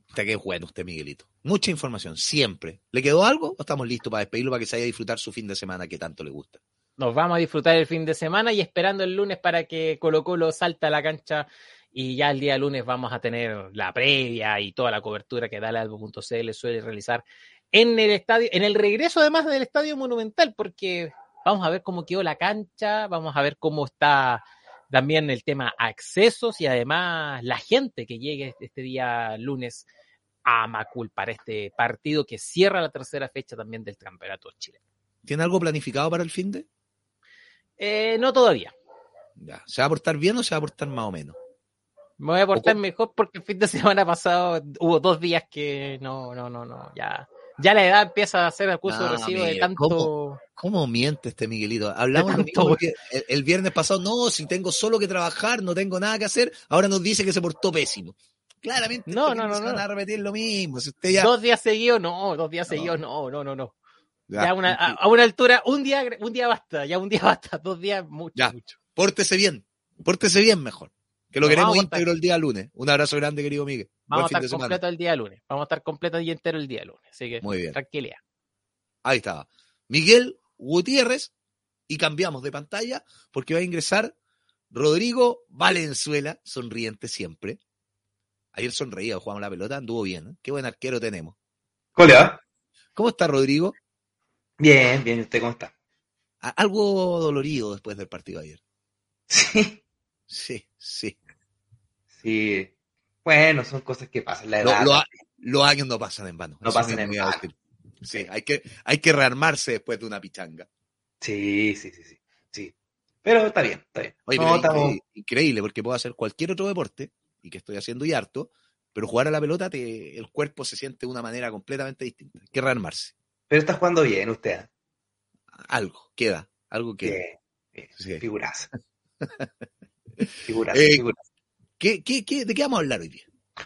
Está 0.08 0.26
que 0.26 0.36
bueno 0.36 0.66
usted, 0.66 0.84
Miguelito. 0.84 1.26
Mucha 1.44 1.72
información, 1.72 2.18
siempre. 2.18 2.82
¿Le 2.92 3.02
quedó 3.02 3.24
algo 3.24 3.56
o 3.58 3.62
estamos 3.62 3.88
listos 3.88 4.12
para 4.12 4.20
despedirlo 4.20 4.52
para 4.52 4.60
que 4.60 4.66
se 4.66 4.76
vaya 4.76 4.84
a 4.84 4.88
disfrutar 4.88 5.20
su 5.20 5.32
fin 5.32 5.48
de 5.48 5.56
semana 5.56 5.88
que 5.88 5.98
tanto 5.98 6.24
le 6.24 6.32
gusta? 6.32 6.60
Nos 6.98 7.16
vamos 7.16 7.38
a 7.38 7.40
disfrutar 7.40 7.78
el 7.78 7.88
fin 7.88 8.06
de 8.06 8.14
semana 8.14 8.52
y 8.52 8.60
esperando 8.60 9.06
el 9.06 9.16
lunes 9.16 9.40
para 9.40 9.64
que 9.64 9.98
Colo 10.00 10.24
Colo 10.26 10.52
salta 10.52 10.88
a 10.88 10.90
la 10.90 11.02
cancha 11.02 11.48
y 11.92 12.16
ya 12.16 12.32
el 12.32 12.42
día 12.42 12.58
lunes 12.58 12.86
vamos 12.86 13.12
a 13.14 13.20
tener 13.20 13.70
la 13.74 13.94
previa 13.94 14.60
y 14.60 14.74
toda 14.74 14.92
la 14.92 15.02
cobertura 15.02 15.50
que 15.50 15.60
dalealbo.cl 15.60 16.54
suele 16.54 16.82
realizar 16.82 17.24
en 17.72 18.00
el 18.00 18.12
estadio, 18.12 18.50
en 18.52 18.64
el 18.64 18.76
regreso 18.76 19.20
además 19.20 19.46
del 19.46 19.62
estadio 19.62 19.96
monumental, 19.98 20.54
porque 20.56 21.12
vamos 21.46 21.66
a 21.66 21.70
ver 21.70 21.84
cómo 21.84 22.06
quedó 22.06 22.24
la 22.24 22.36
cancha, 22.36 23.08
vamos 23.08 23.36
a 23.36 23.42
ver 23.42 23.58
cómo 23.58 23.86
está 23.86 24.44
también 24.90 25.30
el 25.30 25.44
tema 25.44 25.74
accesos 25.78 26.60
y 26.60 26.68
además 26.68 27.44
la 27.44 27.58
gente 27.58 28.06
que 28.06 28.20
llegue 28.20 28.54
este 28.60 28.82
día 28.82 29.38
lunes 29.38 29.88
a 30.44 30.68
Macul 30.68 31.10
para 31.10 31.32
este 31.32 31.72
partido 31.76 32.26
que 32.26 32.38
cierra 32.38 32.82
la 32.82 32.90
tercera 32.90 33.30
fecha 33.30 33.56
también 33.56 33.84
del 33.84 33.98
campeonato 33.98 34.50
chileno. 34.58 34.86
¿Tiene 35.26 35.44
algo 35.44 35.60
planificado 35.60 36.10
para 36.10 36.24
el 36.24 36.32
fin 36.32 36.52
de? 36.52 36.68
Eh, 37.78 38.18
no 38.20 38.34
todavía. 38.34 38.74
Ya. 39.36 39.64
¿Se 39.66 39.82
va 39.82 39.86
a 39.86 39.90
portar 39.90 40.18
bien 40.18 40.38
o 40.38 40.44
se 40.44 40.54
va 40.54 40.58
a 40.58 40.62
portar 40.62 40.88
más 40.88 41.06
o 41.06 41.12
menos? 41.12 41.36
Me 42.18 42.34
voy 42.34 42.42
a 42.42 42.48
portar 42.48 42.76
mejor 42.76 43.14
porque 43.16 43.40
el 43.40 43.44
fin 43.44 43.58
de 43.60 43.68
semana 43.68 44.06
pasado 44.06 44.62
hubo 44.80 45.00
dos 45.00 45.20
días 45.20 45.44
que 45.50 45.98
no, 46.02 46.36
no, 46.36 46.50
no, 46.50 46.66
no, 46.66 46.92
ya, 46.96 47.28
ya 47.62 47.74
la 47.74 47.86
edad 47.86 48.02
empieza 48.04 48.44
a 48.44 48.48
hacer 48.48 48.70
acuso 48.70 49.00
No, 49.00 49.10
recibo 49.14 49.44
de 49.44 49.56
tanto. 49.56 49.76
¿cómo? 49.78 50.40
¿Cómo 50.54 50.88
miente 50.88 51.30
este 51.30 51.48
Miguelito? 51.48 51.90
Hablamos 51.96 52.36
tanto- 52.36 52.78
el, 53.12 53.26
el 53.28 53.44
viernes 53.44 53.72
pasado, 53.72 54.00
no, 54.02 54.30
si 54.30 54.46
tengo 54.46 54.72
solo 54.72 55.00
que 55.00 55.08
trabajar, 55.08 55.64
no 55.64 55.74
tengo 55.74 56.00
nada 56.00 56.20
que 56.20 56.26
hacer, 56.26 56.52
ahora 56.70 56.88
nos 56.88 57.02
dice 57.02 57.26
que 57.26 57.34
se 57.34 57.42
portó 57.42 57.72
pésimo. 57.72 58.16
Claramente, 58.60 59.10
No, 59.12 59.30
este 59.30 59.38
no, 59.40 59.48
no, 59.48 59.60
no. 59.60 59.74
va 59.76 59.84
a 59.84 59.88
repetir 59.88 60.20
lo 60.20 60.32
mismo. 60.32 60.80
Si 60.80 60.90
usted 60.90 61.10
ya, 61.10 61.24
Dos 61.24 61.42
días 61.42 61.60
seguidos, 61.60 62.00
no, 62.00 62.36
dos 62.36 62.50
días 62.52 62.68
No. 62.68 62.76
seguidos, 62.76 63.00
no, 63.00 63.30
no, 63.32 63.44
no, 63.44 63.56
no. 63.56 63.74
ya, 64.28 64.44
Ya 64.44 64.50
a 64.52 64.54
una, 64.54 64.74
a, 64.76 64.92
a 64.92 65.08
una 65.08 65.24
altura, 65.24 65.64
un 65.66 65.82
día, 65.84 66.04
un 66.20 66.32
día 66.32 66.48
basta, 66.48 66.86
ya 66.86 67.00
un 67.00 67.10
día 67.10 67.22
basta, 67.24 67.58
dos 67.58 67.80
días 67.80 68.08
mucho, 68.08 68.34
Ya. 68.36 68.52
mucho. 68.52 68.78
pórtese 68.94 69.36
bien, 69.38 69.66
pórtese 70.04 70.42
bien 70.42 70.62
mejor. 70.62 70.92
Que 71.32 71.40
lo 71.40 71.48
queremos 71.48 71.78
íntegro 71.78 72.12
el 72.12 72.20
día 72.20 72.38
lunes. 72.38 72.70
Un 72.74 72.90
abrazo 72.90 73.16
grande, 73.16 73.42
querido 73.42 73.64
Miguel. 73.66 73.90
Vamos 74.12 74.32
a 74.32 74.38
estar 74.40 74.60
completo 74.60 74.88
el 74.88 74.98
día 74.98 75.16
lunes, 75.16 75.42
vamos 75.50 75.64
a 75.64 75.66
estar 75.66 75.84
completo 75.84 76.20
y 76.20 76.30
entero 76.32 76.58
el 76.58 76.68
día 76.68 76.84
lunes, 76.86 77.10
así 77.10 77.30
que 77.30 77.42
Muy 77.42 77.58
bien. 77.58 77.74
tranquilidad. 77.74 78.18
Ahí 79.04 79.18
estaba. 79.18 79.48
Miguel 79.88 80.38
Gutiérrez. 80.58 81.34
Y 81.88 81.98
cambiamos 81.98 82.42
de 82.42 82.54
pantalla 82.54 83.04
porque 83.32 83.54
va 83.54 83.60
a 83.60 83.64
ingresar 83.64 84.16
Rodrigo 84.70 85.42
Valenzuela, 85.50 86.40
sonriente 86.46 87.10
siempre. 87.10 87.60
Ayer 88.54 88.72
sonreía, 88.72 89.20
jugamos 89.20 89.42
la 89.42 89.50
pelota, 89.50 89.76
anduvo 89.76 90.04
bien. 90.04 90.28
¿eh? 90.30 90.36
Qué 90.42 90.52
buen 90.52 90.66
arquero 90.66 91.02
tenemos. 91.02 91.36
Hola. 91.98 92.40
¿Cómo 92.94 93.10
está 93.10 93.28
Rodrigo? 93.28 93.74
Bien, 94.58 95.04
bien, 95.04 95.20
¿y 95.20 95.22
usted 95.24 95.40
cómo 95.42 95.52
está? 95.52 95.76
Algo 96.40 97.20
dolorido 97.20 97.74
después 97.74 97.98
del 97.98 98.08
partido 98.08 98.40
de 98.40 98.46
ayer. 98.48 98.64
Sí, 99.28 99.84
Sí, 100.26 100.66
sí. 100.78 101.18
sí. 102.22 102.74
Bueno, 103.24 103.64
son 103.64 103.82
cosas 103.82 104.10
que 104.10 104.22
pasan. 104.22 104.50
La 104.52 104.64
Lo- 104.64 104.72
edad. 104.72 104.84
lo 104.86 104.94
ha- 104.96 105.06
los 105.38 105.64
años 105.64 105.88
no 105.88 105.98
pasan 106.00 106.28
en 106.28 106.38
vano. 106.38 106.58
No 106.62 106.70
Eso 106.70 106.80
pasan 106.80 107.00
en 107.00 107.12
vano. 107.12 107.32
Sí, 108.02 108.26
hay 108.30 108.42
que, 108.42 108.64
hay 108.84 108.98
que 108.98 109.14
rearmarse 109.14 109.72
después 109.74 110.00
de 110.00 110.06
una 110.08 110.20
pichanga. 110.20 110.68
Sí, 111.20 111.76
sí, 111.76 111.92
sí, 111.92 112.04
sí, 112.04 112.18
sí. 112.52 112.76
Pero 113.22 113.46
está 113.46 113.62
bien, 113.62 113.80
está 113.86 114.02
bien. 114.02 114.16
Oye, 114.26 114.38
No, 114.40 114.44
pero 114.46 114.56
es 114.56 114.62
estamos- 114.64 114.98
increíble, 115.14 115.62
porque 115.62 115.84
puedo 115.84 115.96
hacer 115.96 116.16
cualquier 116.16 116.52
otro 116.54 116.68
deporte, 116.68 117.12
y 117.44 117.50
que 117.52 117.60
estoy 117.60 117.78
haciendo 117.78 118.06
y 118.06 118.14
harto, 118.14 118.50
pero 118.94 119.08
jugar 119.08 119.28
a 119.28 119.32
la 119.32 119.40
pelota, 119.40 119.70
te, 119.70 120.18
el 120.18 120.30
cuerpo 120.32 120.66
se 120.66 120.76
siente 120.76 121.06
de 121.06 121.12
una 121.12 121.22
manera 121.22 121.52
completamente 121.52 122.06
distinta. 122.06 122.40
Hay 122.42 122.48
que 122.52 122.62
rearmarse. 122.62 123.14
Pero 123.48 123.60
está 123.60 123.74
jugando 123.76 124.02
bien 124.02 124.30
usted. 124.32 124.68
Algo 125.68 126.12
queda, 126.16 126.50
algo 126.70 126.96
queda. 126.98 127.16
Bien, 127.16 127.40
bien. 127.74 127.88
Sí. 127.98 128.20
Figuraza. 128.20 128.70
Figuraza, 130.18 130.80
Eh, 130.80 130.92
figuraza. 130.94 131.31
¿Qué, 131.82 132.04
qué, 132.04 132.24
qué, 132.24 132.46
¿De 132.46 132.54
qué 132.54 132.62
vamos 132.62 132.78
a 132.78 132.82
hablar 132.82 133.00
hoy 133.00 133.08
día? 133.08 133.24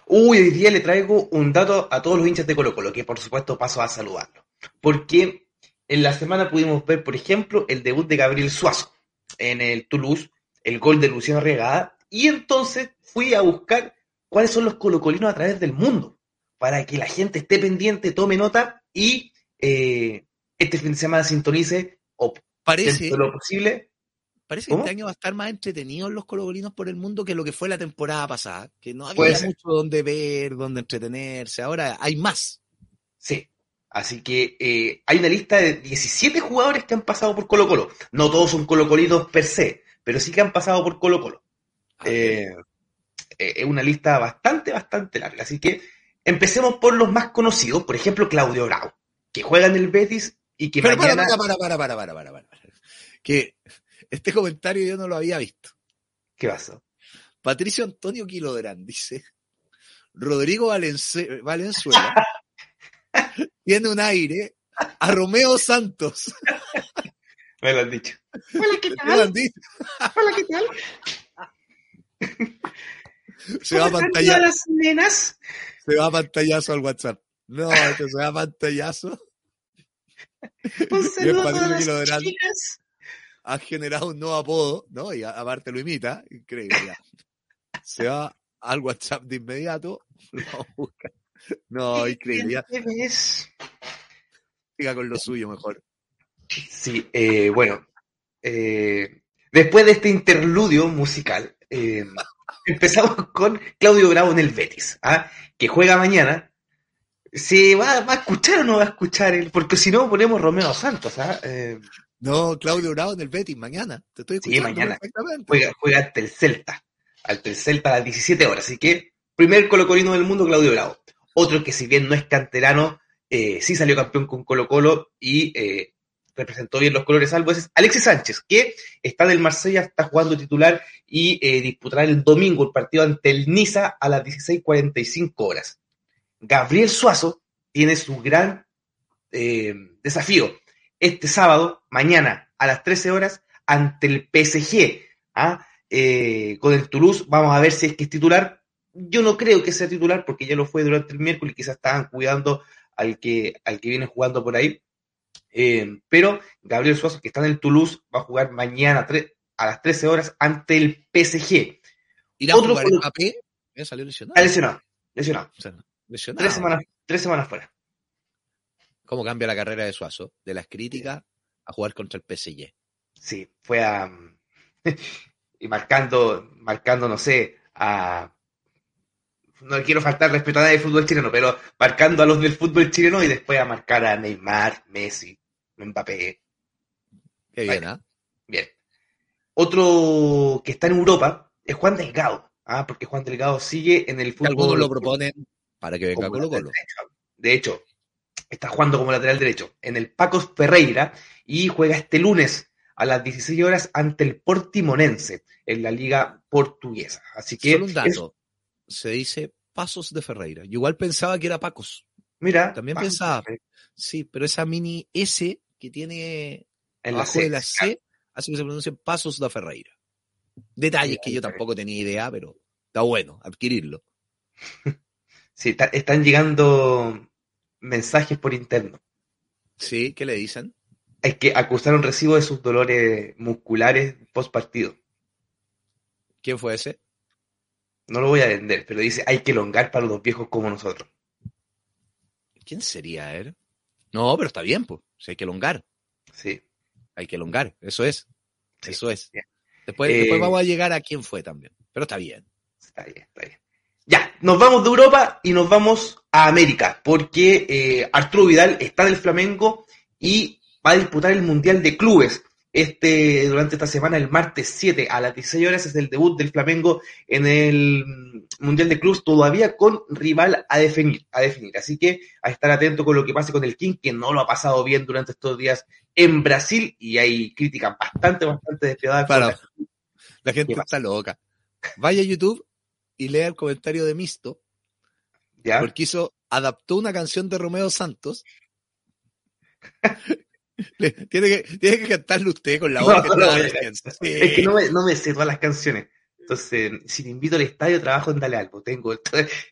Uy, 0.07 0.37
hoy 0.37 0.49
día 0.51 0.71
le 0.71 0.79
traigo 0.79 1.27
un 1.31 1.51
dato 1.51 1.89
a 1.91 2.01
todos 2.01 2.17
los 2.17 2.25
hinchas 2.25 2.47
de 2.47 2.55
Colo 2.55 2.73
Colo, 2.73 2.93
que 2.93 3.03
por 3.03 3.19
supuesto 3.19 3.57
paso 3.57 3.81
a 3.81 3.89
saludarlo. 3.89 4.45
Porque 4.79 5.49
en 5.89 6.01
la 6.01 6.13
semana 6.13 6.49
pudimos 6.49 6.85
ver, 6.85 7.03
por 7.03 7.13
ejemplo, 7.13 7.65
el 7.67 7.83
debut 7.83 8.07
de 8.07 8.15
Gabriel 8.15 8.49
Suazo 8.49 8.93
en 9.37 9.59
el 9.59 9.89
Toulouse, 9.89 10.29
el 10.63 10.79
gol 10.79 11.01
de 11.01 11.09
Luciano 11.09 11.41
Regada, 11.41 11.97
y 12.09 12.27
entonces 12.29 12.91
fui 13.01 13.33
a 13.33 13.41
buscar 13.41 13.93
cuáles 14.29 14.51
son 14.51 14.63
los 14.63 14.75
colocolinos 14.75 15.29
a 15.29 15.35
través 15.35 15.59
del 15.59 15.73
mundo, 15.73 16.17
para 16.57 16.85
que 16.85 16.97
la 16.97 17.07
gente 17.07 17.39
esté 17.39 17.59
pendiente, 17.59 18.13
tome 18.13 18.37
nota 18.37 18.81
y 18.93 19.33
eh, 19.59 20.25
este 20.57 20.77
fin 20.77 20.91
de 20.91 20.97
semana 20.97 21.25
sintonice 21.25 21.99
o 22.15 22.33
Parece, 22.63 23.09
de 23.09 23.17
lo 23.17 23.33
posible. 23.33 23.91
Parece 24.47 24.71
que 24.71 24.77
este 24.77 24.89
año 24.89 25.05
va 25.05 25.11
a 25.11 25.13
estar 25.13 25.33
más 25.33 25.49
entretenido 25.49 26.09
los 26.09 26.25
colocolinos 26.25 26.73
por 26.73 26.89
el 26.89 26.95
mundo 26.95 27.25
que 27.25 27.35
lo 27.35 27.43
que 27.43 27.51
fue 27.51 27.69
la 27.69 27.77
temporada 27.77 28.27
pasada, 28.27 28.69
que 28.79 28.93
no 28.93 29.07
había 29.07 29.39
mucho 29.39 29.67
donde 29.67 30.03
ver, 30.03 30.55
donde 30.55 30.81
entretenerse. 30.81 31.61
Ahora 31.61 31.97
hay 31.99 32.15
más. 32.15 32.61
Sí. 33.17 33.49
Así 33.89 34.21
que 34.21 34.57
eh, 34.59 35.03
hay 35.05 35.19
una 35.19 35.29
lista 35.29 35.55
de 35.57 35.75
17 35.75 36.41
jugadores 36.41 36.83
que 36.83 36.93
han 36.93 37.03
pasado 37.03 37.33
por 37.33 37.47
Colo 37.47 37.67
Colo. 37.67 37.89
No 38.11 38.29
todos 38.29 38.51
son 38.51 38.65
colocolinos 38.65 39.27
per 39.27 39.45
se, 39.45 39.83
pero 40.03 40.19
sí 40.19 40.31
que 40.31 40.41
han 40.41 40.51
pasado 40.51 40.83
por 40.83 40.99
Colo 40.99 41.21
Colo. 41.21 41.43
Eh, 42.03 42.53
eh, 43.37 43.53
es 43.55 43.65
una 43.65 43.81
lista 43.81 44.19
bastante, 44.19 44.73
bastante 44.73 45.19
larga. 45.19 45.43
Así 45.43 45.59
que 45.59 45.81
empecemos 46.25 46.75
por 46.75 46.93
los 46.93 47.09
más 47.09 47.29
conocidos. 47.29 47.85
Por 47.85 47.95
ejemplo, 47.95 48.27
Claudio 48.27 48.65
Bravo, 48.65 48.93
que 49.31 49.43
juega 49.43 49.67
en 49.67 49.75
el 49.75 49.87
Betis 49.87 50.37
y 50.57 50.71
que 50.71 50.81
Pero 50.81 50.97
mañana... 50.97 51.25
para, 51.37 51.55
para, 51.55 51.77
para, 51.77 51.77
para, 51.77 51.95
para, 51.95 52.13
para, 52.13 52.31
para. 52.31 52.47
Que 53.23 53.55
este 54.15 54.33
comentario 54.33 54.85
yo 54.87 54.97
no 54.97 55.07
lo 55.07 55.15
había 55.15 55.37
visto. 55.37 55.69
¿Qué 56.35 56.47
pasó? 56.49 56.83
Patricio 57.41 57.83
Antonio 57.83 58.25
Quilodrán 58.25 58.85
dice, 58.85 59.23
Rodrigo 60.13 60.67
Valence- 60.67 61.41
Valenzuela 61.41 62.13
tiene 63.63 63.89
un 63.89 63.99
aire 63.99 64.55
a 64.99 65.11
Romeo 65.11 65.57
Santos. 65.57 66.33
Me 67.61 67.73
lo 67.73 67.79
han 67.81 67.89
dicho. 67.89 68.15
Hola, 68.53 68.79
¿qué 68.81 68.89
¿Te 68.95 69.05
lo 69.05 69.21
han 69.21 69.33
dicho? 69.33 69.59
Hola, 70.15 70.35
¿qué 70.35 70.45
tal? 70.45 70.65
Se 73.63 73.77
va 73.77 73.85
a 73.85 73.91
¿Cómo 73.91 73.97
están 73.99 74.11
pantallar, 74.11 74.37
todas 74.37 74.41
las 74.41 74.63
nenas? 74.67 75.39
se 75.85 75.95
va 75.95 76.05
a 76.07 76.11
pantallazo 76.11 76.73
al 76.73 76.79
WhatsApp. 76.79 77.21
No, 77.47 77.71
esto 77.71 78.07
se 78.07 78.17
va 78.17 78.27
a 78.27 78.33
pantallazo. 78.33 79.19
Un 80.89 81.09
saludo 81.09 81.41
a 81.41 81.43
Patricio 81.43 81.53
todas 81.53 81.69
las 81.69 81.79
Quilodrán 81.83 82.21
chicas. 82.21 82.79
Ha 83.45 83.59
generado 83.59 84.07
un 84.07 84.19
nuevo 84.19 84.35
apodo, 84.35 84.85
¿no? 84.89 85.13
Y 85.13 85.23
aparte 85.23 85.71
lo 85.71 85.79
imita. 85.79 86.23
Increíble. 86.29 86.77
ya. 86.85 86.97
Se 87.83 88.07
va 88.07 88.35
al 88.61 88.79
WhatsApp 88.79 89.23
de 89.23 89.35
inmediato. 89.35 90.01
Lo 90.31 90.65
busca. 90.75 91.11
No, 91.69 92.07
increíble. 92.07 92.63
Siga 94.77 94.95
con 94.95 95.07
lo 95.07 95.17
suyo 95.17 95.47
mejor. 95.47 95.83
Sí, 96.49 97.07
eh, 97.13 97.49
bueno, 97.49 97.85
eh, 98.41 99.21
después 99.51 99.85
de 99.85 99.91
este 99.91 100.09
interludio 100.09 100.87
musical, 100.87 101.55
eh, 101.69 102.03
empezamos 102.65 103.27
con 103.31 103.61
Claudio 103.77 104.09
Bravo 104.09 104.31
en 104.31 104.39
el 104.39 104.49
Betis, 104.49 104.97
¿ah? 105.03 105.29
que 105.57 105.67
juega 105.67 105.97
mañana. 105.97 106.51
¿Se 107.31 107.75
va, 107.75 107.99
va 108.01 108.13
a 108.13 108.17
escuchar 108.17 108.59
o 108.59 108.63
no 108.63 108.77
va 108.77 108.83
a 108.83 108.87
escuchar 108.87 109.33
él? 109.33 109.51
Porque 109.51 109.77
si 109.77 109.91
no, 109.91 110.09
ponemos 110.09 110.41
Romeo 110.41 110.73
Santos. 110.73 111.19
¿ah? 111.19 111.39
No, 112.19 112.57
Claudio 112.57 112.91
Bravo 112.91 113.13
en 113.13 113.21
el 113.21 113.29
Betis 113.29 113.57
mañana. 113.57 114.01
Te 114.13 114.21
estoy 114.23 114.37
Sí, 114.43 114.49
escuchando 114.55 114.69
mañana. 114.69 114.97
perfectamente. 114.97 115.45
juega, 115.47 115.73
juega 115.79 115.97
ante 115.99 116.19
el 116.21 116.29
Celta, 116.29 116.83
el 117.27 117.55
Celta 117.55 117.89
a 117.91 117.97
las 117.97 118.03
17 118.05 118.45
horas. 118.47 118.65
Así 118.65 118.77
que, 118.77 119.13
primer 119.35 119.67
colocolino 119.67 120.13
del 120.13 120.23
mundo, 120.23 120.45
Claudio 120.45 120.71
Bravo. 120.71 120.97
Otro 121.33 121.63
que 121.63 121.71
si 121.71 121.87
bien 121.87 122.07
no 122.07 122.15
es 122.15 122.25
canterano, 122.25 122.99
eh, 123.29 123.59
sí 123.61 123.75
salió 123.75 123.95
campeón 123.95 124.25
con 124.27 124.43
Colo 124.43 124.67
Colo 124.67 125.11
y 125.19 125.51
eh, 125.59 125.93
representó 126.35 126.79
bien 126.79 126.93
los 126.93 127.03
colores 127.03 127.33
albos, 127.33 127.57
es 127.57 127.69
Alexis 127.73 128.03
Sánchez, 128.03 128.41
que 128.47 128.75
está 129.03 129.25
del 129.25 129.39
Marsella, 129.39 129.81
está 129.81 130.05
jugando 130.05 130.37
titular 130.37 130.81
y 131.05 131.39
eh, 131.45 131.61
disputará 131.61 132.03
el 132.03 132.23
domingo 132.23 132.63
el 132.63 132.71
partido 132.71 133.03
ante 133.03 133.31
el 133.31 133.47
Niza 133.49 133.97
a 133.99 134.09
las 134.09 134.23
16.45 134.23 135.33
horas. 135.37 135.79
Gabriel 136.39 136.89
Suazo 136.89 137.41
tiene 137.71 137.95
su 137.95 138.17
gran 138.21 138.65
eh, 139.31 139.73
desafío 140.03 140.55
este 140.99 141.27
sábado, 141.27 141.83
mañana, 141.89 142.51
a 142.57 142.67
las 142.67 142.83
13 142.83 143.11
horas, 143.11 143.43
ante 143.65 144.07
el 144.07 144.29
PSG. 144.31 145.01
¿ah? 145.33 145.65
Eh, 145.89 146.57
con 146.59 146.73
el 146.73 146.89
Toulouse, 146.89 147.25
vamos 147.27 147.55
a 147.55 147.59
ver 147.59 147.71
si 147.71 147.87
es 147.87 147.95
que 147.95 148.05
es 148.05 148.09
titular. 148.09 148.61
Yo 148.93 149.21
no 149.21 149.37
creo 149.37 149.61
que 149.63 149.71
sea 149.71 149.89
titular 149.89 150.25
porque 150.25 150.45
ya 150.45 150.55
lo 150.55 150.65
fue 150.65 150.83
durante 150.83 151.13
el 151.13 151.19
miércoles, 151.19 151.55
quizás 151.55 151.75
estaban 151.75 152.07
cuidando 152.09 152.63
al 152.95 153.19
que, 153.19 153.55
al 153.65 153.79
que 153.79 153.89
viene 153.89 154.05
jugando 154.05 154.43
por 154.43 154.55
ahí. 154.55 154.81
Eh, 155.51 155.99
pero 156.09 156.39
Gabriel 156.61 156.97
Suazo, 156.97 157.21
que 157.21 157.29
está 157.29 157.41
en 157.41 157.47
el 157.47 157.59
Toulouse, 157.59 157.99
va 158.13 158.19
a 158.19 158.23
jugar 158.23 158.51
mañana 158.51 159.05
a 159.57 159.65
las 159.65 159.81
13 159.81 160.07
horas 160.07 160.35
ante 160.39 160.77
el 160.77 161.07
PSG. 161.13 161.79
¿Irá 162.37 162.53
a 162.53 162.57
otro 162.57 162.75
jugar? 162.75 162.87
Eh, 163.73 163.85
salió 163.85 164.05
lesionado. 164.05 164.41
Lesionado, 164.41 164.81
lesionado. 165.13 165.51
O 165.57 165.61
sea, 165.61 165.73
lesionado. 166.07 166.43
Tres 166.43 166.53
semanas, 166.53 166.83
tres 167.05 167.21
semanas 167.21 167.47
fuera. 167.47 167.74
¿Cómo 169.05 169.23
cambia 169.23 169.47
la 169.47 169.55
carrera 169.55 169.85
de 169.85 169.93
Suazo? 169.93 170.33
De 170.43 170.53
las 170.53 170.67
críticas 170.67 171.23
a 171.65 171.73
jugar 171.73 171.93
contra 171.93 172.19
el 172.19 172.37
PSG. 172.37 172.73
Sí, 173.13 173.49
fue 173.61 173.83
a. 173.83 174.11
y 175.59 175.67
marcando, 175.67 176.49
marcando, 176.57 177.07
no 177.07 177.17
sé, 177.17 177.57
a. 177.75 178.31
No 179.61 179.81
quiero 179.83 180.01
faltar 180.01 180.31
respeto 180.31 180.59
a 180.59 180.63
nadie 180.63 180.77
del 180.77 180.83
fútbol 180.83 181.05
chileno, 181.05 181.31
pero 181.31 181.57
marcando 181.79 182.21
a 182.21 182.25
los 182.25 182.41
del 182.41 182.53
fútbol 182.53 182.91
chileno 182.91 183.23
y 183.23 183.27
después 183.27 183.59
a 183.59 183.65
marcar 183.65 184.05
a 184.05 184.17
Neymar, 184.17 184.83
Messi, 184.89 185.39
Mbappé. 185.77 186.41
Qué 187.53 187.63
bien, 187.63 187.85
¿ah? 187.85 188.01
Bien. 188.47 188.67
Otro 189.53 190.61
que 190.63 190.73
está 190.73 190.87
en 190.87 190.97
Europa 190.97 191.51
es 191.63 191.75
Juan 191.75 191.95
Delgado, 191.95 192.51
¿ah? 192.65 192.85
porque 192.85 193.05
Juan 193.05 193.23
Delgado 193.23 193.59
sigue 193.59 194.11
en 194.11 194.19
el 194.19 194.33
fútbol. 194.33 194.49
algunos 194.49 194.77
lo 194.77 194.89
proponen 194.89 195.47
para 195.79 195.97
que 195.97 196.07
venga 196.07 196.29
Colo 196.29 196.49
Colo. 196.49 196.69
De 197.37 197.53
hecho, 197.53 197.81
está 198.49 198.69
jugando 198.69 198.97
como 198.97 199.11
lateral 199.11 199.39
derecho 199.39 199.75
en 199.81 199.97
el 199.97 200.11
Pacos 200.11 200.51
Ferreira 200.55 201.13
y 201.45 201.67
juega 201.67 201.95
este 201.97 202.19
lunes 202.19 202.71
a 202.95 203.05
las 203.05 203.23
16 203.23 203.63
horas 203.63 203.89
ante 203.93 204.23
el 204.23 204.39
Portimonense 204.41 205.43
en 205.65 205.83
la 205.83 205.91
liga 205.91 206.41
portuguesa. 206.49 207.21
Así 207.35 207.57
que, 207.57 207.73
Solo 207.73 207.85
un 207.85 207.89
es- 207.89 207.95
dato. 207.95 208.35
Se 208.87 209.09
dice 209.09 209.53
Pasos 209.73 210.13
de 210.13 210.21
Ferreira. 210.21 210.63
Yo 210.63 210.73
igual 210.73 210.95
pensaba 210.95 211.37
que 211.39 211.47
era 211.47 211.59
Pacos. 211.59 212.05
mira, 212.39 212.71
También 212.73 212.95
Pacos 212.95 213.09
pensaba. 213.09 213.43
Sí, 213.95 214.23
pero 214.23 214.45
esa 214.45 214.65
mini 214.65 215.07
S 215.13 215.59
que 215.79 215.89
tiene 215.89 216.67
en 217.03 217.17
la 217.17 217.25
C. 217.25 217.43
de 217.43 217.49
la 217.49 217.61
C 217.61 218.01
hace 218.33 218.51
que 218.51 218.57
se 218.57 218.63
pronuncie 218.63 218.91
Pasos 218.93 219.39
de 219.39 219.49
Ferreira. 219.49 219.91
Detalles 220.75 221.17
que 221.21 221.31
yo 221.31 221.41
tampoco 221.41 221.75
tenía 221.75 221.99
idea, 221.99 222.29
pero 222.31 222.55
está 222.87 223.01
bueno 223.01 223.39
adquirirlo. 223.43 224.03
Sí, 225.57 225.69
está- 225.69 225.85
están 225.85 226.21
llegando 226.23 227.29
mensajes 227.85 228.37
por 228.37 228.53
interno. 228.53 228.99
Sí, 229.77 230.13
¿qué 230.13 230.25
le 230.25 230.33
dicen? 230.33 230.73
Hay 231.21 231.33
que 231.35 231.53
acusar 231.55 231.93
un 231.95 232.03
recibo 232.03 232.35
de 232.35 232.41
sus 232.41 232.61
dolores 232.61 233.35
musculares 233.37 234.15
post 234.33 234.51
partido. 234.51 234.95
¿Quién 236.41 236.59
fue 236.59 236.75
ese? 236.75 236.99
No 238.07 238.21
lo 238.21 238.27
voy 238.27 238.41
a 238.41 238.47
vender, 238.47 238.85
pero 238.85 238.99
dice 238.99 239.23
hay 239.25 239.39
que 239.39 239.51
elongar 239.51 239.89
para 239.91 240.05
los 240.05 240.21
viejos 240.21 240.47
como 240.49 240.69
nosotros. 240.69 241.09
¿Quién 242.65 242.81
sería 242.81 243.35
él? 243.35 243.55
No, 244.11 244.35
pero 244.37 244.47
está 244.47 244.61
bien, 244.61 244.85
pues. 244.85 245.01
Si 245.17 245.31
hay 245.31 245.35
que 245.35 245.43
elongar, 245.43 245.83
Sí. 246.33 246.61
hay 247.15 247.27
que 247.27 247.35
elongar. 247.35 247.75
Eso 247.81 248.03
es. 248.05 248.27
Sí, 248.81 248.91
Eso 248.91 249.09
es. 249.09 249.29
bien. 249.31 249.45
Después, 249.85 250.11
Eh, 250.11 250.17
después 250.19 250.39
vamos 250.41 250.59
a 250.59 250.63
llegar 250.63 250.91
a 250.93 251.01
quién 251.01 251.23
fue 251.23 251.41
también. 251.43 251.75
Pero 251.93 252.03
está 252.03 252.17
bien. 252.17 252.45
Está 252.79 253.03
bien, 253.03 253.17
está 253.23 253.41
bien. 253.47 253.59
Ya, 254.05 254.31
nos 254.41 254.59
vamos 254.59 254.83
de 254.83 254.89
Europa 254.89 255.39
y 255.43 255.51
nos 255.51 255.67
vamos 255.67 256.17
a 256.31 256.47
América, 256.47 257.01
porque 257.03 257.65
eh, 257.67 258.09
Arturo 258.13 258.45
Vidal 258.45 258.77
está 258.79 259.03
en 259.03 259.09
el 259.09 259.15
Flamengo 259.15 259.85
y 260.19 260.61
va 260.85 260.91
a 260.91 260.97
disputar 260.97 261.31
el 261.31 261.41
Mundial 261.41 261.81
de 261.81 261.97
Clubes. 261.97 262.43
Este, 262.71 263.47
durante 263.47 263.75
esta 263.75 263.87
semana, 263.87 264.17
el 264.17 264.29
martes 264.29 264.67
7 264.67 265.07
a 265.09 265.21
las 265.21 265.33
16 265.33 265.65
horas, 265.67 265.85
es 265.85 265.95
el 265.95 266.09
debut 266.09 266.37
del 266.37 266.51
Flamengo 266.51 267.01
en 267.25 267.47
el 267.47 268.03
Mundial 268.59 268.89
de 268.89 268.99
Clubes, 268.99 269.23
todavía 269.23 269.77
con 269.77 270.01
rival 270.09 270.65
a 270.67 270.77
definir, 270.77 271.25
a 271.31 271.39
definir. 271.41 271.75
Así 271.77 271.97
que 271.97 272.19
a 272.43 272.49
estar 272.51 272.69
atento 272.69 273.05
con 273.05 273.15
lo 273.15 273.25
que 273.25 273.33
pase 273.33 273.53
con 273.53 273.63
el 273.63 273.77
King, 273.77 273.95
que 273.99 274.11
no 274.11 274.33
lo 274.33 274.41
ha 274.41 274.45
pasado 274.47 274.83
bien 274.83 275.05
durante 275.05 275.31
estos 275.31 275.57
días 275.57 275.85
en 276.13 276.43
Brasil, 276.43 276.95
y 276.99 277.17
hay 277.17 277.55
críticas 277.55 277.95
bastante, 277.97 278.45
bastante 278.45 278.87
despiadadas. 278.87 279.27
la- 280.43 280.53
gente 280.53 280.73
¿Qué 280.75 280.79
está 280.81 280.99
loca. 280.99 281.39
Vaya 281.97 282.21
a 282.21 282.25
YouTube 282.25 282.65
y 283.17 283.29
lea 283.29 283.47
el 283.47 283.55
comentario 283.55 284.05
de 284.05 284.15
Misto, 284.15 284.61
¿ya? 285.63 285.79
porque 285.79 286.03
hizo, 286.03 286.33
adaptó 286.49 286.95
una 286.97 287.13
canción 287.13 287.49
de 287.49 287.57
Romeo 287.57 287.89
Santos. 287.89 288.43
Le- 290.97 291.11
tiene, 291.11 291.47
que, 291.47 291.77
tiene 291.77 291.99
que 291.99 292.07
cantarle 292.07 292.49
usted 292.49 292.79
con 292.79 292.93
la 292.93 292.99
No, 292.99 293.05
voz 293.07 293.21
que 293.23 293.29
no. 293.29 293.51
Sí. 294.11 294.33
Es 294.41 294.55
que 294.55 294.61
no 294.63 294.73
me, 294.73 294.89
no 294.89 295.05
me 295.05 295.15
sé 295.15 295.31
todas 295.33 295.47
las 295.47 295.59
canciones. 295.59 296.07
Entonces, 296.37 296.91
si 297.07 297.23
te 297.23 297.29
invito 297.29 297.55
al 297.55 297.63
estadio, 297.63 298.01
trabajo 298.01 298.29
en 298.31 298.39
Dale 298.39 298.57
Algo. 298.57 298.83
Tengo 298.83 299.15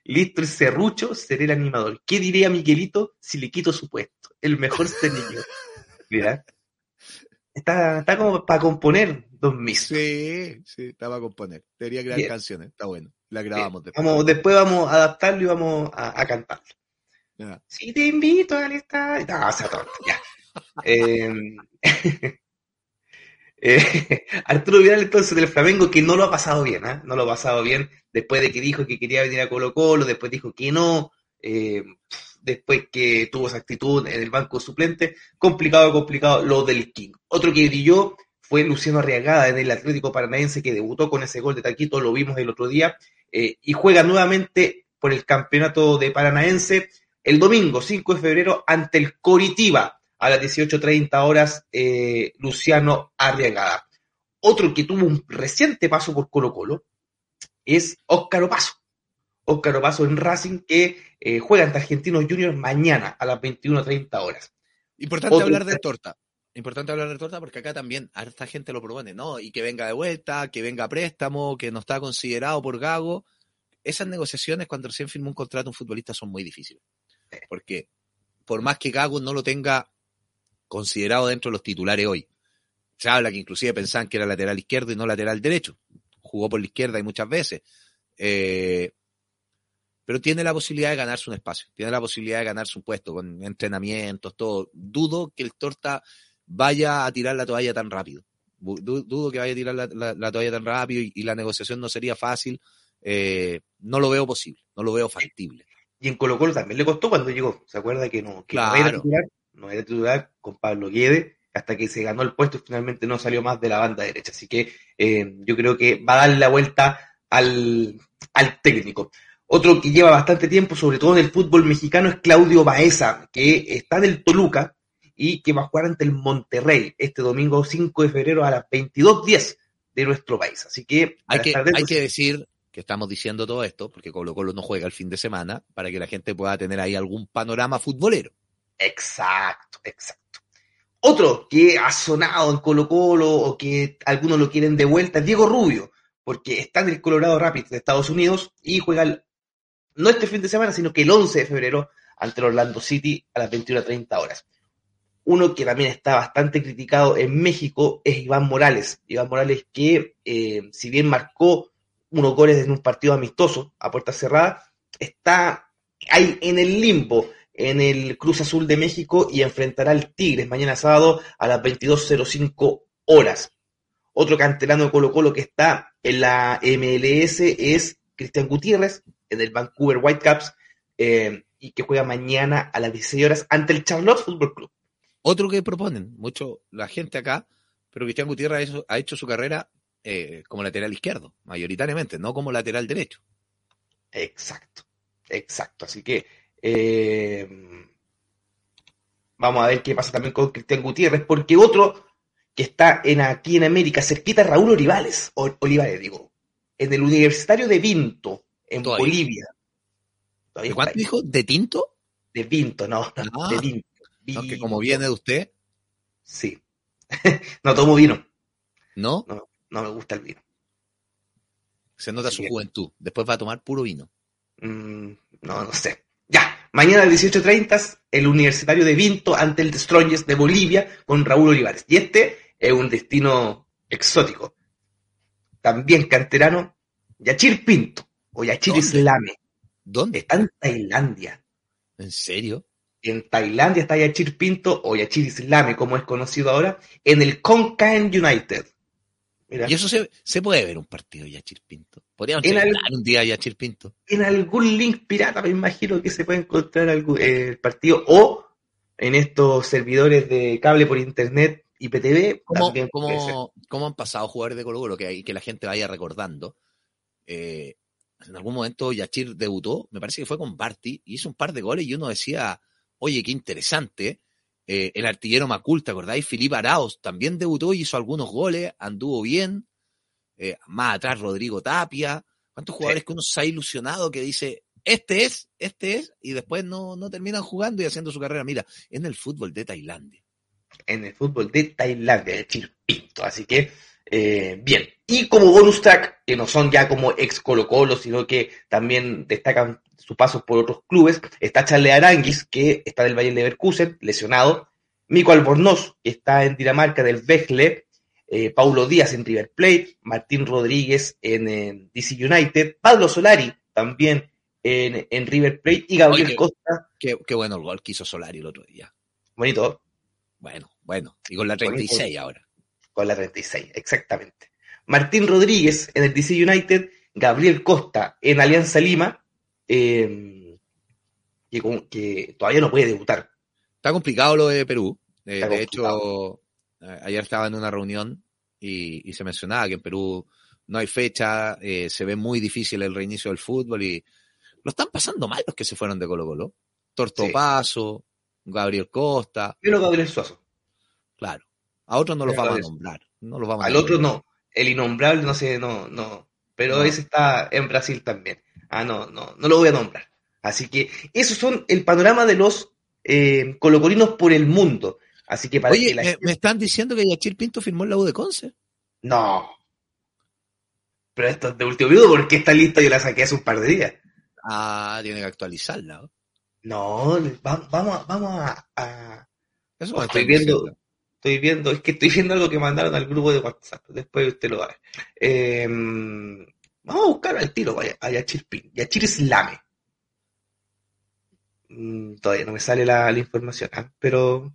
listo 0.06 0.42
el 0.42 0.48
serrucho, 0.48 1.14
seré 1.14 1.44
el 1.46 1.52
animador. 1.52 2.02
¿Qué 2.06 2.20
diría 2.20 2.50
Miguelito 2.50 3.16
si 3.20 3.38
le 3.38 3.52
quito 3.52 3.72
su 3.74 3.90
puesto? 3.90 4.30
El 4.42 4.58
mejor 4.58 4.88
niño. 5.04 5.42
Mira. 6.10 6.44
Está, 7.54 8.00
está 8.00 8.18
como 8.18 8.44
para 8.46 8.60
componer 8.60 9.28
dos 9.30 9.54
mis. 9.56 9.82
Sí, 9.82 10.64
sí, 10.66 10.86
estaba 10.86 11.18
a 11.18 11.20
componer. 11.20 11.64
Debería 11.78 12.02
crear 12.02 12.18
Bien. 12.18 12.30
canciones, 12.30 12.70
está 12.70 12.88
bueno. 12.88 13.14
La 13.34 13.42
grabamos 13.42 13.84
después. 13.84 14.06
Vamos, 14.06 14.26
después 14.26 14.56
vamos 14.56 14.92
a 14.92 14.96
adaptarlo 14.96 15.42
y 15.42 15.46
vamos 15.46 15.90
a, 15.94 16.22
a 16.22 16.26
cantarlo. 16.28 16.64
Si 17.66 17.92
te 17.92 18.06
invito 18.06 18.56
al 18.56 18.74
estadio. 18.74 19.26
No, 19.28 19.48
o 19.48 19.52
sea, 19.52 19.68
tonto, 19.68 19.92
ya. 20.06 20.22
Eh, 20.84 21.58
eh, 23.58 24.26
Arturo 24.46 24.80
Vidal 24.80 25.02
entonces 25.02 25.36
del 25.36 25.48
Flamengo 25.48 25.90
que 25.90 26.04
no 26.04 26.16
lo 26.16 26.26
ha 26.26 26.32
pasado 26.32 26.62
bien, 26.62 26.86
¿eh? 26.86 27.02
no 27.06 27.16
lo 27.16 27.24
ha 27.24 27.28
pasado 27.28 27.64
bien 27.64 27.90
después 28.12 28.40
de 28.42 28.52
que 28.52 28.62
dijo 28.62 28.86
que 28.86 29.00
quería 29.00 29.24
venir 29.24 29.42
a 29.42 29.50
Colo 29.50 29.74
Colo, 29.74 30.06
después 30.06 30.32
dijo 30.32 30.54
que 30.54 30.72
no, 30.72 31.12
eh, 31.42 31.84
después 32.40 32.88
que 32.92 33.30
tuvo 33.32 33.48
esa 33.48 33.58
actitud 33.58 34.06
en 34.08 34.22
el 34.22 34.30
banco 34.30 34.60
suplente, 34.60 35.16
complicado, 35.40 35.92
complicado 35.92 36.46
lo 36.46 36.62
del 36.62 36.94
King. 36.94 37.14
Otro 37.30 37.52
que 37.52 37.68
brilló 37.68 38.16
fue 38.42 38.64
Luciano 38.64 39.00
Arriagada 39.00 39.50
en 39.50 39.58
el 39.58 39.72
Atlético 39.72 40.12
Paranaense 40.12 40.62
que 40.62 40.74
debutó 40.74 41.10
con 41.10 41.24
ese 41.24 41.40
gol 41.40 41.56
de 41.56 41.64
Taquito, 41.64 42.00
lo 42.00 42.14
vimos 42.14 42.38
el 42.38 42.50
otro 42.50 42.68
día, 42.68 42.96
eh, 43.36 43.58
y 43.64 43.74
juega 43.74 44.04
nuevamente 44.04 44.86
por 45.00 45.12
el 45.12 45.26
campeonato 45.26 45.98
de 45.98 46.12
Paranaense 46.12 46.92
el 47.24 47.40
domingo 47.40 47.82
5 47.82 48.14
de 48.14 48.22
febrero 48.22 48.64
ante 48.68 49.00
el 49.00 49.20
Coritiba 49.20 50.00
a 50.20 50.30
las 50.30 50.40
18.30 50.40 51.10
horas 51.28 51.66
eh, 51.72 52.34
Luciano 52.38 53.14
Arriagada. 53.18 53.88
Otro 54.42 54.72
que 54.72 54.84
tuvo 54.84 55.08
un 55.08 55.26
reciente 55.28 55.90
paso 55.90 56.14
por 56.14 56.30
Colo 56.30 56.54
Colo 56.54 56.86
es 57.66 57.98
Óscar 58.06 58.44
Opaso. 58.44 58.74
Óscar 59.46 59.78
Opaso 59.78 60.06
en 60.06 60.16
Racing 60.16 60.60
que 60.60 61.02
eh, 61.20 61.40
juega 61.40 61.66
ante 61.66 61.80
Argentinos 61.80 62.26
Juniors 62.30 62.56
mañana 62.56 63.18
a 63.20 63.26
las 63.26 63.42
21.30 63.42 64.22
horas. 64.22 64.54
Importante 64.98 65.36
Otro 65.36 65.48
hablar 65.48 65.66
de 65.66 65.78
torta. 65.78 66.16
Importante 66.56 66.92
hablar 66.92 67.10
de 67.10 67.18
torta 67.18 67.40
porque 67.40 67.60
acá 67.60 67.74
también 67.74 68.12
esta 68.16 68.46
gente 68.46 68.74
lo 68.74 68.82
propone, 68.82 69.14
¿no? 69.14 69.40
Y 69.40 69.52
que 69.52 69.64
venga 69.64 69.88
de 69.88 69.94
vuelta, 69.94 70.50
que 70.50 70.62
venga 70.62 70.84
a 70.84 70.90
préstamo, 70.90 71.58
que 71.58 71.72
no 71.72 71.80
está 71.80 72.00
considerado 72.00 72.62
por 72.62 72.78
Gago. 72.78 73.26
Esas 73.84 74.08
negociaciones 74.08 74.68
cuando 74.68 74.88
recién 74.88 75.10
firmó 75.10 75.30
un 75.30 75.34
contrato 75.34 75.70
un 75.70 75.74
futbolista 75.74 76.14
son 76.14 76.30
muy 76.30 76.44
difíciles. 76.44 76.84
Porque 77.50 77.90
por 78.46 78.62
más 78.62 78.78
que 78.78 78.92
Gago 78.92 79.20
no 79.20 79.34
lo 79.34 79.42
tenga 79.42 79.92
considerado 80.68 81.28
dentro 81.28 81.50
de 81.50 81.54
los 81.54 81.64
titulares 81.64 82.06
hoy, 82.06 82.28
se 82.98 83.10
habla 83.10 83.32
que 83.32 83.38
inclusive 83.38 83.74
pensaban 83.74 84.08
que 84.08 84.18
era 84.18 84.26
lateral 84.28 84.58
izquierdo 84.60 84.92
y 84.92 84.96
no 84.96 85.08
lateral 85.08 85.42
derecho. 85.42 85.78
Jugó 86.22 86.50
por 86.50 86.60
la 86.60 86.68
izquierda 86.68 87.00
y 87.00 87.04
muchas 87.04 87.28
veces. 87.28 87.62
Eh, 88.16 88.92
pero 90.06 90.22
tiene 90.22 90.44
la 90.44 90.54
posibilidad 90.54 90.92
de 90.92 90.98
ganarse 90.98 91.30
un 91.30 91.36
espacio, 91.36 91.68
tiene 91.74 91.92
la 91.92 92.00
posibilidad 92.00 92.40
de 92.40 92.46
ganarse 92.46 92.78
un 92.78 92.84
puesto 92.84 93.14
con 93.14 93.44
entrenamientos, 93.44 94.36
todo. 94.36 94.70
Dudo 94.74 95.34
que 95.36 95.44
el 95.44 95.54
Torta 95.54 96.04
vaya 96.46 97.06
a 97.06 97.12
tirar 97.12 97.36
la 97.36 97.46
toalla 97.46 97.74
tan 97.74 97.90
rápido. 97.90 98.24
Dudo 98.60 99.32
que 99.32 99.40
vaya 99.40 99.52
a 99.52 99.56
tirar 99.56 99.76
la, 99.76 100.32
toalla 100.32 100.52
tan 100.52 100.66
rápido 100.66 101.02
y, 101.02 101.24
la 101.24 101.36
negociación 101.36 101.80
no 101.80 101.90
sería 101.90 102.16
fácil. 102.16 102.60
Eh, 103.02 103.60
no 103.80 104.00
lo 104.00 104.10
veo 104.10 104.26
posible, 104.26 104.62
no 104.76 104.84
lo 104.84 104.94
veo 104.94 105.10
factible. 105.10 105.66
Y 106.00 106.08
en 106.08 106.16
Colo 106.16 106.38
Colo 106.38 106.54
también 106.54 106.78
le 106.78 106.86
costó 106.86 107.10
cuando 107.10 107.30
llegó. 107.30 107.64
¿Se 107.68 107.78
acuerda 107.78 108.10
que 108.10 108.22
no, 108.22 108.46
que 108.46 108.58
no 108.58 108.76
era 108.76 108.92
titular? 108.92 109.24
No 109.54 109.70
era 109.70 109.84
titular 109.84 110.32
con 110.42 110.58
Pablo 110.58 110.90
Guede 110.90 111.38
hasta 111.54 111.78
que 111.78 111.88
se 111.88 112.04
ganó 112.04 112.24
el 112.24 112.34
puesto 112.34 112.58
y 112.58 112.62
finalmente 112.66 113.06
no 113.06 113.20
salió 113.20 113.42
más 113.42 113.62
de 113.62 113.70
la 113.70 113.80
banda 113.80 114.04
derecha. 114.04 114.32
Así 114.32 114.48
que 114.48 114.74
eh, 114.98 115.36
yo 115.46 115.56
creo 115.56 115.78
que 115.78 116.04
va 116.04 116.14
a 116.14 116.28
darle 116.28 116.38
la 116.38 116.48
vuelta 116.48 117.00
al, 117.30 118.00
al 118.34 118.62
técnico. 118.62 119.12
Otro 119.46 119.80
que 119.80 119.92
lleva 119.92 120.10
bastante 120.10 120.48
tiempo, 120.48 120.76
sobre 120.76 120.98
todo 120.98 121.18
en 121.18 121.26
el 121.26 121.32
fútbol 121.32 121.64
mexicano, 121.66 122.10
es 122.10 122.16
Claudio 122.22 122.64
Baeza, 122.64 123.30
que 123.32 123.66
está 123.68 123.98
en 123.98 124.06
el 124.06 124.24
Toluca 124.24 124.76
y 125.16 125.42
que 125.42 125.54
va 125.54 125.64
a 125.64 125.68
jugar 125.68 125.86
ante 125.86 126.04
el 126.04 126.12
Monterrey 126.12 126.96
este 126.98 127.22
domingo 127.22 127.64
5 127.64 128.04
de 128.04 128.10
febrero 128.10 128.46
a 128.46 128.52
las 128.52 128.64
22.10 128.70 129.58
de 129.94 130.06
nuestro 130.06 130.40
país. 130.40 130.66
Así 130.66 130.86
que 130.86 131.18
hay, 131.28 131.40
que, 131.40 131.54
hay 131.56 131.84
que 131.84 132.02
decir 132.02 132.48
que 132.72 132.80
estamos 132.80 133.08
diciendo 133.08 133.46
todo 133.46 133.64
esto, 133.64 133.92
porque 133.92 134.12
Colo 134.12 134.34
Colo 134.34 134.52
no 134.52 134.64
juega 134.64 134.88
el 134.88 134.92
fin 134.92 135.10
de 135.10 135.18
semana, 135.18 135.64
para 135.76 135.92
que 135.92 136.00
la 136.00 136.08
gente 136.08 136.34
pueda 136.34 136.58
tener 136.58 136.80
ahí 136.80 136.96
algún 136.96 137.28
panorama 137.28 137.78
futbolero. 137.78 138.32
Exacto, 138.80 139.80
exacto. 139.84 140.40
Otro 141.02 141.48
que 141.48 141.78
ha 141.78 141.92
sonado 141.92 142.50
en 142.50 142.58
Colo 142.58 142.88
Colo 142.88 143.30
o 143.30 143.58
que 143.58 143.98
algunos 144.06 144.40
lo 144.40 144.50
quieren 144.50 144.76
de 144.76 144.86
vuelta 144.86 145.20
es 145.20 145.26
Diego 145.26 145.46
Rubio, 145.46 145.92
porque 146.24 146.60
está 146.60 146.80
en 146.80 146.90
el 146.90 147.02
Colorado 147.02 147.38
Rapids 147.38 147.70
de 147.70 147.78
Estados 147.78 148.10
Unidos 148.10 148.54
y 148.64 148.80
juega 148.80 149.04
el 149.04 149.24
no 149.96 150.10
este 150.10 150.26
fin 150.26 150.42
de 150.42 150.50
semana, 150.50 150.72
sino 150.72 150.92
que 150.92 151.04
el 151.04 151.12
11 151.12 151.40
de 151.40 151.46
febrero 151.46 151.90
ante 152.18 152.42
el 152.42 152.48
Orlando 152.48 152.80
City 152.82 153.24
a 153.34 153.40
las 153.42 153.52
21.30 153.52 154.18
horas. 154.18 154.48
Uno 155.26 155.56
que 155.56 155.66
también 155.66 155.92
está 155.92 156.16
bastante 156.16 156.62
criticado 156.62 157.18
en 157.18 157.42
México 157.42 158.02
es 158.04 158.18
Iván 158.18 158.48
Morales. 158.48 159.00
Iván 159.08 159.30
Morales 159.30 159.66
que, 159.72 160.16
eh, 160.26 160.70
si 160.72 160.90
bien 160.90 161.08
marcó 161.08 161.72
unos 162.10 162.36
goles 162.36 162.64
en 162.64 162.72
un 162.72 162.80
partido 162.80 163.14
amistoso 163.14 163.74
a 163.80 163.90
puerta 163.90 164.12
cerrada, 164.12 164.64
está 165.00 165.72
ahí 166.10 166.38
en 166.42 166.60
el 166.60 166.82
limbo 166.82 167.30
en 167.54 167.82
el 167.82 168.18
Cruz 168.18 168.42
Azul 168.42 168.68
de 168.68 168.78
México 168.78 169.28
y 169.32 169.42
enfrentará 169.42 169.92
al 169.92 170.14
Tigres 170.14 170.48
mañana 170.48 170.76
sábado 170.76 171.22
a 171.38 171.48
las 171.48 171.62
22.05 171.62 172.82
horas. 173.06 173.52
Otro 174.14 174.38
canterano 174.38 174.86
de 174.86 174.92
Colo 174.92 175.12
Colo 175.12 175.34
que 175.34 175.42
está 175.42 175.94
en 176.04 176.22
la 176.22 176.60
MLS 176.62 177.40
es 177.42 178.00
Cristian 178.16 178.48
Gutiérrez, 178.48 179.04
del 179.30 179.52
Vancouver 179.52 179.98
Whitecaps 179.98 180.54
eh, 180.98 181.44
y 181.60 181.72
que 181.72 181.84
juega 181.84 182.04
mañana 182.04 182.70
a 182.74 182.80
las 182.80 182.94
16 182.94 183.26
horas 183.26 183.48
ante 183.50 183.74
el 183.74 183.84
Charlotte 183.84 184.20
Football 184.20 184.54
Club. 184.54 184.72
Otro 185.24 185.50
que 185.50 185.64
proponen 185.64 186.14
mucho 186.18 186.62
la 186.70 186.88
gente 186.88 187.18
acá, 187.18 187.48
pero 187.90 188.06
Cristian 188.06 188.28
Gutiérrez 188.28 188.72
ha 188.88 188.98
hecho, 188.98 189.16
su 189.16 189.26
carrera 189.26 189.70
eh, 190.04 190.44
como 190.50 190.64
lateral 190.64 190.92
izquierdo, 190.92 191.34
mayoritariamente, 191.46 192.20
no 192.20 192.34
como 192.34 192.52
lateral 192.52 192.88
derecho. 192.88 193.22
Exacto, 194.12 194.84
exacto. 195.30 195.86
Así 195.86 196.04
que 196.04 196.26
eh, 196.62 197.48
vamos 199.38 199.64
a 199.64 199.68
ver 199.68 199.82
qué 199.82 199.96
pasa 199.96 200.12
también 200.12 200.34
con 200.34 200.52
Cristian 200.52 200.82
Gutiérrez, 200.82 201.24
porque 201.26 201.56
otro 201.56 202.06
que 202.54 202.64
está 202.64 203.02
en, 203.04 203.22
aquí 203.22 203.56
en 203.56 203.64
América, 203.64 204.02
cerquita 204.02 204.44
Raúl 204.44 204.72
Olivares, 204.72 205.32
Olivares 205.36 206.00
digo, 206.02 206.32
en 206.78 206.92
el 206.92 207.02
Universitario 207.02 207.70
de 207.70 207.80
Vinto, 207.80 208.44
en 208.68 208.84
Bolivia. 208.84 209.46
¿De 210.56 210.74
cuánto 210.74 210.94
dijo? 210.96 211.22
¿De 211.22 211.44
tinto? 211.46 211.96
De 212.34 212.44
Vinto, 212.44 212.88
no, 212.90 213.04
ah, 213.16 213.50
de 213.50 213.58
Vinto. 213.60 213.88
No, 214.28 214.42
que 214.44 214.60
como 214.60 214.80
viene 214.80 215.06
de 215.06 215.10
usted. 215.10 215.52
Sí. 216.24 216.62
no 217.64 217.76
tomo 217.76 217.96
vino. 217.96 218.26
¿No? 218.96 219.26
¿No? 219.28 219.50
No, 219.70 219.84
me 219.84 219.90
gusta 219.90 220.16
el 220.16 220.22
vino. 220.22 220.42
Se 221.98 222.12
nota 222.12 222.32
su 222.32 222.44
juventud. 222.44 222.92
Después 223.00 223.28
va 223.28 223.34
a 223.34 223.38
tomar 223.38 223.64
puro 223.64 223.84
vino. 223.84 224.10
Mm, 224.62 225.12
no, 225.42 225.64
no 225.64 225.74
sé. 225.74 226.06
Ya, 226.28 226.70
mañana 226.72 227.04
a 227.04 227.06
las 227.06 227.24
18.30 227.24 228.00
el 228.12 228.28
Universitario 228.28 228.86
de 228.86 228.96
Vinto 228.96 229.36
ante 229.36 229.62
el 229.62 229.74
Strongest 229.74 230.28
de 230.28 230.36
Bolivia 230.36 231.00
con 231.06 231.26
Raúl 231.26 231.50
Olivares. 231.50 231.86
Y 231.88 231.98
este 231.98 232.56
es 232.60 232.72
un 232.72 232.90
destino 232.90 233.68
exótico. 233.90 234.56
También 235.62 236.08
canterano, 236.08 236.76
Yachir 237.20 237.64
Pinto 237.64 238.08
o 238.34 238.44
Yachir 238.44 238.76
Islame. 238.76 239.36
¿Dónde? 239.84 240.20
Está 240.20 240.38
en 240.38 240.50
Tailandia. 240.60 241.44
¿En 241.98 242.12
serio? 242.12 242.66
En 243.04 243.30
Tailandia 243.30 243.82
está 243.82 243.98
Yachir 243.98 244.38
Pinto 244.38 244.82
o 244.84 244.96
Yachir 244.96 245.28
Islame, 245.28 245.76
como 245.76 245.98
es 245.98 246.04
conocido 246.04 246.50
ahora, 246.50 246.80
en 247.04 247.22
el 247.22 247.42
Konkan 247.42 248.06
United. 248.06 248.66
Y 249.68 249.74
eso 249.74 249.88
se, 249.88 250.42
puede 250.42 250.66
ver 250.66 250.78
un 250.78 250.86
partido 250.86 251.26
de 251.26 251.32
Yachir 251.32 251.62
Pinto. 251.68 252.02
Podríamos 252.16 252.44
en 252.46 252.74
un 252.92 253.04
día 253.04 253.24
Yachir 253.24 253.56
Pinto. 253.56 253.94
En 254.08 254.24
algún 254.24 254.78
link 254.78 255.06
pirata 255.06 255.42
me 255.44 255.50
imagino 255.50 256.02
que 256.02 256.10
se 256.10 256.26
puede 256.26 256.40
encontrar 256.40 256.90
eh, 256.90 257.48
el 257.50 257.60
partido 257.60 258.04
o 258.08 258.48
en 258.98 259.14
estos 259.14 259.68
servidores 259.68 260.28
de 260.28 260.60
cable 260.60 260.88
por 260.88 260.98
internet 260.98 261.66
IPTV. 261.78 262.44
¿Cómo, 262.44 262.74
cómo, 262.92 263.54
cómo 263.68 263.88
han 263.88 263.94
pasado 263.94 264.28
jugadores 264.28 264.58
de 264.58 264.64
Colo 264.64 264.80
Colo 264.80 264.98
que, 264.98 265.24
que 265.24 265.34
la 265.34 265.42
gente 265.42 265.68
vaya 265.68 265.88
recordando? 265.88 266.56
Eh, 267.28 267.76
en 268.26 268.36
algún 268.36 268.56
momento 268.56 268.92
Yachir 268.92 269.36
debutó, 269.36 269.88
me 269.92 270.00
parece 270.00 270.22
que 270.22 270.26
fue 270.26 270.38
con 270.38 270.58
Barty, 270.58 271.02
y 271.06 271.16
hizo 271.16 271.30
un 271.30 271.36
par 271.36 271.54
de 271.54 271.62
goles 271.62 271.86
y 271.86 271.94
uno 271.94 272.08
decía, 272.08 272.60
oye, 273.00 273.24
qué 273.24 273.32
interesante. 273.32 274.22
Eh, 274.66 274.92
el 274.96 275.06
artillero 275.06 275.48
Macul, 275.48 275.84
¿te 275.84 275.92
acordáis? 275.92 276.26
Filipe 276.26 276.56
Araos 276.56 277.02
también 277.02 277.38
debutó 277.38 277.74
y 277.74 277.82
hizo 277.82 277.98
algunos 277.98 278.32
goles, 278.32 278.74
anduvo 278.80 279.22
bien. 279.22 279.68
Eh, 280.38 280.58
más 280.68 280.96
atrás 280.96 281.20
Rodrigo 281.20 281.62
Tapia. 281.62 282.26
¿Cuántos 282.54 282.76
jugadores 282.76 283.04
que 283.04 283.14
uno 283.14 283.22
se 283.22 283.42
ha 283.42 283.46
ilusionado 283.46 284.12
que 284.12 284.22
dice, 284.22 284.64
este 284.86 285.26
es, 285.26 285.50
este 285.58 285.96
es, 285.96 286.14
y 286.22 286.34
después 286.34 286.64
no, 286.64 286.96
no 286.96 287.10
terminan 287.10 287.42
jugando 287.42 287.82
y 287.82 287.86
haciendo 287.86 288.12
su 288.12 288.20
carrera? 288.20 288.44
Mira, 288.44 288.66
en 288.90 289.06
el 289.06 289.16
fútbol 289.16 289.54
de 289.54 289.66
Tailandia. 289.66 290.24
En 290.86 291.06
el 291.06 291.14
fútbol 291.14 291.52
de 291.52 291.64
Tailandia, 291.66 292.36
de. 292.36 292.72
Así 293.22 293.46
que 293.46 293.72
eh, 294.06 294.60
bien, 294.62 294.88
y 295.08 295.28
como 295.28 295.52
bonus 295.52 295.82
track, 295.82 296.22
que 296.26 296.36
no 296.36 296.48
son 296.48 296.72
ya 296.72 296.88
como 296.88 297.12
ex 297.12 297.40
Colo 297.40 297.68
Colo, 297.68 297.96
sino 297.96 298.26
que 298.28 298.52
también 298.70 299.28
destacan 299.28 299.82
sus 299.98 300.16
pasos 300.16 300.44
por 300.44 300.60
otros 300.60 300.82
clubes, 300.88 301.22
está 301.40 301.66
Charles 301.66 301.94
Aranguis, 301.94 302.46
que 302.46 302.84
está 302.86 303.04
del 303.04 303.16
Valle 303.16 303.30
de 303.30 303.36
Leverkusen, 303.36 303.98
lesionado, 304.02 304.70
Mico 305.08 305.32
Albornoz, 305.32 305.96
que 306.04 306.12
está 306.12 306.46
en 306.46 306.56
Dinamarca 306.56 307.04
del 307.04 307.22
Bechle, 307.22 307.88
eh, 308.28 308.50
Paulo 308.50 308.88
Díaz 308.88 309.14
en 309.14 309.26
River 309.26 309.52
Plate, 309.54 309.98
Martín 310.02 310.46
Rodríguez 310.46 311.18
en, 311.22 311.92
DC 311.94 312.16
United, 312.16 312.78
Pablo 312.82 313.08
Solari 313.08 313.54
también 313.74 314.32
en, 314.64 315.28
River 315.28 315.62
Plate 315.62 315.86
y 315.88 315.98
Gabriel 315.98 316.36
Costa. 316.36 316.90
Qué, 316.98 317.18
qué 317.28 317.36
bueno 317.36 317.58
el 317.58 317.62
gol 317.62 317.82
que 317.82 317.92
hizo 317.92 318.06
Solari 318.06 318.40
el 318.40 318.46
otro 318.46 318.64
día. 318.64 318.94
Bonito. 319.36 319.82
Bueno, 320.40 320.70
bueno. 320.84 321.18
Y 321.30 321.36
con 321.36 321.48
la 321.48 321.58
36 321.58 322.00
Bonito. 322.00 322.22
ahora. 322.22 322.43
Con 322.94 323.08
la 323.08 323.16
36, 323.16 323.72
exactamente. 323.74 324.52
Martín 324.86 325.28
Rodríguez 325.28 325.90
en 325.94 326.04
el 326.04 326.14
DC 326.14 326.36
United, 326.36 326.90
Gabriel 327.16 327.64
Costa 327.64 328.18
en 328.22 328.40
Alianza 328.40 328.80
Lima, 328.80 329.26
eh, 329.68 330.58
que, 331.50 332.36
todavía 332.38 332.62
no 332.62 332.72
puede 332.72 332.88
debutar. 332.88 333.30
Está 333.76 333.92
complicado 333.92 334.36
lo 334.36 334.48
de 334.48 334.66
Perú. 334.66 334.98
Eh, 335.26 335.46
de 335.48 335.62
hecho, 335.64 336.42
ayer 337.02 337.24
estaba 337.24 337.48
en 337.48 337.56
una 337.56 337.72
reunión 337.72 338.24
y, 338.60 339.10
y 339.10 339.14
se 339.14 339.24
mencionaba 339.24 339.68
que 339.68 339.76
en 339.76 339.82
Perú 339.82 340.26
no 340.68 340.80
hay 340.80 340.88
fecha, 340.88 341.58
eh, 341.62 341.90
se 341.90 342.06
ve 342.06 342.16
muy 342.16 342.40
difícil 342.40 342.82
el 342.82 342.96
reinicio 342.96 343.30
del 343.32 343.38
fútbol 343.38 343.84
y 343.84 344.04
lo 344.64 344.70
están 344.70 344.88
pasando 344.92 345.28
mal 345.28 345.44
los 345.46 345.56
que 345.56 345.66
se 345.66 345.76
fueron 345.76 346.00
de 346.00 346.08
Colo 346.08 346.26
Colo. 346.26 346.54
Tortopaso, 346.94 348.06
Gabriel 348.46 348.90
Costa, 348.90 349.58
Pero 349.60 349.82
Gabriel 349.82 350.08
Suazo. 350.08 350.42
claro. 351.18 351.46
A 351.88 351.98
otros 351.98 352.18
no 352.18 352.26
los 352.26 352.36
vamos 352.36 352.58
a 352.58 352.60
nombrar. 352.62 353.02
No 353.22 353.40
los 353.40 353.48
vamos 353.48 353.64
a 353.64 353.68
Al 353.68 353.76
otro 353.76 353.98
no. 353.98 354.26
El 354.52 354.68
innombrable 354.70 355.24
no 355.24 355.34
sé, 355.34 355.58
no, 355.60 355.88
no. 355.88 356.30
Pero 356.56 356.78
No. 356.78 356.84
ese 356.84 357.02
está 357.02 357.50
en 357.52 357.68
Brasil 357.68 358.04
también. 358.04 358.42
Ah, 358.70 358.84
no, 358.84 359.08
no, 359.08 359.36
no 359.38 359.48
lo 359.48 359.58
voy 359.58 359.70
a 359.70 359.72
nombrar. 359.74 360.08
Así 360.42 360.68
que 360.68 360.90
esos 361.14 361.38
son 361.38 361.66
el 361.68 361.84
panorama 361.86 362.26
de 362.26 362.36
los 362.36 362.70
eh, 363.04 363.58
colocolinos 363.60 364.10
por 364.12 364.32
el 364.34 364.46
mundo. 364.46 365.00
Así 365.28 365.50
que 365.50 365.60
para 365.62 365.74
Oye, 365.74 365.88
que 365.88 365.94
la 365.96 366.04
me, 366.22 366.32
están 366.32 366.60
diciendo 366.60 366.96
que 366.96 367.08
Yachir 367.08 367.36
Pinto 367.36 367.62
firmó 367.62 367.84
en 367.86 367.90
la 367.92 367.98
U 367.98 368.04
de 368.04 368.14
Conce. 368.14 368.54
No. 369.02 369.50
Pero 371.14 371.28
esto 371.28 371.50
es 371.50 371.58
de 371.58 371.66
último 371.66 371.90
minuto 371.90 372.10
porque 372.10 372.38
esta 372.38 372.54
lista 372.54 372.82
yo 372.82 372.90
la 372.90 373.00
saqué 373.00 373.24
hace 373.24 373.36
un 373.36 373.44
par 373.44 373.60
de 373.60 373.68
días. 373.68 373.94
Ah, 374.44 375.00
tiene 375.04 375.20
que 375.20 375.26
actualizarla. 375.26 376.02
¿no? 376.02 376.12
No, 376.64 377.20
va- 377.46 377.68
vamos, 377.72 377.98
a- 377.98 378.04
vamos 378.04 378.32
a, 378.42 378.68
a- 378.76 379.28
Eso 379.80 380.02
Estoy 380.04 380.26
viendo- 380.26 380.54
diciendo. 380.62 380.78
Estoy 381.24 381.40
viendo, 381.40 381.72
es 381.72 381.80
que 381.80 381.92
estoy 381.92 382.10
viendo 382.10 382.34
algo 382.34 382.50
que 382.50 382.60
mandaron 382.60 382.94
al 382.94 383.06
grupo 383.06 383.32
de 383.32 383.40
WhatsApp. 383.40 383.82
Después 383.88 384.28
usted 384.28 384.50
lo 384.50 384.58
va 384.58 384.66
a 384.66 384.68
ver. 384.68 384.78
Eh, 385.16 385.66
vamos 385.70 387.04
a 387.06 387.08
buscar 387.08 387.38
al 387.38 387.54
tiro 387.54 387.80
a, 387.80 387.86
a 388.06 388.12
Yachir 388.12 388.46
Pin. 388.46 388.70
Yachir 388.74 389.06
Islame. 389.06 389.58
Mm, 391.70 392.16
todavía 392.16 392.44
no 392.44 392.52
me 392.52 392.60
sale 392.60 392.86
la, 392.86 393.10
la 393.10 393.20
información, 393.20 393.70
ah, 393.72 393.90
pero 394.00 394.54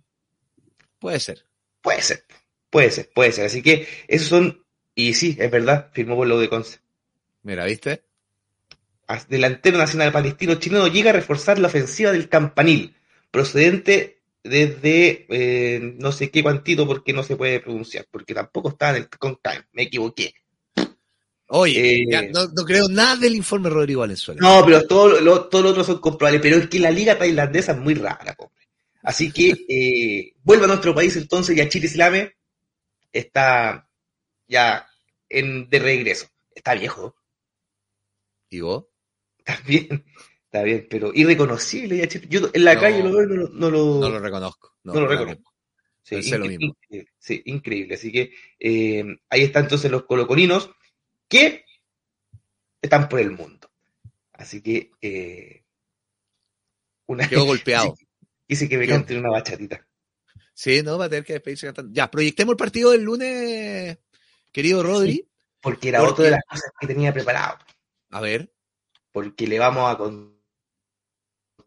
Puede 0.99 1.19
ser. 1.19 1.43
puede 1.81 2.03
ser. 2.03 2.23
Puede 2.69 2.91
ser, 2.91 3.09
puede 3.15 3.31
ser. 3.31 3.47
Así 3.47 3.63
que 3.63 3.87
esos 4.07 4.27
son, 4.27 4.63
y 4.93 5.15
sí, 5.15 5.35
es 5.39 5.49
verdad, 5.49 5.89
firmó 5.91 6.15
por 6.17 6.27
lo 6.27 6.39
de 6.39 6.49
Conce. 6.49 6.81
Mira, 7.41 7.65
¿viste? 7.65 8.03
Delantero 9.27 9.79
nacional 9.79 10.11
palestino 10.11 10.53
chileno 10.53 10.85
llega 10.85 11.09
a 11.09 11.13
reforzar 11.13 11.57
la 11.57 11.69
ofensiva 11.69 12.11
del 12.11 12.29
campanil, 12.29 12.95
procedente 13.31 14.18
desde 14.43 15.25
eh, 15.29 15.79
no 15.97 16.11
sé 16.11 16.31
qué 16.31 16.43
cuantito 16.43 16.87
porque 16.87 17.13
no 17.13 17.23
se 17.23 17.35
puede 17.35 17.59
pronunciar, 17.59 18.07
porque 18.09 18.33
tampoco 18.33 18.69
está 18.69 18.91
en 18.91 18.95
el 18.97 19.09
CONCAM, 19.09 19.63
me 19.73 19.83
equivoqué. 19.83 20.33
Oye, 21.51 22.03
Eh, 22.03 22.05
ya, 22.09 22.21
no, 22.21 22.47
no 22.47 22.63
creo 22.63 22.87
nada 22.87 23.15
del 23.15 23.35
informe 23.35 23.69
Rodrigo 23.69 24.01
Valenzuela. 24.01 24.39
No, 24.41 24.63
pero 24.65 24.85
todo 24.85 25.19
lo, 25.19 25.45
todo 25.47 25.63
lo 25.63 25.69
otro 25.69 25.83
son 25.83 25.99
comprobables, 25.99 26.41
pero 26.41 26.57
es 26.57 26.67
que 26.69 26.79
la 26.79 26.91
liga 26.91 27.17
tailandesa 27.17 27.71
es 27.71 27.77
muy 27.79 27.95
rara, 27.95 28.35
hombre. 28.37 28.67
Así 29.01 29.31
que 29.31 29.53
eh, 29.69 30.33
vuelve 30.43 30.65
a 30.65 30.67
nuestro 30.67 30.93
país 30.93 31.15
entonces 31.15 31.57
y 31.57 31.61
a 31.61 31.69
Chile 31.69 31.87
Islame 31.87 32.35
está 33.11 33.89
ya 34.47 34.87
en, 35.27 35.69
de 35.69 35.79
regreso. 35.79 36.27
Está 36.53 36.75
viejo, 36.75 37.15
¿Y 38.49 38.61
vos? 38.61 38.85
Bien, 39.67 40.03
está 40.51 40.63
bien, 40.63 40.87
pero 40.89 41.11
irreconocible. 41.13 41.97
ya. 41.97 42.07
Yo 42.27 42.49
en 42.53 42.63
la 42.65 42.75
No. 42.75 42.81
calle 42.81 43.03
lo 43.03 43.11
veo 43.15 43.27
no, 43.27 43.35
lo- 43.35 43.49
no 43.49 43.69
lo, 43.69 43.99
No 43.99 44.09
lo 44.09 44.19
reconozco. 44.19 44.75
no 44.83 44.93
lo 44.95 45.01
no 45.01 45.07
reconozco. 45.07 45.53
sí, 46.01 46.15
pensé 46.15 46.37
lo 46.39 46.45
incre- 46.45 46.49
mismo. 46.57 46.75
increíble, 46.81 47.11
sí, 47.19 47.41
increíble. 47.45 47.95
Así 47.95 48.11
que 48.11 48.31
eh, 48.59 49.05
ahí 49.29 49.43
están 49.43 49.63
entonces 49.63 49.91
los 49.91 50.03
colocolinos 50.05 50.71
que 51.27 51.65
están 52.81 53.07
por 53.09 53.19
el 53.19 53.31
mundo. 53.31 53.69
Así 54.33 54.61
que 54.61 54.91
eh, 55.01 55.63
una 57.07 57.27
Quedó 57.29 57.45
golpeado. 57.45 57.95
dice 58.47 58.67
que 58.67 58.77
me 58.77 58.85
Quedó- 58.87 58.95
canten 58.95 59.19
una 59.19 59.29
bachatita. 59.29 59.85
Sí, 60.53 60.81
no, 60.83 60.97
va 60.97 61.05
a 61.05 61.09
tener 61.09 61.23
que 61.23 61.33
despedirse 61.33 61.67
cantando. 61.67 61.91
Ya, 61.93 62.09
proyectemos 62.11 62.53
el 62.53 62.57
partido 62.57 62.91
del 62.91 63.03
lunes, 63.03 63.97
querido 64.51 64.81
Rodri. 64.83 65.25
Porque 65.61 65.89
era 65.89 65.99
Porque- 65.99 66.11
otra 66.13 66.25
de 66.25 66.31
las 66.31 66.43
cosas 66.49 66.71
que 66.79 66.87
tenía 66.87 67.13
preparado. 67.13 67.59
A 68.11 68.21
ver, 68.21 68.51
Porque 69.11 69.47
le 69.47 69.57
vamos 69.59 69.91
a 69.93 69.97
contar 69.97 70.38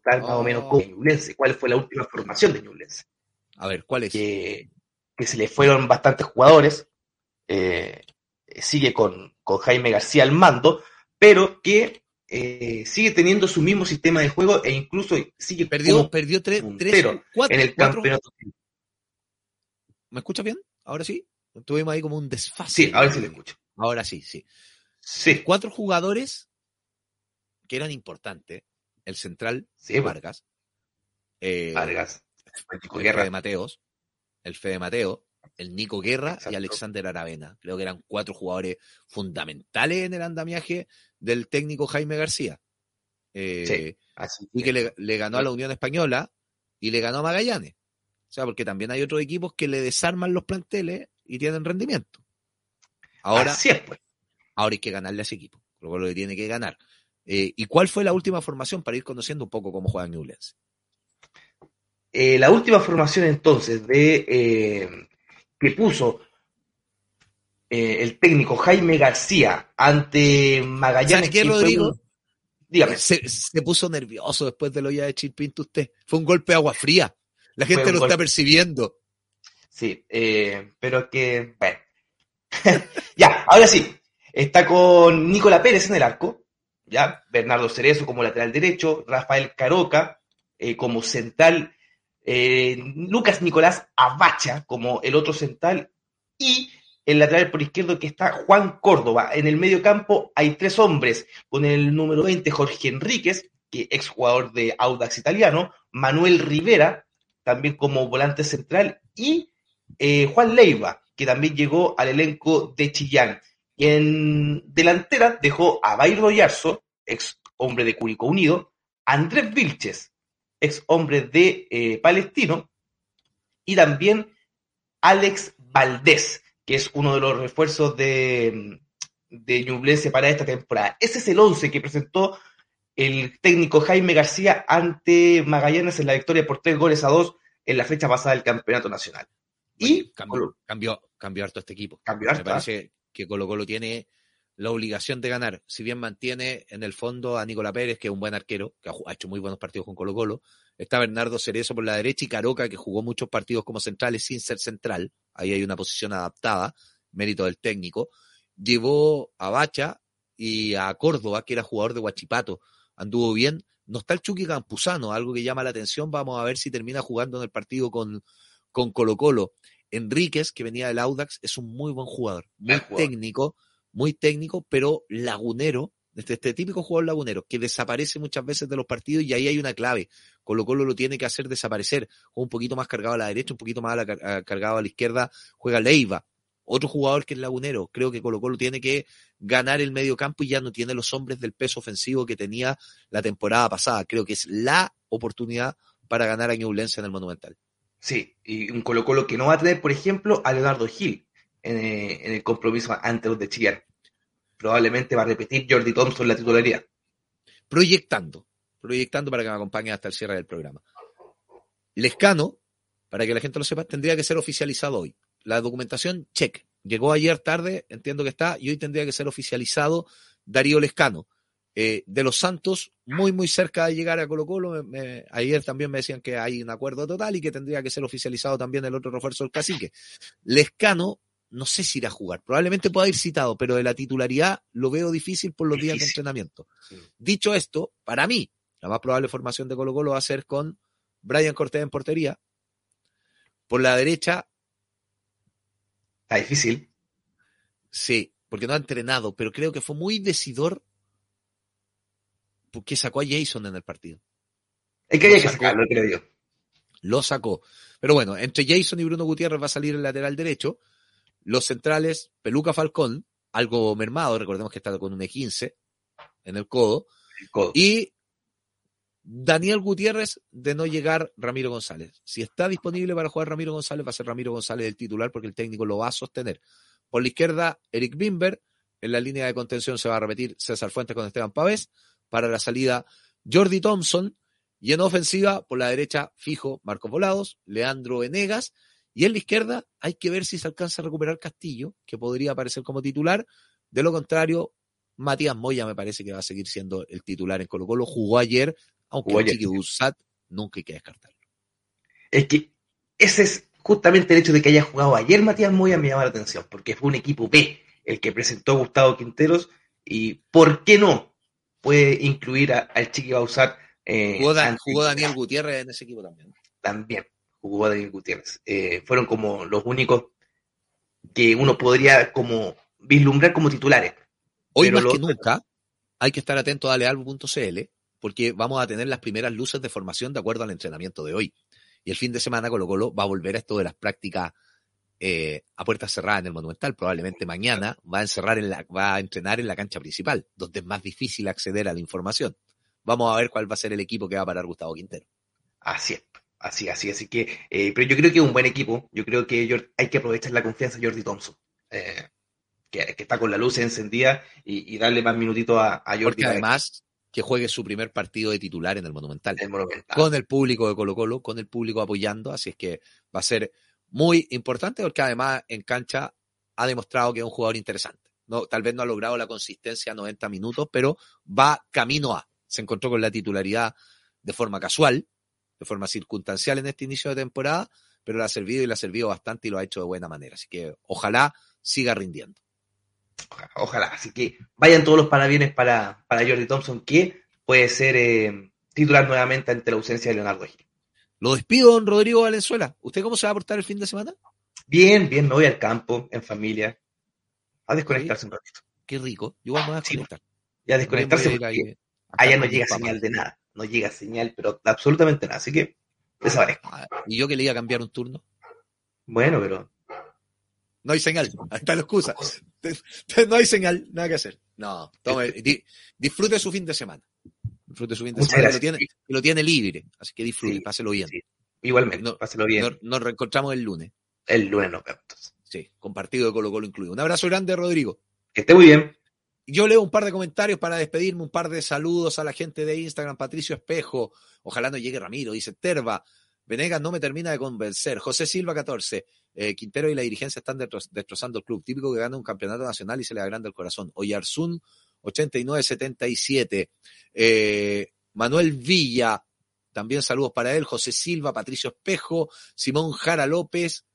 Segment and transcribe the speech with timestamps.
[0.05, 0.69] más o menos Oh.
[0.69, 3.03] cómo Ñublense, cuál fue la última formación de Ñublense.
[3.57, 4.11] a ver, ¿cuál es?
[4.11, 4.69] que,
[5.15, 6.87] que se le fueron bastantes jugadores,
[7.47, 8.01] eh,
[8.61, 10.83] sigue con, con Jaime García al mando,
[11.17, 16.41] pero que eh, sigue teniendo su mismo sistema de juego e incluso sigue Perdió, perdió
[16.41, 18.29] tres, tres, cuatro, en el cuatro- campeonato.
[20.09, 20.57] ¿Me escuchas bien?
[20.83, 21.27] ¿Ahora sí?
[21.65, 22.71] Tuvimos ahí como un desfase.
[22.87, 23.55] Sí, ahora sí lo escucho.
[23.77, 24.45] Ahora sí, sí.
[24.99, 26.49] Sí, Cuatro jugadores
[27.67, 28.63] que eran importantes.
[29.05, 30.43] El central, sí, pues, Vargas.
[31.41, 32.23] eh, Vargas,
[32.71, 33.81] el Guerra, Fede Mateos,
[34.43, 35.25] el Fede Mateo,
[35.57, 36.55] el Nico Guerra y.
[36.55, 37.57] Alexander Aravena.
[37.59, 38.77] Creo que eran cuatro jugadores
[39.07, 40.87] fundamentales en el andamiaje
[41.19, 42.61] del técnico Jaime García.
[43.33, 43.97] Eh, Sí.
[44.15, 46.31] así Y que le, le ganó a la Unión Española
[46.79, 47.73] y le ganó a Magallanes.
[47.73, 52.23] O sea, porque también hay otros equipos que le desarman los planteles y tienen rendimiento.
[53.21, 53.99] Ahora, así es, pues.
[54.55, 55.63] ahora hay que ganarle a ese equipo.
[55.79, 56.77] Lo que tiene que ganar.
[57.25, 60.57] Eh, ¿Y cuál fue la última formación para ir conociendo un poco cómo juega Newlands?
[62.11, 64.89] Eh, la última formación entonces de eh,
[65.59, 66.21] que puso
[67.69, 71.11] el técnico Jaime García ante Magallanes.
[71.11, 71.99] ¿Sabes qué, Rodrigo?
[72.67, 72.97] Dígame.
[72.97, 75.89] Se, se puso nervioso después de lo ya de Chilpinto usted.
[76.05, 77.15] Fue un golpe de agua fría.
[77.55, 78.99] La gente lo está percibiendo.
[79.71, 80.05] Sí,
[80.79, 81.79] pero que, bueno.
[83.15, 83.95] ya, ahora sí.
[84.31, 86.42] Está con Nicola Pérez en el arco,
[86.85, 90.19] ya, Bernardo Cerezo como lateral derecho, Rafael Caroca
[90.57, 91.75] eh, como central,
[92.25, 95.91] eh, Lucas Nicolás Abacha como el otro central
[96.37, 96.71] y
[97.05, 99.31] el lateral por izquierdo que está Juan Córdoba.
[99.33, 104.07] En el medio campo hay tres hombres, con el número 20 Jorge Enríquez, que ex
[104.07, 107.05] jugador de Audax italiano, Manuel Rivera,
[107.43, 109.51] también como volante central, y
[109.99, 113.41] eh, Juan Leiva, que también llegó al elenco de Chillán.
[113.75, 118.73] Y en delantera dejó a Bairro Yarzo, ex hombre de Curicó Unido,
[119.05, 120.13] Andrés Vilches,
[120.59, 122.69] ex hombre de eh, Palestino,
[123.65, 124.31] y también
[125.01, 128.79] Alex Valdés, que es uno de los refuerzos de,
[129.29, 130.97] de Ñublense para esta temporada.
[130.99, 132.37] Ese es el 11 que presentó
[132.95, 137.77] el técnico Jaime García ante Magallanes en la victoria por tres goles a dos en
[137.77, 139.27] la fecha pasada del Campeonato Nacional.
[139.77, 141.99] Y cambió, cambió, cambió harto este equipo.
[142.03, 142.53] cambió Me harto, ¿ah?
[142.53, 144.07] parece que Colo Colo tiene
[144.55, 145.63] la obligación de ganar.
[145.65, 148.89] Si bien mantiene en el fondo a Nicolás Pérez, que es un buen arquero, que
[148.89, 150.41] ha hecho muy buenos partidos con Colo Colo.
[150.77, 154.39] Está Bernardo Cerezo por la derecha y Caroca, que jugó muchos partidos como centrales sin
[154.39, 155.11] ser central.
[155.33, 156.75] Ahí hay una posición adaptada,
[157.11, 158.09] mérito del técnico.
[158.55, 160.01] Llevó a Bacha
[160.35, 162.59] y a Córdoba, que era jugador de Huachipato.
[162.95, 163.63] Anduvo bien.
[163.85, 166.09] No está el Chucky Campuzano, algo que llama la atención.
[166.09, 168.23] Vamos a ver si termina jugando en el partido con,
[168.73, 169.53] con Colo Colo.
[169.91, 173.55] Enríquez, que venía del Audax, es un muy buen jugador, muy técnico,
[173.91, 178.85] muy técnico, pero lagunero, este, este, típico jugador lagunero, que desaparece muchas veces de los
[178.85, 180.09] partidos y ahí hay una clave.
[180.43, 182.09] Colo Colo lo tiene que hacer desaparecer.
[182.33, 184.05] un poquito más cargado a la derecha, un poquito más
[184.45, 186.25] cargado a la izquierda, juega Leiva.
[186.65, 187.89] Otro jugador que es lagunero.
[187.91, 189.05] Creo que Colo Colo tiene que
[189.39, 192.79] ganar el medio campo y ya no tiene los hombres del peso ofensivo que tenía
[193.09, 194.05] la temporada pasada.
[194.05, 195.75] Creo que es la oportunidad
[196.07, 197.57] para ganar a Ñublense en el Monumental.
[198.03, 201.25] Sí, y un Colo Colo que no va a tener, por ejemplo, a Leonardo Gil
[201.61, 203.85] en, eh, el compromiso ante los de Chillar.
[204.57, 206.83] Probablemente va a repetir Jordi Thompson la titularidad.
[207.69, 208.45] Proyectando,
[208.81, 210.81] proyectando para que me acompañe hasta el cierre del programa.
[211.95, 212.57] Lescano,
[213.07, 215.15] para que la gente lo sepa, tendría que ser oficializado hoy.
[215.45, 216.65] La documentación, check.
[216.83, 220.07] Llegó ayer tarde, entiendo que está, y hoy tendría que ser oficializado
[220.43, 221.25] Darío Lescano.
[221.75, 224.85] Eh, de los Santos, muy, muy cerca de llegar a Colo Colo.
[225.31, 228.57] ayer también me decían que hay un acuerdo total y que tendría que ser oficializado
[228.57, 229.91] también el otro refuerzo del cacique.
[230.43, 231.19] Lescano,
[231.49, 234.91] no sé si irá a jugar, probablemente pueda ir citado, pero de la titularidad lo
[234.91, 236.67] veo difícil por los días de entrenamiento.
[237.17, 238.51] Dicho esto, para mí,
[238.81, 240.77] la más probable formación de Colo Colo va a ser con
[241.21, 242.39] Brian Cortés en portería.
[243.67, 244.47] Por la derecha.
[246.23, 246.91] Está difícil.
[247.89, 250.83] Sí, porque no ha entrenado, pero creo que fue muy decidor
[252.73, 254.19] porque sacó a Jason en el partido.
[255.07, 256.25] Es que había que sacarlo, creo yo.
[257.01, 257.61] Lo sacó.
[257.99, 260.79] Pero bueno, entre Jason y Bruno Gutiérrez va a salir el lateral derecho.
[261.43, 265.75] Los centrales, Peluca Falcón, algo mermado, recordemos que está con un E15
[266.45, 267.05] en el codo.
[267.75, 268.11] Y
[269.21, 272.21] Daniel Gutiérrez de no llegar Ramiro González.
[272.23, 275.47] Si está disponible para jugar Ramiro González, va a ser Ramiro González el titular porque
[275.47, 276.59] el técnico lo va a sostener.
[277.07, 278.63] Por la izquierda, Eric Bimber.
[278.99, 281.89] En la línea de contención se va a repetir César Fuentes con Esteban Pavés
[282.33, 283.05] para la salida
[283.45, 284.35] Jordi Thompson.
[284.79, 288.73] Y en ofensiva, por la derecha, fijo Marcos Volados, Leandro Venegas.
[289.13, 292.53] Y en la izquierda hay que ver si se alcanza a recuperar Castillo, que podría
[292.53, 293.45] aparecer como titular.
[293.91, 294.73] De lo contrario,
[295.15, 298.03] Matías Moya me parece que va a seguir siendo el titular en Colo Colo.
[298.03, 298.75] Jugó ayer,
[299.09, 300.17] aunque el Chiqui Usat
[300.49, 301.37] nunca hay que descartarlo.
[302.31, 302.73] Es que
[303.19, 306.29] ese es justamente el hecho de que haya jugado ayer Matías Moya me llama la
[306.29, 309.69] atención, porque fue un equipo B el que presentó Gustavo Quinteros.
[310.03, 311.32] Y ¿por qué no?
[311.83, 313.77] Puede incluir al Chiqui Bausat.
[314.05, 316.53] Eh, jugó, Daniel Gutiérrez en ese equipo también.
[316.81, 317.27] También
[317.59, 318.61] jugó Daniel Gutiérrez.
[318.65, 320.25] Eh, fueron como los únicos
[321.33, 324.13] que uno podría como vislumbrar como titulares.
[324.73, 325.61] Hoy más que nunca
[326.19, 327.79] hay que estar atento a alealbo.cl
[328.19, 331.53] porque vamos a tener las primeras luces de formación de acuerdo al entrenamiento de hoy.
[332.05, 334.53] Y el fin de semana Colo Colo va a volver a esto de las prácticas
[335.25, 336.95] eh, a puertas cerradas en el Monumental.
[336.95, 340.81] Probablemente mañana va a encerrar en la, va a entrenar en la cancha principal, donde
[340.81, 342.57] es más difícil acceder a la información.
[343.05, 345.25] Vamos a ver cuál va a ser el equipo que va a parar Gustavo Quintero.
[345.79, 346.25] Así es,
[346.59, 349.07] así, así, así que, eh, pero yo creo que es un buen equipo.
[349.13, 351.55] Yo creo que hay que aprovechar la confianza de Jordi Thompson.
[351.89, 352.27] Eh,
[352.89, 356.23] que, está con la luz encendida y, darle más minutitos a, a Jordi.
[356.25, 359.55] Porque además que juegue su primer partido de titular en el Monumental.
[359.57, 360.17] el Monumental.
[360.17, 362.99] Con el público de Colo Colo, con el público apoyando, así es que
[363.33, 363.71] va a ser
[364.13, 366.33] muy importante porque además en cancha
[366.75, 368.31] ha demostrado que es un jugador interesante.
[368.45, 372.47] No, tal vez no ha logrado la consistencia 90 minutos, pero va camino a.
[372.67, 373.95] Se encontró con la titularidad
[374.41, 375.27] de forma casual,
[375.79, 377.89] de forma circunstancial en este inicio de temporada,
[378.23, 380.27] pero le ha servido y le ha servido bastante y lo ha hecho de buena
[380.27, 380.55] manera.
[380.55, 382.61] Así que ojalá siga rindiendo.
[383.75, 384.07] Ojalá.
[384.07, 389.27] Así que vayan todos los parabienes para, para Jordi Thompson, que puede ser eh, titular
[389.27, 390.85] nuevamente ante la ausencia de Leonardo Gil.
[391.43, 392.95] Lo despido, don Rodrigo Valenzuela.
[393.01, 394.33] ¿Usted cómo se va a portar el fin de semana?
[394.87, 396.97] Bien, bien, me voy al campo, en familia.
[397.85, 398.79] A desconectarse un ratito.
[399.05, 399.57] Qué rico.
[399.61, 400.41] Yo voy a desconectar.
[400.85, 401.97] Ya a desconectarse porque
[402.37, 403.59] allá no llega señal de nada.
[403.73, 405.57] No llega señal, pero absolutamente nada.
[405.57, 405.97] Así que
[406.39, 406.89] desaparezco.
[406.93, 408.41] Ah, ¿Y yo que le iba a cambiar un turno?
[409.25, 409.91] Bueno, pero.
[411.03, 411.51] No hay señal.
[411.71, 412.35] Ahí está la excusa.
[413.49, 414.61] No hay señal, nada que hacer.
[414.77, 415.53] No, tome,
[416.17, 417.21] disfrute su fin de semana.
[417.93, 418.71] Disfrute su fin de semana.
[418.71, 421.29] Lo tiene, lo tiene libre, así que disfrute, páselo bien.
[421.79, 422.97] Igualmente, páselo bien.
[423.03, 424.11] Nos, reencontramos el lunes.
[424.47, 425.21] El lunes nos vemos.
[425.63, 427.13] Sí, con partido de Colo Colo incluido.
[427.13, 428.19] Un abrazo grande, Rodrigo.
[428.51, 429.15] Que esté muy bien.
[429.67, 432.83] Yo leo un par de comentarios para despedirme, un par de saludos a la gente
[432.83, 433.37] de Instagram.
[433.37, 434.33] Patricio Espejo,
[434.63, 436.25] ojalá no llegue Ramiro, dice Terva.
[436.65, 438.17] Venegas no me termina de convencer.
[438.17, 439.23] José Silva, 14.
[439.53, 441.83] Eh, Quintero y la dirigencia están destrozando el club.
[441.83, 444.09] Típico que gana un campeonato nacional y se le agranda el corazón.
[444.15, 444.81] Oyarzún,
[445.23, 446.89] 89-77.
[447.33, 449.43] Eh, Manuel Villa,
[449.91, 450.83] también saludos para él.
[450.83, 454.05] José Silva, Patricio Espejo, Simón Jara López,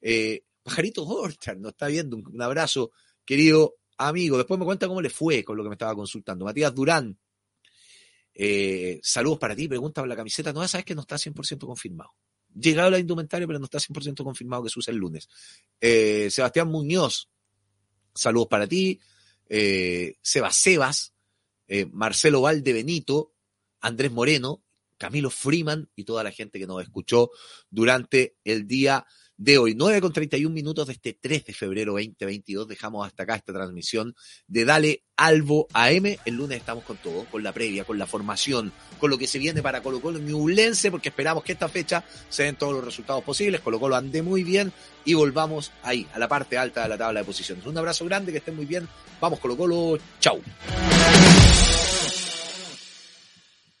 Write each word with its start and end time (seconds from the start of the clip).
eh, 0.00 0.42
Pajarito 0.62 1.06
Hortar, 1.06 1.58
nos 1.58 1.72
está 1.72 1.86
viendo. 1.86 2.16
Un, 2.16 2.42
abrazo, 2.42 2.90
querido 3.24 3.76
amigo. 3.98 4.36
Después 4.36 4.58
me 4.58 4.66
cuenta 4.66 4.88
cómo 4.88 5.00
le 5.00 5.10
fue 5.10 5.44
con 5.44 5.56
lo 5.56 5.62
que 5.62 5.68
me 5.68 5.74
estaba 5.74 5.94
consultando. 5.94 6.44
Matías 6.44 6.74
Durán, 6.74 7.16
eh, 8.34 8.98
saludos 9.02 9.38
para 9.38 9.54
ti, 9.54 9.68
pregunta 9.68 10.04
la 10.04 10.16
camiseta. 10.16 10.52
No, 10.52 10.66
sabes 10.66 10.84
que 10.84 10.94
no 10.94 11.02
está 11.02 11.16
100% 11.16 11.66
confirmado. 11.66 12.10
Llegado 12.54 12.90
la 12.90 12.98
indumentaria, 12.98 13.46
pero 13.46 13.58
no 13.58 13.66
está 13.66 13.78
100% 13.78 14.24
confirmado 14.24 14.64
que 14.64 14.70
se 14.70 14.78
usa 14.78 14.92
el 14.92 14.98
lunes. 14.98 15.28
Eh, 15.80 16.28
Sebastián 16.30 16.68
Muñoz, 16.68 17.28
saludos 18.14 18.48
para 18.48 18.66
ti. 18.66 18.98
Eh, 19.48 20.16
Sebas 20.22 20.56
Sebas, 20.56 21.14
eh, 21.68 21.86
Marcelo 21.92 22.42
Valde 22.42 22.72
Benito, 22.72 23.34
Andrés 23.80 24.12
Moreno, 24.12 24.64
Camilo 24.98 25.30
Freeman 25.30 25.90
y 25.94 26.04
toda 26.04 26.24
la 26.24 26.30
gente 26.30 26.58
que 26.58 26.66
nos 26.66 26.82
escuchó 26.82 27.30
durante 27.70 28.36
el 28.44 28.66
día 28.66 29.06
de 29.36 29.58
hoy. 29.58 29.74
9 29.74 30.00
con 30.00 30.12
31 30.12 30.52
minutos 30.52 30.86
de 30.86 30.94
este 30.94 31.12
3 31.14 31.44
de 31.44 31.52
febrero 31.52 31.92
2022. 31.92 32.68
Dejamos 32.68 33.06
hasta 33.06 33.24
acá 33.24 33.36
esta 33.36 33.52
transmisión 33.52 34.14
de 34.46 34.64
Dale 34.64 35.02
Albo 35.16 35.66
AM. 35.72 36.16
El 36.24 36.34
lunes 36.34 36.58
estamos 36.58 36.84
con 36.84 36.96
todo, 36.96 37.24
con 37.26 37.42
la 37.42 37.52
previa, 37.52 37.84
con 37.84 37.98
la 37.98 38.06
formación, 38.06 38.72
con 38.98 39.10
lo 39.10 39.18
que 39.18 39.26
se 39.26 39.38
viene 39.38 39.62
para 39.62 39.82
Colo 39.82 40.00
Colo 40.00 40.18
Ñublense, 40.18 40.90
porque 40.90 41.10
esperamos 41.10 41.44
que 41.44 41.52
esta 41.52 41.68
fecha 41.68 42.04
se 42.28 42.44
den 42.44 42.56
todos 42.56 42.74
los 42.74 42.84
resultados 42.84 43.24
posibles. 43.24 43.60
Colo 43.60 43.80
Colo 43.80 43.96
ande 43.96 44.22
muy 44.22 44.44
bien 44.44 44.72
y 45.04 45.14
volvamos 45.14 45.72
ahí, 45.82 46.06
a 46.12 46.18
la 46.18 46.28
parte 46.28 46.58
alta 46.58 46.82
de 46.82 46.88
la 46.90 46.98
tabla 46.98 47.20
de 47.20 47.26
posiciones. 47.26 47.66
Un 47.66 47.78
abrazo 47.78 48.04
grande, 48.04 48.32
que 48.32 48.38
estén 48.38 48.56
muy 48.56 48.66
bien. 48.66 48.88
Vamos 49.20 49.38
Colo 49.40 49.56
Colo, 49.56 49.98
chau. 50.20 50.40